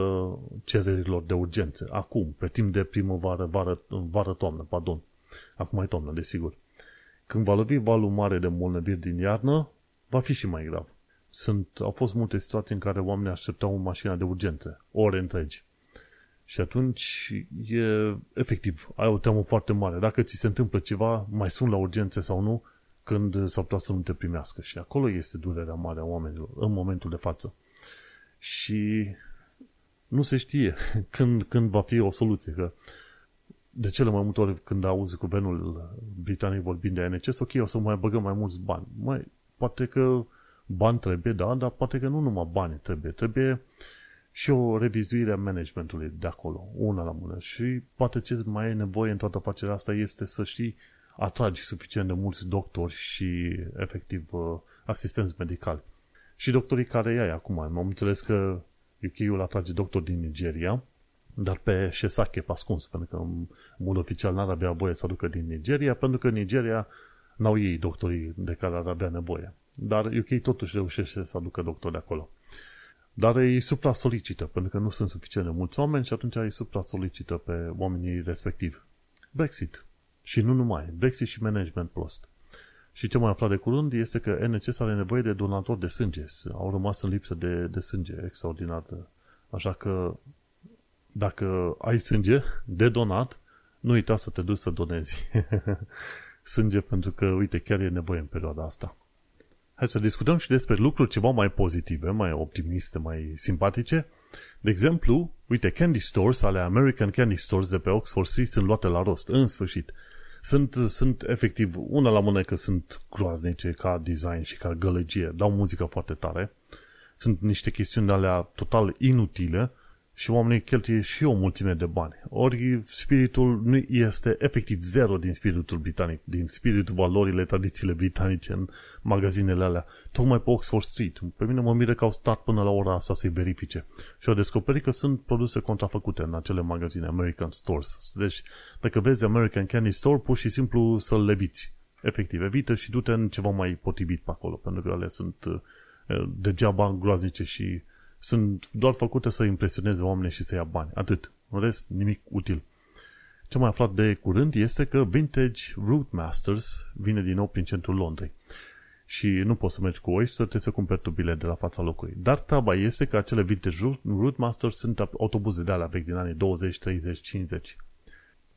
cererilor 0.63 1.23
de 1.23 1.33
urgențe. 1.33 1.85
Acum, 1.89 2.35
pe 2.37 2.47
timp 2.47 2.73
de 2.73 2.83
primăvară, 2.83 3.45
vară, 3.45 3.81
vară 3.87 4.33
toamnă, 4.33 4.65
pardon. 4.69 4.99
Acum 5.55 5.81
e 5.81 5.85
toamnă, 5.85 6.11
desigur. 6.11 6.53
Când 7.25 7.45
va 7.45 7.53
lovi 7.53 7.77
valul 7.77 8.09
mare 8.09 8.39
de 8.39 8.45
îmbolnăviri 8.45 8.99
din 8.99 9.17
iarnă, 9.17 9.69
va 10.09 10.19
fi 10.19 10.33
și 10.33 10.47
mai 10.47 10.63
grav. 10.63 10.87
Sunt, 11.29 11.67
au 11.81 11.91
fost 11.91 12.13
multe 12.13 12.37
situații 12.37 12.75
în 12.75 12.81
care 12.81 12.99
oamenii 12.99 13.31
așteptau 13.31 13.73
o 13.73 13.77
mașină 13.77 14.15
de 14.15 14.23
urgențe, 14.23 14.77
ore 14.91 15.19
întregi. 15.19 15.63
Și 16.45 16.61
atunci 16.61 17.33
e 17.67 18.15
efectiv, 18.33 18.89
ai 18.95 19.07
o 19.07 19.17
teamă 19.17 19.41
foarte 19.41 19.73
mare. 19.73 19.99
Dacă 19.99 20.21
ți 20.21 20.35
se 20.35 20.47
întâmplă 20.47 20.79
ceva, 20.79 21.27
mai 21.29 21.49
sun 21.49 21.69
la 21.69 21.75
urgențe 21.75 22.21
sau 22.21 22.39
nu, 22.39 22.63
când 23.03 23.47
s-ar 23.47 23.63
putea 23.63 23.77
să 23.77 23.91
nu 23.91 23.99
te 23.99 24.13
primească. 24.13 24.61
Și 24.61 24.77
acolo 24.77 25.09
este 25.09 25.37
durerea 25.37 25.73
mare 25.73 25.99
a 25.99 26.03
oamenilor, 26.03 26.49
în 26.55 26.71
momentul 26.71 27.09
de 27.09 27.15
față. 27.15 27.53
Și 28.45 29.07
nu 30.07 30.21
se 30.21 30.37
știe 30.37 30.73
când, 31.15 31.43
când 31.43 31.69
va 31.69 31.81
fi 31.81 31.99
o 31.99 32.11
soluție. 32.11 32.53
Că 32.53 32.73
de 33.69 33.87
cele 33.87 34.09
mai 34.09 34.23
multe 34.23 34.41
ori 34.41 34.63
când 34.63 34.83
auzi 34.83 35.17
guvernul 35.17 35.89
britanic 36.23 36.61
vorbind 36.61 36.95
de 36.95 37.07
NHS, 37.07 37.39
ok, 37.39 37.51
o 37.55 37.65
să 37.65 37.77
mai 37.77 37.95
băgăm 37.95 38.21
mai 38.21 38.33
mulți 38.33 38.61
bani. 38.61 38.87
Mai, 38.99 39.25
poate 39.57 39.85
că 39.85 40.25
bani 40.65 40.99
trebuie, 40.99 41.33
da, 41.33 41.55
dar 41.55 41.69
poate 41.69 41.99
că 41.99 42.07
nu 42.07 42.19
numai 42.19 42.49
bani 42.51 42.79
trebuie. 42.81 43.11
Trebuie 43.11 43.61
și 44.31 44.49
o 44.51 44.77
revizuire 44.77 45.31
a 45.31 45.35
managementului 45.35 46.11
de 46.19 46.27
acolo, 46.27 46.67
una 46.75 47.03
la 47.03 47.11
mână. 47.11 47.39
Și 47.39 47.81
poate 47.95 48.19
ce 48.19 48.41
mai 48.45 48.69
e 48.69 48.73
nevoie 48.73 49.11
în 49.11 49.17
toată 49.17 49.37
afacerea 49.37 49.73
asta 49.73 49.93
este 49.93 50.25
să 50.25 50.43
știi 50.43 50.75
atragi 51.17 51.61
suficient 51.61 52.07
de 52.07 52.13
mulți 52.13 52.47
doctori 52.47 52.93
și 52.93 53.59
efectiv 53.77 54.33
uh, 54.33 54.59
asistenți 54.85 55.35
medicali. 55.37 55.83
Și 56.35 56.51
doctorii 56.51 56.85
care 56.85 57.19
ai 57.19 57.29
acum. 57.29 57.59
Am 57.59 57.77
înțeles 57.77 58.21
că 58.21 58.61
UK-ul 59.03 59.41
atrage 59.41 59.73
doctori 59.73 60.03
din 60.03 60.19
Nigeria, 60.19 60.83
dar 61.33 61.57
pe 61.57 61.89
șesache, 61.89 62.41
pe 62.41 62.51
ascuns, 62.51 62.87
pentru 62.87 63.09
că 63.09 63.23
în 63.23 63.47
mod 63.77 63.97
oficial 63.97 64.33
n-ar 64.33 64.49
avea 64.49 64.71
voie 64.71 64.93
să 64.93 65.05
aducă 65.05 65.27
din 65.27 65.47
Nigeria, 65.47 65.93
pentru 65.93 66.17
că 66.17 66.29
Nigeria 66.29 66.87
n-au 67.35 67.57
ei 67.57 67.77
doctorii 67.77 68.33
de 68.35 68.53
care 68.53 68.75
ar 68.75 68.87
avea 68.87 69.09
nevoie. 69.09 69.53
Dar 69.73 70.05
UK 70.05 70.41
totuși 70.41 70.75
reușește 70.75 71.23
să 71.23 71.37
aducă 71.37 71.61
doctori 71.61 71.93
de 71.93 71.99
acolo. 71.99 72.29
Dar 73.13 73.35
îi 73.35 73.59
supra-solicită, 73.59 74.45
pentru 74.45 74.71
că 74.71 74.77
nu 74.77 74.89
sunt 74.89 75.09
suficient 75.09 75.47
de 75.47 75.53
mulți 75.53 75.79
oameni 75.79 76.05
și 76.05 76.13
atunci 76.13 76.35
îi 76.35 76.51
supra-solicită 76.51 77.37
pe 77.37 77.71
oamenii 77.77 78.21
respectivi. 78.21 78.77
Brexit. 79.31 79.85
Și 80.21 80.41
nu 80.41 80.53
numai. 80.53 80.85
Brexit 80.93 81.27
și 81.27 81.41
management 81.41 81.89
prost. 81.89 82.29
Și 82.95 83.07
ce 83.07 83.17
mai 83.17 83.29
aflat 83.29 83.49
de 83.49 83.55
curând 83.55 83.93
este 83.93 84.19
că 84.19 84.47
NHS 84.47 84.79
are 84.79 84.95
nevoie 84.95 85.21
de 85.21 85.33
donatori 85.33 85.79
de 85.79 85.87
sânge. 85.87 86.25
Au 86.51 86.71
rămas 86.71 87.01
în 87.01 87.09
lipsă 87.09 87.33
de, 87.33 87.67
de 87.67 87.79
sânge 87.79 88.13
extraordinară. 88.25 89.09
Așa 89.49 89.73
că 89.73 90.17
dacă 91.11 91.75
ai 91.79 91.99
sânge 91.99 92.41
de 92.65 92.89
donat, 92.89 93.39
nu 93.79 93.91
uita 93.91 94.15
să 94.15 94.29
te 94.29 94.41
duci 94.41 94.57
să 94.57 94.69
donezi 94.69 95.29
sânge 96.53 96.81
pentru 96.81 97.11
că, 97.11 97.25
uite, 97.25 97.59
chiar 97.59 97.79
e 97.79 97.89
nevoie 97.89 98.19
în 98.19 98.25
perioada 98.25 98.63
asta. 98.63 98.95
Hai 99.73 99.87
să 99.87 99.99
discutăm 99.99 100.37
și 100.37 100.47
despre 100.47 100.75
lucruri 100.75 101.09
ceva 101.09 101.29
mai 101.29 101.49
pozitive, 101.49 102.09
mai 102.09 102.31
optimiste, 102.31 102.99
mai 102.99 103.33
simpatice. 103.35 104.05
De 104.59 104.69
exemplu, 104.69 105.33
uite, 105.47 105.69
candy 105.69 105.99
stores 105.99 106.41
ale 106.41 106.59
American 106.59 107.09
Candy 107.09 107.35
Stores 107.35 107.69
de 107.69 107.77
pe 107.77 107.89
Oxford 107.89 108.27
Street 108.27 108.47
sunt 108.47 108.65
luate 108.65 108.87
la 108.87 109.01
rost, 109.01 109.27
în 109.27 109.47
sfârșit. 109.47 109.93
Sunt, 110.45 110.75
sunt 110.87 111.23
efectiv, 111.27 111.75
una 111.77 112.09
la 112.09 112.19
mână 112.19 112.41
că 112.41 112.55
sunt 112.55 113.01
groaznice 113.09 113.71
ca 113.71 113.97
design 114.03 114.41
și 114.41 114.57
ca 114.57 114.73
gălăgie, 114.73 115.31
dau 115.35 115.51
muzică 115.51 115.85
foarte 115.85 116.13
tare. 116.13 116.55
Sunt 117.17 117.41
niște 117.41 117.71
chestiuni 117.71 118.07
de 118.07 118.13
alea 118.13 118.49
total 118.55 118.95
inutile, 118.97 119.71
și 120.17 120.31
oamenii 120.31 120.61
cheltuie 120.61 121.01
și 121.01 121.23
o 121.23 121.33
mulțime 121.33 121.73
de 121.73 121.85
bani. 121.85 122.13
Ori 122.29 122.81
spiritul 122.85 123.61
nu 123.63 123.77
este 123.77 124.35
efectiv 124.39 124.83
zero 124.83 125.17
din 125.17 125.33
spiritul 125.33 125.77
britanic, 125.77 126.19
din 126.23 126.47
spiritul 126.47 126.95
valorile, 126.95 127.45
tradițiile 127.45 127.93
britanice 127.93 128.53
în 128.53 128.67
magazinele 129.01 129.63
alea, 129.63 129.85
tocmai 130.11 130.41
pe 130.41 130.49
Oxford 130.49 130.83
Street. 130.83 131.19
Pe 131.37 131.45
mine 131.45 131.61
mă 131.61 131.73
miră 131.73 131.93
că 131.93 132.03
au 132.03 132.11
stat 132.11 132.43
până 132.43 132.63
la 132.63 132.69
ora 132.69 132.93
asta 132.93 133.13
să-i 133.13 133.29
verifice. 133.29 133.85
Și 134.19 134.29
au 134.29 134.35
descoperit 134.35 134.83
că 134.83 134.91
sunt 134.91 135.21
produse 135.21 135.59
contrafăcute 135.59 136.21
în 136.21 136.35
acele 136.35 136.61
magazine 136.61 137.05
American 137.05 137.51
Stores. 137.51 138.11
Deci, 138.15 138.43
dacă 138.81 138.99
vezi 138.99 139.23
American 139.23 139.65
Candy 139.65 139.91
Store, 139.91 140.17
pur 140.17 140.37
și 140.37 140.49
simplu 140.49 140.97
să-l 140.97 141.25
leviți. 141.25 141.73
Efectiv, 142.01 142.41
evită 142.41 142.75
și 142.75 142.89
du-te 142.89 143.11
în 143.11 143.29
ceva 143.29 143.49
mai 143.49 143.79
potrivit 143.81 144.21
pe 144.21 144.31
acolo, 144.31 144.55
pentru 144.55 144.81
că 144.81 144.89
alea 144.91 145.07
sunt 145.07 145.45
uh, 145.45 145.59
degeaba 146.37 146.97
groaznice 146.99 147.43
și 147.43 147.81
sunt 148.25 148.69
doar 148.71 148.93
făcute 148.93 149.29
să 149.29 149.43
impresioneze 149.43 150.01
oamenii 150.01 150.31
și 150.31 150.43
să 150.43 150.55
ia 150.55 150.63
bani. 150.63 150.89
Atât. 150.93 151.31
În 151.49 151.59
rest, 151.59 151.89
nimic 151.89 152.21
util. 152.23 152.61
Ce 153.47 153.57
mai 153.57 153.67
aflat 153.67 153.93
de 153.93 154.13
curând 154.13 154.55
este 154.55 154.85
că 154.85 155.03
Vintage 155.03 155.61
Root 155.87 156.11
Masters 156.11 156.91
vine 156.93 157.21
din 157.21 157.33
nou 157.33 157.47
prin 157.47 157.63
centrul 157.63 157.95
Londrei. 157.95 158.31
Și 159.05 159.27
nu 159.27 159.55
poți 159.55 159.75
să 159.75 159.81
mergi 159.81 159.99
cu 159.99 160.11
Oyster, 160.11 160.45
trebuie 160.45 160.61
să 160.61 160.71
cumperi 160.71 161.01
tu 161.01 161.09
bilet 161.09 161.39
de 161.39 161.45
la 161.45 161.55
fața 161.55 161.81
locului. 161.81 162.13
Dar 162.17 162.39
treaba 162.39 162.73
este 162.73 163.05
că 163.05 163.17
acele 163.17 163.43
Vintage 163.43 163.77
Root 164.03 164.37
Masters 164.37 164.77
sunt 164.77 164.99
autobuze 164.99 165.63
de 165.63 165.71
alea 165.71 165.87
vechi 165.87 166.05
din 166.05 166.15
anii 166.15 166.33
20, 166.33 166.77
30, 166.77 167.21
50 167.21 167.75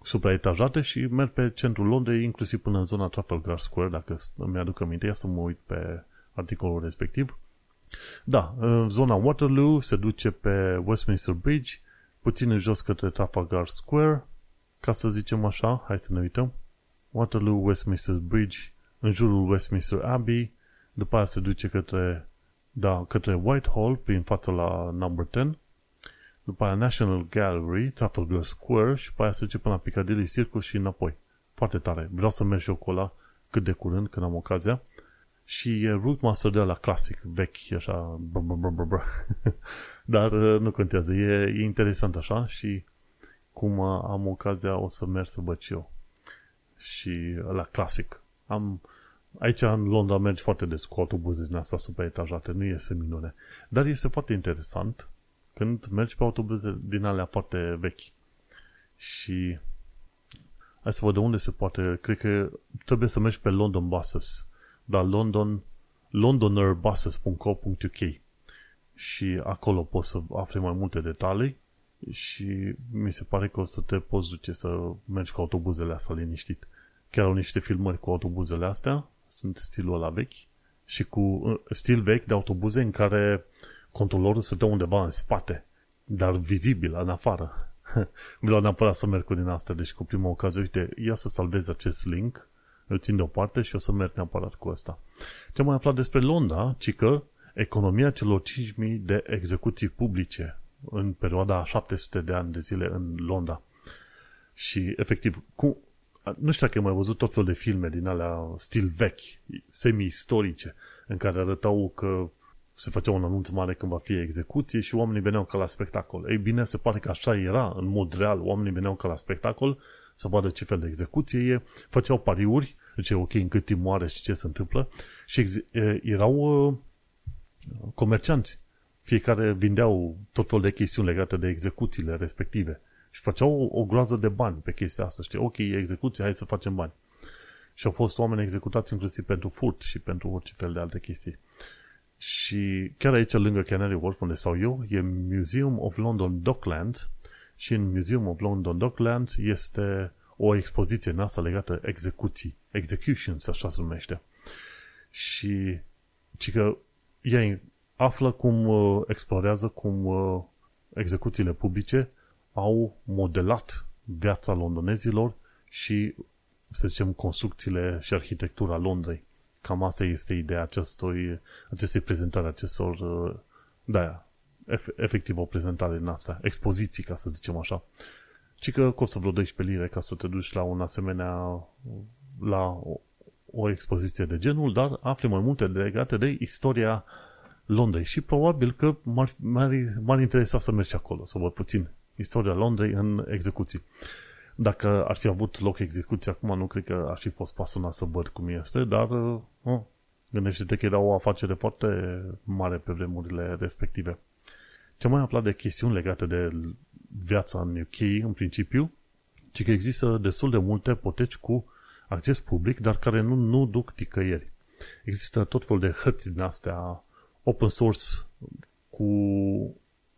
supraetajate 0.03 0.81
și 0.81 1.07
merg 1.07 1.31
pe 1.31 1.51
centrul 1.51 1.87
Londrei, 1.87 2.25
inclusiv 2.25 2.61
până 2.61 2.79
în 2.79 2.87
zona 2.87 3.09
Trafalgar 3.09 3.59
Square, 3.59 3.91
dacă 3.91 4.17
îmi 4.37 4.59
aduc 4.59 4.81
aminte, 4.81 5.07
ia 5.07 5.13
să 5.13 5.27
mă 5.27 5.41
uit 5.41 5.59
pe 5.67 6.05
articolul 6.33 6.83
respectiv. 6.83 7.39
Da, 8.25 8.55
zona 8.89 9.15
Waterloo 9.15 9.81
se 9.81 9.97
duce 9.97 10.31
pe 10.31 10.77
Westminster 10.85 11.35
Bridge, 11.35 11.75
puțin 12.21 12.51
în 12.51 12.59
jos 12.59 12.81
către 12.81 13.11
Trafalgar 13.11 13.67
Square, 13.67 14.27
ca 14.81 14.93
să 14.93 15.09
zicem 15.09 15.45
așa, 15.45 15.85
hai 15.87 15.99
să 15.99 16.13
ne 16.13 16.21
uităm. 16.21 16.53
Waterloo, 17.11 17.55
Westminster 17.55 18.15
Bridge, 18.15 18.59
în 18.99 19.11
jurul 19.11 19.51
Westminster 19.51 20.01
Abbey, 20.01 20.53
după 20.93 21.17
aia 21.17 21.25
se 21.25 21.41
duce 21.41 21.69
către, 21.69 22.29
da, 22.71 23.05
către 23.09 23.35
Whitehall, 23.35 23.97
prin 23.97 24.23
fața 24.23 24.53
la 24.53 24.91
Number 24.91 25.27
10, 25.35 25.59
după 26.43 26.65
aia 26.65 26.75
National 26.75 27.27
Gallery, 27.29 27.91
Trafalgar 27.91 28.43
Square 28.43 28.95
și 28.95 29.09
după 29.09 29.23
aia 29.23 29.33
se 29.33 29.45
duce 29.45 29.59
până 29.59 29.75
la 29.75 29.81
Piccadilly 29.81 30.27
Circus 30.27 30.65
și 30.65 30.77
înapoi. 30.77 31.17
Foarte 31.55 31.79
tare. 31.79 32.09
Vreau 32.13 32.31
să 32.31 32.45
merg 32.45 32.61
și 32.61 32.69
eu 32.69 32.77
cu 32.77 32.91
ăla 32.91 33.13
cât 33.51 33.65
de 33.65 33.73
curând, 33.73 34.09
când 34.09 34.25
am 34.25 34.35
ocazia 34.35 34.83
și 35.51 35.83
e 35.83 35.91
Rootmaster 35.91 36.51
de 36.51 36.59
la 36.59 36.75
clasic, 36.75 37.21
vechi, 37.23 37.73
așa, 37.77 38.19
brr, 38.21 38.41
brr, 38.41 38.69
brr, 38.69 38.83
brr. 38.83 39.01
dar 40.17 40.33
uh, 40.33 40.61
nu 40.61 40.71
contează, 40.71 41.13
e, 41.13 41.43
e 41.43 41.63
interesant 41.63 42.17
așa 42.17 42.47
și 42.47 42.85
cum 43.53 43.79
uh, 43.79 44.01
am 44.05 44.27
ocazia 44.27 44.79
o 44.79 44.89
să 44.89 45.07
merg 45.07 45.27
să 45.27 45.41
văd 45.41 45.59
și 45.59 45.73
eu. 45.73 45.93
Și 46.77 47.35
la 47.53 47.63
clasic. 47.63 48.21
Am, 48.47 48.81
aici 49.39 49.63
în 49.63 49.85
Londra 49.85 50.19
mergi 50.19 50.43
foarte 50.43 50.67
des 50.67 50.85
cu 50.85 51.01
autobuze 51.01 51.45
din 51.45 51.57
asta 51.57 51.77
super 51.77 52.05
etajate, 52.05 52.53
nu 52.53 52.65
iese 52.65 52.95
minune. 52.95 53.35
Dar 53.69 53.87
este 53.87 54.09
foarte 54.09 54.33
interesant 54.33 55.09
când 55.55 55.87
mergi 55.87 56.17
pe 56.17 56.23
autobuze 56.23 56.79
din 56.83 57.05
alea 57.05 57.27
foarte 57.27 57.77
vechi. 57.81 58.13
Și 58.97 59.59
hai 60.83 60.93
să 60.93 61.05
văd 61.05 61.15
de 61.15 61.21
unde 61.21 61.37
se 61.37 61.51
poate, 61.51 61.99
cred 62.01 62.19
că 62.19 62.51
trebuie 62.85 63.09
să 63.09 63.21
mergi 63.21 63.41
pe 63.41 63.49
London 63.49 63.89
Buses 63.89 64.48
dar 64.91 65.05
London, 65.05 65.63
londonerbuses.co.uk 66.11 67.97
și 68.95 69.41
acolo 69.45 69.83
poți 69.83 70.09
să 70.09 70.21
afli 70.35 70.61
mai 70.61 70.73
multe 70.73 71.01
detalii 71.01 71.57
și 72.11 72.75
mi 72.93 73.13
se 73.13 73.25
pare 73.25 73.49
că 73.49 73.61
o 73.61 73.65
să 73.65 73.81
te 73.81 73.99
poți 73.99 74.29
duce 74.29 74.53
să 74.53 74.93
mergi 75.05 75.33
cu 75.33 75.41
autobuzele 75.41 75.93
astea 75.93 76.15
liniștit. 76.15 76.69
Chiar 77.11 77.25
au 77.25 77.33
niște 77.33 77.61
filmări 77.61 78.01
cu 78.01 78.11
autobuzele 78.11 78.67
astea, 78.67 79.07
sunt 79.29 79.57
stilul 79.57 79.95
ăla 79.95 80.09
vechi 80.09 80.33
și 80.85 81.05
cu 81.05 81.21
uh, 81.21 81.61
stil 81.71 82.03
vechi 82.03 82.25
de 82.25 82.33
autobuze 82.33 82.81
în 82.81 82.91
care 82.91 83.45
controlorul 83.91 84.43
se 84.43 84.55
dă 84.55 84.65
undeva 84.65 85.05
în 85.05 85.11
spate, 85.11 85.65
dar 86.05 86.37
vizibil, 86.37 86.95
în 86.95 87.09
afară. 87.09 87.73
Vreau 88.41 88.61
neapărat 88.61 88.95
să 88.95 89.07
merg 89.07 89.25
cu 89.25 89.35
din 89.35 89.47
astea, 89.47 89.75
deci 89.75 89.93
cu 89.93 90.05
prima 90.05 90.29
ocazie, 90.29 90.61
uite, 90.61 90.89
ia 90.97 91.15
să 91.15 91.29
salvezi 91.29 91.71
acest 91.71 92.07
link 92.07 92.49
îl 92.89 92.99
țin 92.99 93.17
deoparte 93.17 93.63
și 93.63 93.75
o 93.75 93.79
să 93.79 93.93
merg 93.93 94.13
neapărat 94.15 94.55
cu 94.55 94.69
asta. 94.69 94.99
Ce 95.53 95.63
mai 95.63 95.75
aflat 95.75 95.95
despre 95.95 96.21
Londra, 96.21 96.75
ci 96.79 96.95
că 96.95 97.23
economia 97.55 98.11
celor 98.11 98.43
5.000 98.43 98.97
de 99.01 99.23
execuții 99.27 99.89
publice 99.89 100.59
în 100.91 101.13
perioada 101.13 101.61
a 101.61 101.65
700 101.65 102.21
de 102.21 102.33
ani 102.33 102.53
de 102.53 102.59
zile 102.59 102.87
în 102.93 103.15
Londra. 103.17 103.63
Și, 104.55 104.95
efectiv, 104.97 105.43
cu, 105.55 105.77
nu 106.39 106.51
știu 106.51 106.67
dacă 106.67 106.79
ai 106.79 106.85
mai 106.85 106.95
văzut 106.95 107.19
tot 107.19 107.33
felul 107.33 107.49
de 107.49 107.55
filme 107.55 107.89
din 107.89 108.07
alea 108.07 108.55
stil 108.57 108.93
vechi, 108.97 109.21
semi-istorice, 109.69 110.75
în 111.07 111.17
care 111.17 111.39
arătau 111.39 111.93
că 111.95 112.31
se 112.73 112.91
făcea 112.91 113.11
un 113.11 113.25
anunț 113.25 113.49
mare 113.49 113.75
când 113.75 113.93
va 113.93 113.99
fi 113.99 114.13
execuție 114.13 114.81
și 114.81 114.95
oamenii 114.95 115.21
veneau 115.21 115.45
ca 115.45 115.59
la 115.59 115.67
spectacol. 115.67 116.31
Ei 116.31 116.39
bine, 116.39 116.65
se 116.65 116.77
pare 116.77 116.99
că 116.99 117.09
așa 117.09 117.37
era, 117.37 117.73
în 117.77 117.89
mod 117.89 118.13
real, 118.13 118.41
oamenii 118.41 118.73
veneau 118.73 118.95
ca 118.95 119.09
la 119.09 119.17
spectacol 119.17 119.79
să 120.19 120.29
vadă 120.29 120.49
ce 120.49 120.65
fel 120.65 120.79
de 120.79 120.87
execuție 120.87 121.41
e, 121.41 121.63
făceau 121.89 122.19
pariuri, 122.19 122.77
deci 122.97 123.11
ok, 123.11 123.35
în 123.35 123.49
cât 123.49 123.65
timp 123.65 123.81
moare 123.81 124.07
și 124.07 124.23
ce 124.23 124.35
se 124.35 124.47
întâmplă, 124.47 124.89
și 125.27 125.65
erau 126.03 126.35
uh, 126.35 126.75
comercianți. 127.95 128.59
Fiecare 129.03 129.53
vindeau 129.53 130.17
tot 130.33 130.49
felul 130.49 130.65
de 130.65 130.73
chestiuni 130.73 131.09
legate 131.09 131.37
de 131.37 131.49
execuțiile 131.49 132.17
respective 132.17 132.81
și 133.11 133.21
făceau 133.21 133.51
o, 133.51 133.81
o 133.81 133.85
groază 133.85 134.17
de 134.17 134.29
bani 134.29 134.57
pe 134.57 134.73
chestia 134.73 135.05
asta, 135.05 135.23
știi? 135.23 135.39
Ok, 135.39 135.59
execuție, 135.59 136.25
hai 136.25 136.35
să 136.35 136.45
facem 136.45 136.75
bani. 136.75 136.93
Și 137.75 137.87
au 137.87 137.93
fost 137.93 138.19
oameni 138.19 138.43
executați 138.43 138.93
inclusiv 138.93 139.25
pentru 139.25 139.49
furt 139.49 139.81
și 139.81 139.99
pentru 139.99 140.29
orice 140.29 140.53
fel 140.57 140.73
de 140.73 140.81
alte 140.81 141.01
chestii. 141.01 141.39
Și 142.17 142.93
chiar 142.97 143.15
aici, 143.15 143.33
lângă 143.33 143.63
Canary 143.63 143.95
Wharf, 143.95 144.21
unde 144.21 144.35
stau 144.35 144.59
eu, 144.59 144.85
e 144.89 145.01
Museum 145.01 145.79
of 145.79 145.97
London 145.97 146.43
Docklands, 146.43 147.11
și 147.59 147.75
în 147.75 147.93
Museum 147.93 148.27
of 148.27 148.41
London 148.41 148.79
Docklands 148.79 149.37
este 149.37 150.13
o 150.37 150.57
expoziție 150.57 151.11
în 151.11 151.19
asta 151.19 151.41
legată 151.41 151.81
execuții, 151.83 152.57
executions, 152.71 153.47
așa 153.47 153.69
se 153.69 153.81
numește. 153.81 154.21
Și 155.11 155.81
ci 156.37 156.53
că 156.53 156.77
ea 157.21 157.61
află 157.97 158.33
cum 158.33 158.67
uh, 158.67 159.03
explorează 159.07 159.69
cum 159.69 160.05
uh, 160.05 160.43
execuțiile 160.95 161.53
publice 161.53 162.11
au 162.53 162.97
modelat 163.05 163.87
viața 164.05 164.53
londonezilor 164.53 165.35
și, 165.69 166.15
să 166.71 166.89
zicem, 166.89 167.13
construcțiile 167.13 167.99
și 168.01 168.15
arhitectura 168.15 168.77
Londrei. 168.77 169.25
Cam 169.61 169.83
asta 169.83 170.05
este 170.05 170.35
ideea 170.35 170.63
acestui, 170.63 171.41
acestei 171.71 172.01
prezentări, 172.01 172.47
acestor, 172.47 172.99
uh, 172.99 173.35
da, 173.85 174.28
efectiv 174.97 175.39
o 175.39 175.45
prezentare 175.45 175.99
din 175.99 176.07
asta, 176.07 176.39
expoziții, 176.43 177.03
ca 177.03 177.17
să 177.17 177.31
zicem 177.31 177.57
așa. 177.57 177.83
Ci 178.55 178.73
că 178.73 178.91
costă 178.91 179.19
vreo 179.19 179.33
12 179.33 179.77
lire 179.77 179.89
ca 179.89 180.01
să 180.01 180.15
te 180.15 180.27
duci 180.27 180.53
la 180.53 180.63
un 180.63 180.81
asemenea, 180.81 181.69
la 182.41 182.65
o, 182.67 183.01
o 183.47 183.71
expoziție 183.71 184.25
de 184.25 184.39
genul, 184.39 184.73
dar 184.73 184.99
afli 185.01 185.29
mai 185.29 185.41
multe 185.41 185.67
legate 185.67 186.17
de 186.17 186.37
istoria 186.41 187.05
Londrei 187.67 188.05
și 188.05 188.21
probabil 188.21 188.73
că 188.73 188.97
m-ar, 189.03 189.31
m-ar, 189.37 189.71
m-ar 190.01 190.21
interesa 190.21 190.59
să 190.59 190.73
mergi 190.73 190.95
acolo, 190.95 191.25
să 191.25 191.39
văd 191.39 191.53
puțin 191.53 191.91
istoria 192.15 192.53
Londrei 192.53 192.93
în 192.93 193.27
execuții. 193.29 193.83
Dacă 194.55 195.05
ar 195.05 195.17
fi 195.17 195.29
avut 195.29 195.61
loc 195.61 195.79
execuție 195.79 196.31
acum, 196.31 196.59
nu 196.59 196.67
cred 196.67 196.85
că 196.85 197.07
ar 197.11 197.19
fi 197.19 197.29
fost 197.29 197.55
pasionat 197.55 197.93
să 197.93 198.05
văd 198.05 198.29
cum 198.29 198.49
este, 198.49 198.85
dar 198.85 199.09
oh, 199.63 199.81
gândește-te 200.31 200.77
că 200.77 200.87
era 200.87 200.99
o 200.99 201.15
afacere 201.15 201.55
foarte 201.55 202.21
mare 202.45 202.77
pe 202.77 202.93
vremurile 202.93 203.57
respective. 203.61 204.19
Ce 204.99 205.09
mai 205.09 205.21
aflat 205.21 205.43
de 205.43 205.55
chestiuni 205.55 205.95
legate 205.95 206.27
de 206.27 206.51
viața 207.25 207.61
în 207.61 207.81
UK, 207.81 208.01
în 208.01 208.33
principiu, 208.33 208.93
ci 209.53 209.65
că 209.65 209.71
există 209.71 210.19
destul 210.23 210.51
de 210.51 210.59
multe 210.59 210.95
poteci 210.95 211.37
cu 211.37 211.65
acces 212.09 212.41
public, 212.41 212.81
dar 212.81 212.97
care 212.97 213.21
nu, 213.21 213.35
nu 213.35 213.67
duc 213.67 213.93
ticăieri. 213.95 214.53
Există 215.05 215.45
tot 215.45 215.65
felul 215.65 215.81
de 215.83 215.89
hărți 215.89 216.33
din 216.33 216.43
astea 216.43 217.05
open 217.43 217.69
source 217.69 218.05
cu 218.91 219.05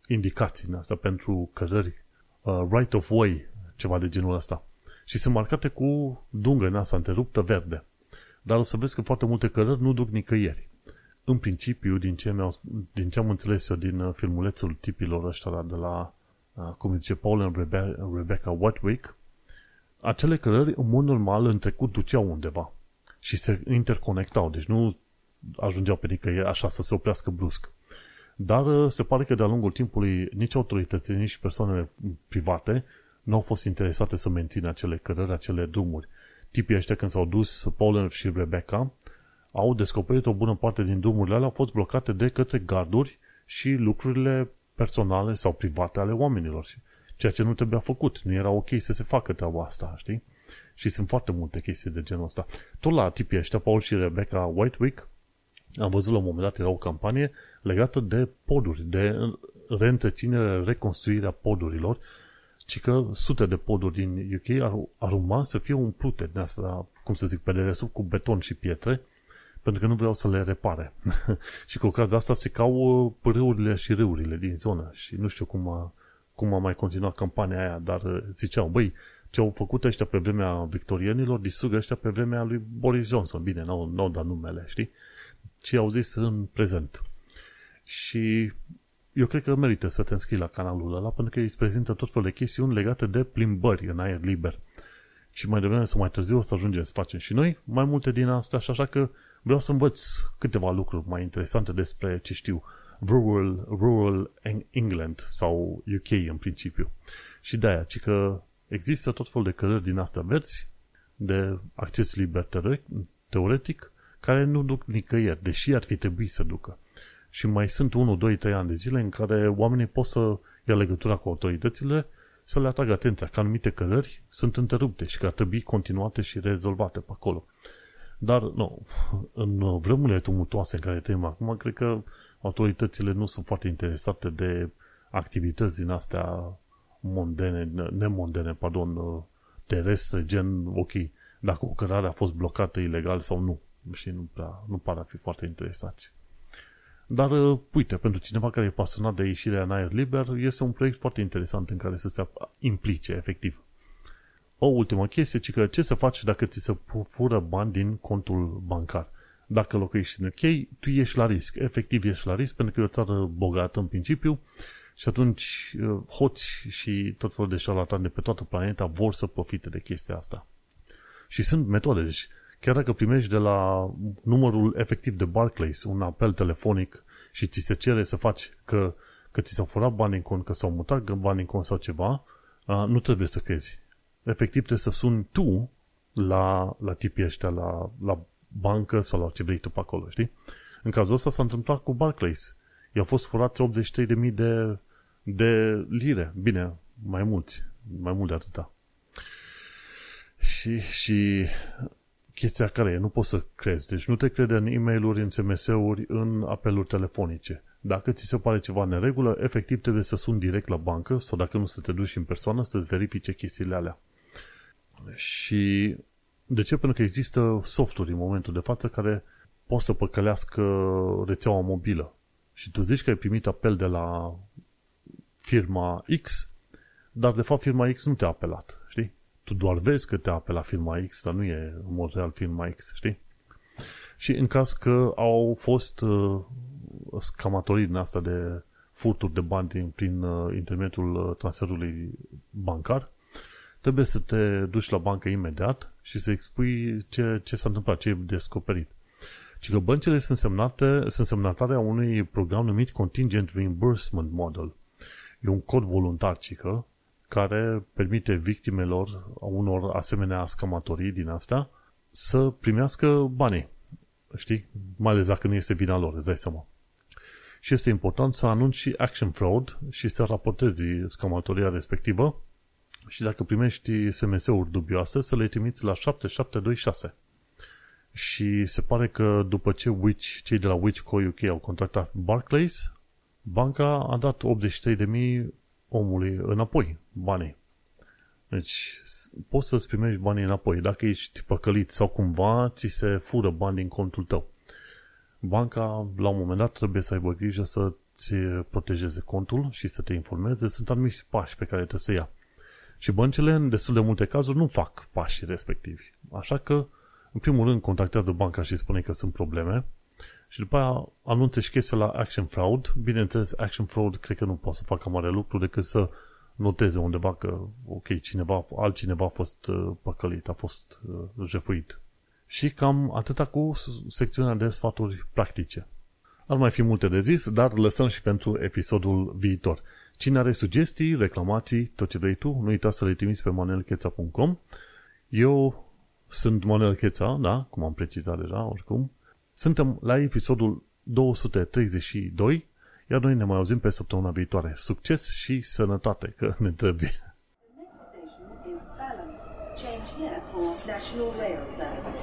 indicații 0.07 0.65
din 0.65 0.75
astea 0.75 0.95
pentru 0.95 1.49
cărări 1.53 1.93
uh, 2.41 2.67
right 2.69 2.93
of 2.93 3.09
way, 3.09 3.45
ceva 3.75 3.99
de 3.99 4.09
genul 4.09 4.35
ăsta. 4.35 4.65
Și 5.05 5.17
sunt 5.17 5.33
marcate 5.33 5.67
cu 5.67 6.21
dungă 6.29 6.65
în 6.65 6.75
asta 6.75 6.95
întreruptă 6.95 7.41
verde. 7.41 7.83
Dar 8.41 8.57
o 8.57 8.61
să 8.61 8.77
vezi 8.77 8.95
că 8.95 9.01
foarte 9.01 9.25
multe 9.25 9.47
cărări 9.47 9.81
nu 9.81 9.93
duc 9.93 10.09
nicăieri. 10.09 10.69
În 11.23 11.37
principiu, 11.37 11.97
din 11.97 12.15
ce, 12.15 12.31
mi-au, 12.31 12.53
din 12.93 13.09
ce 13.09 13.19
am 13.19 13.29
înțeles 13.29 13.69
eu 13.69 13.75
din 13.75 13.99
uh, 13.99 14.13
filmulețul 14.13 14.73
tipilor 14.79 15.25
ăștia 15.25 15.61
de 15.61 15.75
la, 15.75 16.13
uh, 16.53 16.73
cum 16.77 16.97
zice, 16.97 17.15
Paul 17.15 17.41
and 17.41 17.55
Rebe- 17.55 17.95
Rebecca 18.15 18.51
Whitewick, 18.51 19.15
acele 19.99 20.37
cărări, 20.37 20.73
în 20.75 20.89
mod 20.89 21.05
normal, 21.05 21.45
în 21.45 21.59
trecut 21.59 21.91
duceau 21.91 22.31
undeva 22.31 22.71
și 23.19 23.37
se 23.37 23.61
interconectau, 23.67 24.49
deci 24.49 24.65
nu 24.65 24.97
ajungeau 25.57 25.95
pe 25.95 26.07
nicăieri 26.07 26.47
așa 26.47 26.67
să 26.67 26.81
se 26.81 26.93
oprească 26.93 27.29
brusc. 27.29 27.71
Dar 28.35 28.65
uh, 28.65 28.91
se 28.91 29.03
pare 29.03 29.23
că 29.23 29.35
de-a 29.35 29.45
lungul 29.45 29.71
timpului 29.71 30.29
nici 30.33 30.55
autoritățile, 30.55 31.17
nici 31.17 31.37
persoanele 31.37 31.89
private 32.27 32.83
nu 33.23 33.35
au 33.35 33.41
fost 33.41 33.65
interesate 33.65 34.15
să 34.15 34.29
mențină 34.29 34.69
acele 34.69 34.97
cărări, 34.97 35.31
acele 35.31 35.65
drumuri. 35.65 36.07
Tipii 36.51 36.75
ăștia 36.75 36.95
când 36.95 37.11
s-au 37.11 37.25
dus, 37.25 37.67
Paul 37.77 38.09
și 38.09 38.31
Rebecca, 38.35 38.91
au 39.51 39.73
descoperit 39.73 40.25
o 40.25 40.33
bună 40.33 40.55
parte 40.55 40.83
din 40.83 40.99
drumurile 40.99 41.35
alea 41.35 41.47
au 41.47 41.53
fost 41.53 41.71
blocate 41.71 42.11
de 42.11 42.27
către 42.27 42.59
garduri 42.59 43.19
și 43.45 43.71
lucrurile 43.71 44.49
personale 44.75 45.33
sau 45.33 45.53
private 45.53 45.99
ale 45.99 46.11
oamenilor. 46.11 46.65
Ceea 47.15 47.31
ce 47.31 47.43
nu 47.43 47.53
trebuia 47.53 47.79
făcut. 47.79 48.21
Nu 48.21 48.33
era 48.33 48.49
ok 48.49 48.69
să 48.77 48.93
se 48.93 49.03
facă 49.03 49.33
treaba 49.33 49.63
asta, 49.63 49.93
știi? 49.97 50.23
Și 50.73 50.89
sunt 50.89 51.07
foarte 51.07 51.31
multe 51.31 51.61
chestii 51.61 51.91
de 51.91 52.03
genul 52.03 52.23
ăsta. 52.23 52.45
Tot 52.79 52.91
la 52.91 53.09
tipii 53.09 53.37
ăștia, 53.37 53.59
Paul 53.59 53.79
și 53.79 53.95
Rebecca 53.95 54.45
Whitewick, 54.45 55.07
am 55.75 55.89
văzut 55.89 56.11
la 56.11 56.17
un 56.17 56.23
moment 56.23 56.43
dat, 56.43 56.59
era 56.59 56.69
o 56.69 56.77
campanie 56.77 57.31
legată 57.61 57.99
de 57.99 58.29
poduri, 58.45 58.83
de 58.83 59.15
reîntreținere, 59.67 60.63
reconstruirea 60.63 61.31
podurilor, 61.31 61.97
ci 62.57 62.79
că 62.79 63.05
sute 63.11 63.45
de 63.45 63.55
poduri 63.55 63.93
din 63.93 64.33
UK 64.35 64.61
ar, 64.61 64.73
ar 64.97 65.11
urma 65.11 65.43
să 65.43 65.57
fie 65.57 65.73
umplute 65.73 66.29
de 66.33 66.39
asta, 66.39 66.87
cum 67.03 67.13
să 67.13 67.25
zic, 67.25 67.39
pe 67.39 67.51
dedesubt 67.51 67.93
cu 67.93 68.03
beton 68.03 68.39
și 68.39 68.53
pietre, 68.53 69.01
pentru 69.61 69.81
că 69.81 69.87
nu 69.87 69.95
vreau 69.95 70.13
să 70.13 70.29
le 70.29 70.43
repare. 70.43 70.93
și 71.67 71.77
cu 71.77 71.87
ocazia 71.87 72.17
asta 72.17 72.33
se 72.33 72.49
cau 72.49 72.73
uh, 72.73 73.11
pârâurile 73.21 73.75
și 73.75 73.93
râurile 73.93 74.37
din 74.37 74.55
zonă 74.55 74.89
și 74.93 75.15
nu 75.15 75.27
știu 75.27 75.45
cum 75.45 75.67
a, 75.67 75.93
cum 76.35 76.53
a 76.53 76.57
mai 76.57 76.75
continuat 76.75 77.15
campania 77.15 77.59
aia, 77.59 77.79
dar 77.79 78.01
uh, 78.01 78.23
ziceau, 78.33 78.67
băi, 78.67 78.93
ce 79.29 79.39
au 79.39 79.49
făcut 79.49 79.83
ăștia 79.83 80.05
pe 80.05 80.17
vremea 80.17 80.63
victorienilor, 80.63 81.39
distrug 81.39 81.73
ăștia 81.73 81.95
pe 81.95 82.09
vremea 82.09 82.43
lui 82.43 82.61
Boris 82.77 83.07
Johnson. 83.07 83.43
Bine, 83.43 83.63
nu 83.63 83.93
au 83.97 84.09
dat 84.09 84.25
numele, 84.25 84.63
știi? 84.67 84.91
Ce 85.61 85.77
au 85.77 85.89
zis 85.89 86.15
în 86.15 86.45
prezent. 86.45 87.01
Și 87.83 88.53
eu 89.13 89.25
cred 89.25 89.43
că 89.43 89.55
merită 89.55 89.87
să 89.87 90.03
te 90.03 90.13
înscrii 90.13 90.37
la 90.37 90.47
canalul 90.47 90.95
ăla, 90.95 91.09
pentru 91.09 91.33
că 91.33 91.45
îți 91.45 91.57
prezintă 91.57 91.93
tot 91.93 92.11
felul 92.11 92.27
de 92.27 92.33
chestiuni 92.33 92.73
legate 92.73 93.05
de 93.05 93.23
plimbări 93.23 93.87
în 93.87 93.99
aer 93.99 94.21
liber. 94.21 94.59
Și 95.31 95.49
mai 95.49 95.61
devreme 95.61 95.85
sau 95.85 95.99
mai 95.99 96.09
târziu 96.09 96.37
o 96.37 96.41
să 96.41 96.53
ajungem 96.53 96.83
să 96.83 96.91
facem 96.93 97.19
și 97.19 97.33
noi 97.33 97.57
mai 97.63 97.85
multe 97.85 98.11
din 98.11 98.27
astea 98.27 98.59
și 98.59 98.71
așa 98.71 98.85
că 98.85 99.09
vreau 99.41 99.59
să 99.59 99.71
învăț 99.71 100.19
câteva 100.37 100.71
lucruri 100.71 101.07
mai 101.07 101.21
interesante 101.21 101.71
despre, 101.71 102.19
ce 102.23 102.33
știu, 102.33 102.63
rural, 103.05 103.65
rural 103.69 104.31
England 104.69 105.27
sau 105.29 105.83
UK 105.95 106.11
în 106.11 106.37
principiu. 106.37 106.91
Și 107.41 107.57
de 107.57 107.67
aia, 107.67 107.83
ci 107.83 107.99
că 107.99 108.41
există 108.67 109.11
tot 109.11 109.29
felul 109.29 109.47
de 109.47 109.53
cărări 109.53 109.83
din 109.83 109.97
astea 109.97 110.21
verzi, 110.21 110.69
de 111.15 111.59
acces 111.73 112.15
liber 112.15 112.47
teoretic, 113.29 113.91
care 114.19 114.43
nu 114.43 114.63
duc 114.63 114.83
nicăieri, 114.85 115.43
deși 115.43 115.73
ar 115.73 115.83
fi 115.83 115.95
trebuit 115.95 116.31
să 116.31 116.43
ducă. 116.43 116.77
Și 117.29 117.47
mai 117.47 117.69
sunt 117.69 117.93
1, 117.93 118.15
2, 118.15 118.37
3 118.37 118.53
ani 118.53 118.67
de 118.67 118.73
zile 118.73 118.99
în 118.99 119.09
care 119.09 119.47
oamenii 119.47 119.85
pot 119.85 120.05
să 120.05 120.37
ia 120.67 120.75
legătura 120.75 121.15
cu 121.15 121.29
autoritățile 121.29 122.05
să 122.43 122.59
le 122.59 122.67
atragă 122.67 122.91
atenția 122.91 123.27
că 123.27 123.39
anumite 123.39 123.69
cărări 123.69 124.21
sunt 124.29 124.57
întrerupte 124.57 125.05
și 125.05 125.17
că 125.17 125.25
ar 125.25 125.31
trebui 125.31 125.61
continuate 125.61 126.21
și 126.21 126.39
rezolvate 126.39 126.99
pe 126.99 127.09
acolo. 127.11 127.45
Dar, 128.23 128.41
nu, 128.41 128.85
în 129.33 129.79
vremurile 129.79 130.19
tumultoase 130.19 130.75
în 130.75 130.81
care 130.81 130.99
trăim 130.99 131.25
acum, 131.25 131.57
cred 131.57 131.73
că 131.73 132.03
autoritățile 132.41 133.11
nu 133.11 133.25
sunt 133.25 133.45
foarte 133.45 133.67
interesate 133.67 134.29
de 134.29 134.69
activități 135.11 135.79
din 135.79 135.89
astea 135.89 136.57
mondene, 136.99 137.63
nemondene, 137.91 138.53
pardon, 138.53 138.97
terestre, 139.65 140.25
gen, 140.25 140.65
ok, 140.65 140.91
dacă 141.39 141.65
o 141.65 141.67
cărare 141.67 142.07
a 142.07 142.11
fost 142.11 142.33
blocată 142.33 142.79
ilegal 142.79 143.19
sau 143.19 143.39
nu. 143.39 143.59
Și 143.93 144.09
nu, 144.09 144.29
prea, 144.33 144.63
nu 144.67 144.77
par 144.77 144.97
a 144.97 145.03
fi 145.03 145.17
foarte 145.17 145.45
interesați. 145.45 146.13
Dar, 147.07 147.31
uite, 147.73 147.97
pentru 147.97 148.19
cineva 148.19 148.49
care 148.49 148.65
e 148.65 148.69
pasionat 148.69 149.15
de 149.15 149.23
ieșirea 149.23 149.63
în 149.63 149.71
aer 149.71 149.91
liber, 149.91 150.27
este 150.35 150.63
un 150.63 150.71
proiect 150.71 150.99
foarte 150.99 151.21
interesant 151.21 151.69
în 151.69 151.77
care 151.77 151.95
să 151.95 152.07
se 152.07 152.27
implice, 152.59 153.11
efectiv. 153.11 153.63
O 154.63 154.67
ultimă 154.67 155.07
chestie, 155.07 155.39
ci 155.39 155.51
că 155.51 155.67
ce 155.67 155.81
să 155.81 155.93
faci 155.93 156.23
dacă 156.23 156.45
ți 156.45 156.59
se 156.59 156.77
fură 157.07 157.39
bani 157.39 157.71
din 157.71 157.97
contul 157.97 158.61
bancar? 158.65 159.09
Dacă 159.45 159.77
locuiești 159.77 160.21
în 160.21 160.27
UK, 160.27 160.67
tu 160.79 160.89
ești 160.89 161.17
la 161.17 161.25
risc. 161.25 161.55
Efectiv 161.55 162.05
ești 162.05 162.27
la 162.27 162.35
risc 162.35 162.55
pentru 162.55 162.73
că 162.73 162.79
e 162.79 162.83
o 162.83 162.87
țară 162.87 163.29
bogată 163.33 163.79
în 163.79 163.85
principiu 163.85 164.39
și 164.95 165.09
atunci 165.09 165.75
uh, 165.81 165.99
hoți 166.09 166.45
și 166.69 167.15
tot 167.17 167.33
felul 167.33 167.49
de 167.49 167.55
șarlatani 167.55 168.01
de 168.01 168.09
pe 168.09 168.21
toată 168.21 168.43
planeta 168.43 168.85
vor 168.85 169.13
să 169.13 169.27
profite 169.27 169.69
de 169.69 169.79
chestia 169.79 170.15
asta. 170.15 170.47
Și 171.27 171.43
sunt 171.43 171.67
metode. 171.67 172.01
Deci, 172.01 172.27
chiar 172.59 172.75
dacă 172.75 172.93
primești 172.93 173.29
de 173.29 173.37
la 173.37 173.89
numărul 174.23 174.75
efectiv 174.77 175.15
de 175.15 175.25
Barclays 175.25 175.83
un 175.83 176.01
apel 176.01 176.33
telefonic 176.33 177.03
și 177.31 177.47
ți 177.47 177.59
se 177.59 177.73
cere 177.73 178.03
să 178.03 178.15
faci 178.15 178.49
că, 178.65 178.95
că 179.31 179.41
ți 179.41 179.53
s-au 179.53 179.65
furat 179.65 179.93
bani 179.93 180.15
în 180.15 180.21
cont, 180.21 180.45
că 180.45 180.53
s-au 180.53 180.71
mutat 180.71 181.11
bani 181.11 181.39
în 181.39 181.45
cont 181.45 181.65
sau 181.65 181.77
ceva, 181.77 182.23
uh, 182.65 182.85
nu 182.87 182.99
trebuie 182.99 183.27
să 183.27 183.39
crezi 183.39 183.80
efectiv 184.23 184.61
trebuie 184.61 184.77
să 184.77 184.89
suni 184.89 185.27
tu 185.31 185.69
la, 186.13 186.75
la 186.79 186.93
tipii 186.93 187.25
ăștia, 187.25 187.49
la, 187.49 187.91
la 188.03 188.19
bancă 188.47 189.01
sau 189.01 189.19
la 189.19 189.29
ce 189.29 189.43
vrei 189.43 189.57
tu 189.57 189.69
pe 189.69 189.79
acolo, 189.79 190.09
știi? 190.09 190.31
În 190.83 190.91
cazul 190.91 191.13
ăsta 191.13 191.29
s-a 191.29 191.41
întâmplat 191.41 191.83
cu 191.83 191.93
Barclays. 191.93 192.57
I-au 192.93 193.03
fost 193.03 193.25
furați 193.27 193.63
83.000 193.63 194.33
de, 194.33 194.77
de 195.23 195.85
lire. 195.89 196.33
Bine, 196.41 196.73
mai 197.03 197.23
mulți. 197.23 197.63
Mai 197.99 198.13
mult 198.13 198.29
de 198.29 198.33
atâta. 198.33 198.71
Și, 200.39 200.79
și 200.79 201.45
chestia 202.33 202.67
care 202.67 202.91
e, 202.91 202.97
nu 202.97 203.09
poți 203.09 203.29
să 203.29 203.43
crezi. 203.55 203.87
Deci 203.87 204.07
nu 204.07 204.15
te 204.15 204.29
crede 204.29 204.53
în 204.53 204.65
e 204.65 204.77
mail 204.77 205.05
în 205.05 205.29
SMS-uri, 205.29 206.05
în 206.07 206.43
apeluri 206.47 206.87
telefonice. 206.87 207.63
Dacă 207.79 208.11
ți 208.11 208.25
se 208.25 208.37
pare 208.37 208.59
ceva 208.59 208.85
neregulă, 208.85 209.37
efectiv 209.41 209.81
trebuie 209.81 210.03
să 210.03 210.15
suni 210.15 210.39
direct 210.39 210.67
la 210.67 210.77
bancă 210.77 211.17
sau 211.17 211.37
dacă 211.37 211.57
nu 211.57 211.65
să 211.65 211.81
te 211.81 211.91
duci 211.91 212.15
în 212.15 212.23
persoană 212.23 212.63
să-ți 212.63 212.87
verifice 212.87 213.33
chestiile 213.33 213.75
alea. 213.75 213.97
Și 215.15 215.95
de 216.45 216.61
ce? 216.61 216.77
Pentru 216.77 216.97
că 216.97 217.01
există 217.01 217.59
softuri 217.63 218.11
în 218.11 218.17
momentul 218.17 218.53
de 218.53 218.59
față 218.59 218.87
care 218.87 219.23
pot 219.65 219.81
să 219.81 219.93
păcălească 219.93 220.63
rețeaua 221.27 221.61
mobilă. 221.61 222.15
Și 222.53 222.71
tu 222.71 222.81
zici 222.81 223.03
că 223.03 223.09
ai 223.09 223.15
primit 223.15 223.47
apel 223.47 223.75
de 223.75 223.85
la 223.85 224.35
firma 225.37 226.03
X, 226.21 226.51
dar 227.11 227.33
de 227.33 227.41
fapt 227.41 227.61
firma 227.61 227.91
X 227.91 228.05
nu 228.05 228.13
te-a 228.13 228.27
apelat, 228.27 228.79
știi? 228.89 229.11
Tu 229.43 229.53
doar 229.53 229.77
vezi 229.77 230.07
că 230.07 230.17
te-a 230.17 230.33
apelat 230.33 230.65
firma 230.65 231.05
X, 231.07 231.23
dar 231.23 231.33
nu 231.33 231.43
e 231.43 231.73
în 231.87 231.93
mod 231.93 232.13
real 232.13 232.31
firma 232.31 232.69
X, 232.69 232.91
știi? 232.95 233.19
Și 234.17 234.31
în 234.31 234.47
caz 234.47 234.71
că 234.71 235.13
au 235.15 235.55
fost 235.59 236.01
uh, 236.01 236.41
scamatorii 237.19 237.85
din 237.85 237.95
asta 237.95 238.19
de 238.19 238.63
furturi 238.91 239.33
de 239.33 239.41
bani 239.41 239.91
prin 239.95 240.23
uh, 240.23 240.55
intermediul 240.55 241.15
uh, 241.15 241.35
transferului 241.35 242.11
bancar, 242.49 243.10
trebuie 243.81 244.05
să 244.05 244.19
te 244.19 244.59
duci 244.65 244.89
la 244.89 244.97
bancă 244.97 245.29
imediat 245.29 245.93
și 246.01 246.19
să 246.19 246.31
expui 246.31 247.05
ce, 247.09 247.41
ce 247.43 247.55
s-a 247.55 247.67
întâmplat, 247.67 247.97
ce 247.97 248.09
e 248.09 248.13
descoperit. 248.13 248.89
Și 249.59 249.71
că 249.71 249.79
băncile 249.79 250.17
sunt, 250.17 250.37
semnate, 250.37 251.03
sunt 251.07 251.27
semnatare 251.27 251.73
a 251.73 251.79
unui 251.79 252.23
program 252.23 252.65
numit 252.65 252.91
Contingent 252.91 253.51
Reimbursement 253.53 254.31
Model. 254.31 254.73
E 255.39 255.49
un 255.49 255.61
cod 255.61 255.83
voluntar, 255.83 256.37
cică, 256.37 256.85
care 257.27 257.85
permite 257.93 258.33
victimelor 258.33 259.29
a 259.41 259.45
unor 259.45 259.95
asemenea 259.95 260.45
scamatorii 260.45 261.11
din 261.11 261.27
asta 261.27 261.69
să 262.11 262.49
primească 262.49 263.31
banii. 263.31 263.69
Știi? 264.35 264.65
Mai 264.95 265.13
ales 265.13 265.27
dacă 265.27 265.47
nu 265.47 265.53
este 265.53 265.73
vina 265.73 265.97
lor, 265.97 266.13
îți 266.15 266.25
dai 266.25 266.37
seama. 266.37 266.67
Și 267.59 267.73
este 267.73 267.89
important 267.89 268.33
să 268.33 268.45
anunți 268.45 268.97
action 268.97 269.31
fraud 269.31 269.77
și 269.89 270.07
să 270.07 270.23
raportezi 270.23 270.83
scamatoria 271.07 271.69
respectivă 271.69 272.41
și 273.07 273.21
dacă 273.23 273.43
primești 273.43 274.11
SMS-uri 274.11 274.71
dubioase, 274.71 275.21
să 275.21 275.35
le 275.35 275.47
trimiți 275.47 275.83
la 275.83 275.93
7726. 275.93 277.13
Și 278.11 278.65
se 278.65 278.81
pare 278.81 279.07
că 279.07 279.45
după 279.47 279.71
ce 279.71 279.89
Witch, 279.89 280.41
cei 280.43 280.59
de 280.59 280.67
la 280.67 280.73
Witch 280.73 280.99
Co 280.99 281.17
UK 281.17 281.43
au 281.43 281.57
contactat 281.57 282.13
Barclays, 282.13 282.91
banca 283.41 283.99
a 283.99 284.17
dat 284.17 284.43
83.000 284.43 285.45
omului 285.89 286.39
înapoi 286.41 286.97
banii. 287.11 287.55
Deci 288.47 289.01
poți 289.49 289.67
să-ți 289.67 289.87
primești 289.87 290.19
banii 290.19 290.43
înapoi. 290.43 290.81
Dacă 290.81 291.05
ești 291.05 291.43
păcălit 291.43 291.89
sau 291.89 292.07
cumva 292.07 292.69
ți 292.69 292.87
se 292.87 293.17
fură 293.17 293.49
bani 293.49 293.75
din 293.75 293.87
contul 293.87 294.23
tău. 294.23 294.49
Banca, 295.39 296.07
la 296.17 296.29
un 296.29 296.37
moment 296.37 296.57
dat, 296.57 296.71
trebuie 296.71 297.01
să 297.01 297.13
aibă 297.13 297.33
grijă 297.33 297.63
să 297.63 297.93
să-ți 298.21 298.35
protejeze 298.69 299.21
contul 299.21 299.67
și 299.71 299.87
să 299.87 300.01
te 300.01 300.13
informeze, 300.13 300.67
sunt 300.67 300.89
anumiți 300.89 301.25
pași 301.29 301.55
pe 301.55 301.65
care 301.65 301.81
trebuie 301.81 302.01
să 302.01 302.11
ia. 302.11 302.29
Și 303.01 303.11
băncile, 303.11 303.53
în 303.53 303.69
destul 303.69 303.93
de 303.93 303.99
multe 303.99 304.25
cazuri, 304.25 304.57
nu 304.57 304.67
fac 304.67 305.05
pașii 305.05 305.47
respectivi. 305.47 306.03
Așa 306.31 306.57
că, 306.57 306.87
în 307.31 307.39
primul 307.39 307.67
rând, 307.67 307.81
contactează 307.81 308.31
banca 308.31 308.61
și 308.61 308.75
spune 308.75 309.01
că 309.01 309.13
sunt 309.13 309.33
probleme 309.33 309.85
și 310.47 310.59
după 310.59 310.77
aia 310.77 311.09
anunță 311.23 311.59
și 311.59 311.71
chestia 311.71 311.97
la 311.97 312.07
Action 312.07 312.45
Fraud. 312.45 312.93
Bineînțeles, 313.03 313.53
Action 313.57 313.85
Fraud 313.85 314.15
cred 314.15 314.37
că 314.37 314.45
nu 314.45 314.55
poate 314.55 314.77
să 314.77 314.83
facă 314.83 315.09
mare 315.09 315.29
lucru 315.29 315.57
decât 315.57 315.85
să 315.85 316.09
noteze 316.55 316.99
undeva 316.99 317.35
că, 317.35 317.59
ok, 317.85 318.21
cineva, 318.21 318.65
altcineva 318.77 319.25
a 319.25 319.29
fost 319.29 319.67
uh, 319.67 319.91
păcălit, 320.01 320.47
a 320.47 320.53
fost 320.53 320.99
uh, 321.07 321.45
jefuit. 321.47 321.99
Și 322.45 322.69
cam 322.69 323.15
atâta 323.15 323.45
cu 323.45 323.71
secțiunea 324.07 324.53
de 324.53 324.69
sfaturi 324.69 325.27
practice. 325.33 325.87
Ar 326.47 326.57
mai 326.57 326.69
fi 326.71 326.81
multe 326.81 327.07
de 327.07 327.21
zis, 327.21 327.49
dar 327.49 327.73
lăsăm 327.73 328.07
și 328.07 328.21
pentru 328.21 328.57
episodul 328.63 329.35
viitor. 329.37 329.81
Cine 330.21 330.39
are 330.39 330.51
sugestii, 330.51 331.15
reclamații, 331.15 331.85
tot 331.85 332.09
ce 332.09 332.17
vrei 332.17 332.35
tu, 332.35 332.47
nu 332.61 332.67
uita 332.67 332.89
să 332.89 333.05
le 333.05 333.13
trimiți 333.13 333.43
pe 333.43 333.49
manelcheța.com. 333.49 334.57
Eu 335.29 335.85
sunt 336.27 336.63
Manuel 336.63 336.95
Cheța, 336.95 337.37
da, 337.41 337.67
cum 337.69 337.83
am 337.83 337.93
precizat 337.93 338.39
deja, 338.39 338.63
oricum. 338.63 339.11
Suntem 339.53 339.97
la 340.01 340.19
episodul 340.19 340.83
232, 341.03 342.67
iar 343.09 343.21
noi 343.21 343.35
ne 343.35 343.43
mai 343.43 343.57
auzim 343.57 343.79
pe 343.79 343.89
săptămâna 343.89 344.31
viitoare. 344.31 344.71
Succes 344.75 345.29
și 345.29 345.61
sănătate, 345.61 346.33
că 346.37 346.55
ne 346.57 346.71
trebuie. 346.71 347.11
The 347.11 347.77
next 347.77 348.01
station 348.07 348.75
is 348.75 348.81
Balham. 348.97 349.29
Change 349.81 350.07
here 350.17 350.41
for 350.51 350.67
National 350.93 351.29
Rail 351.39 351.63
Service. 351.77 352.20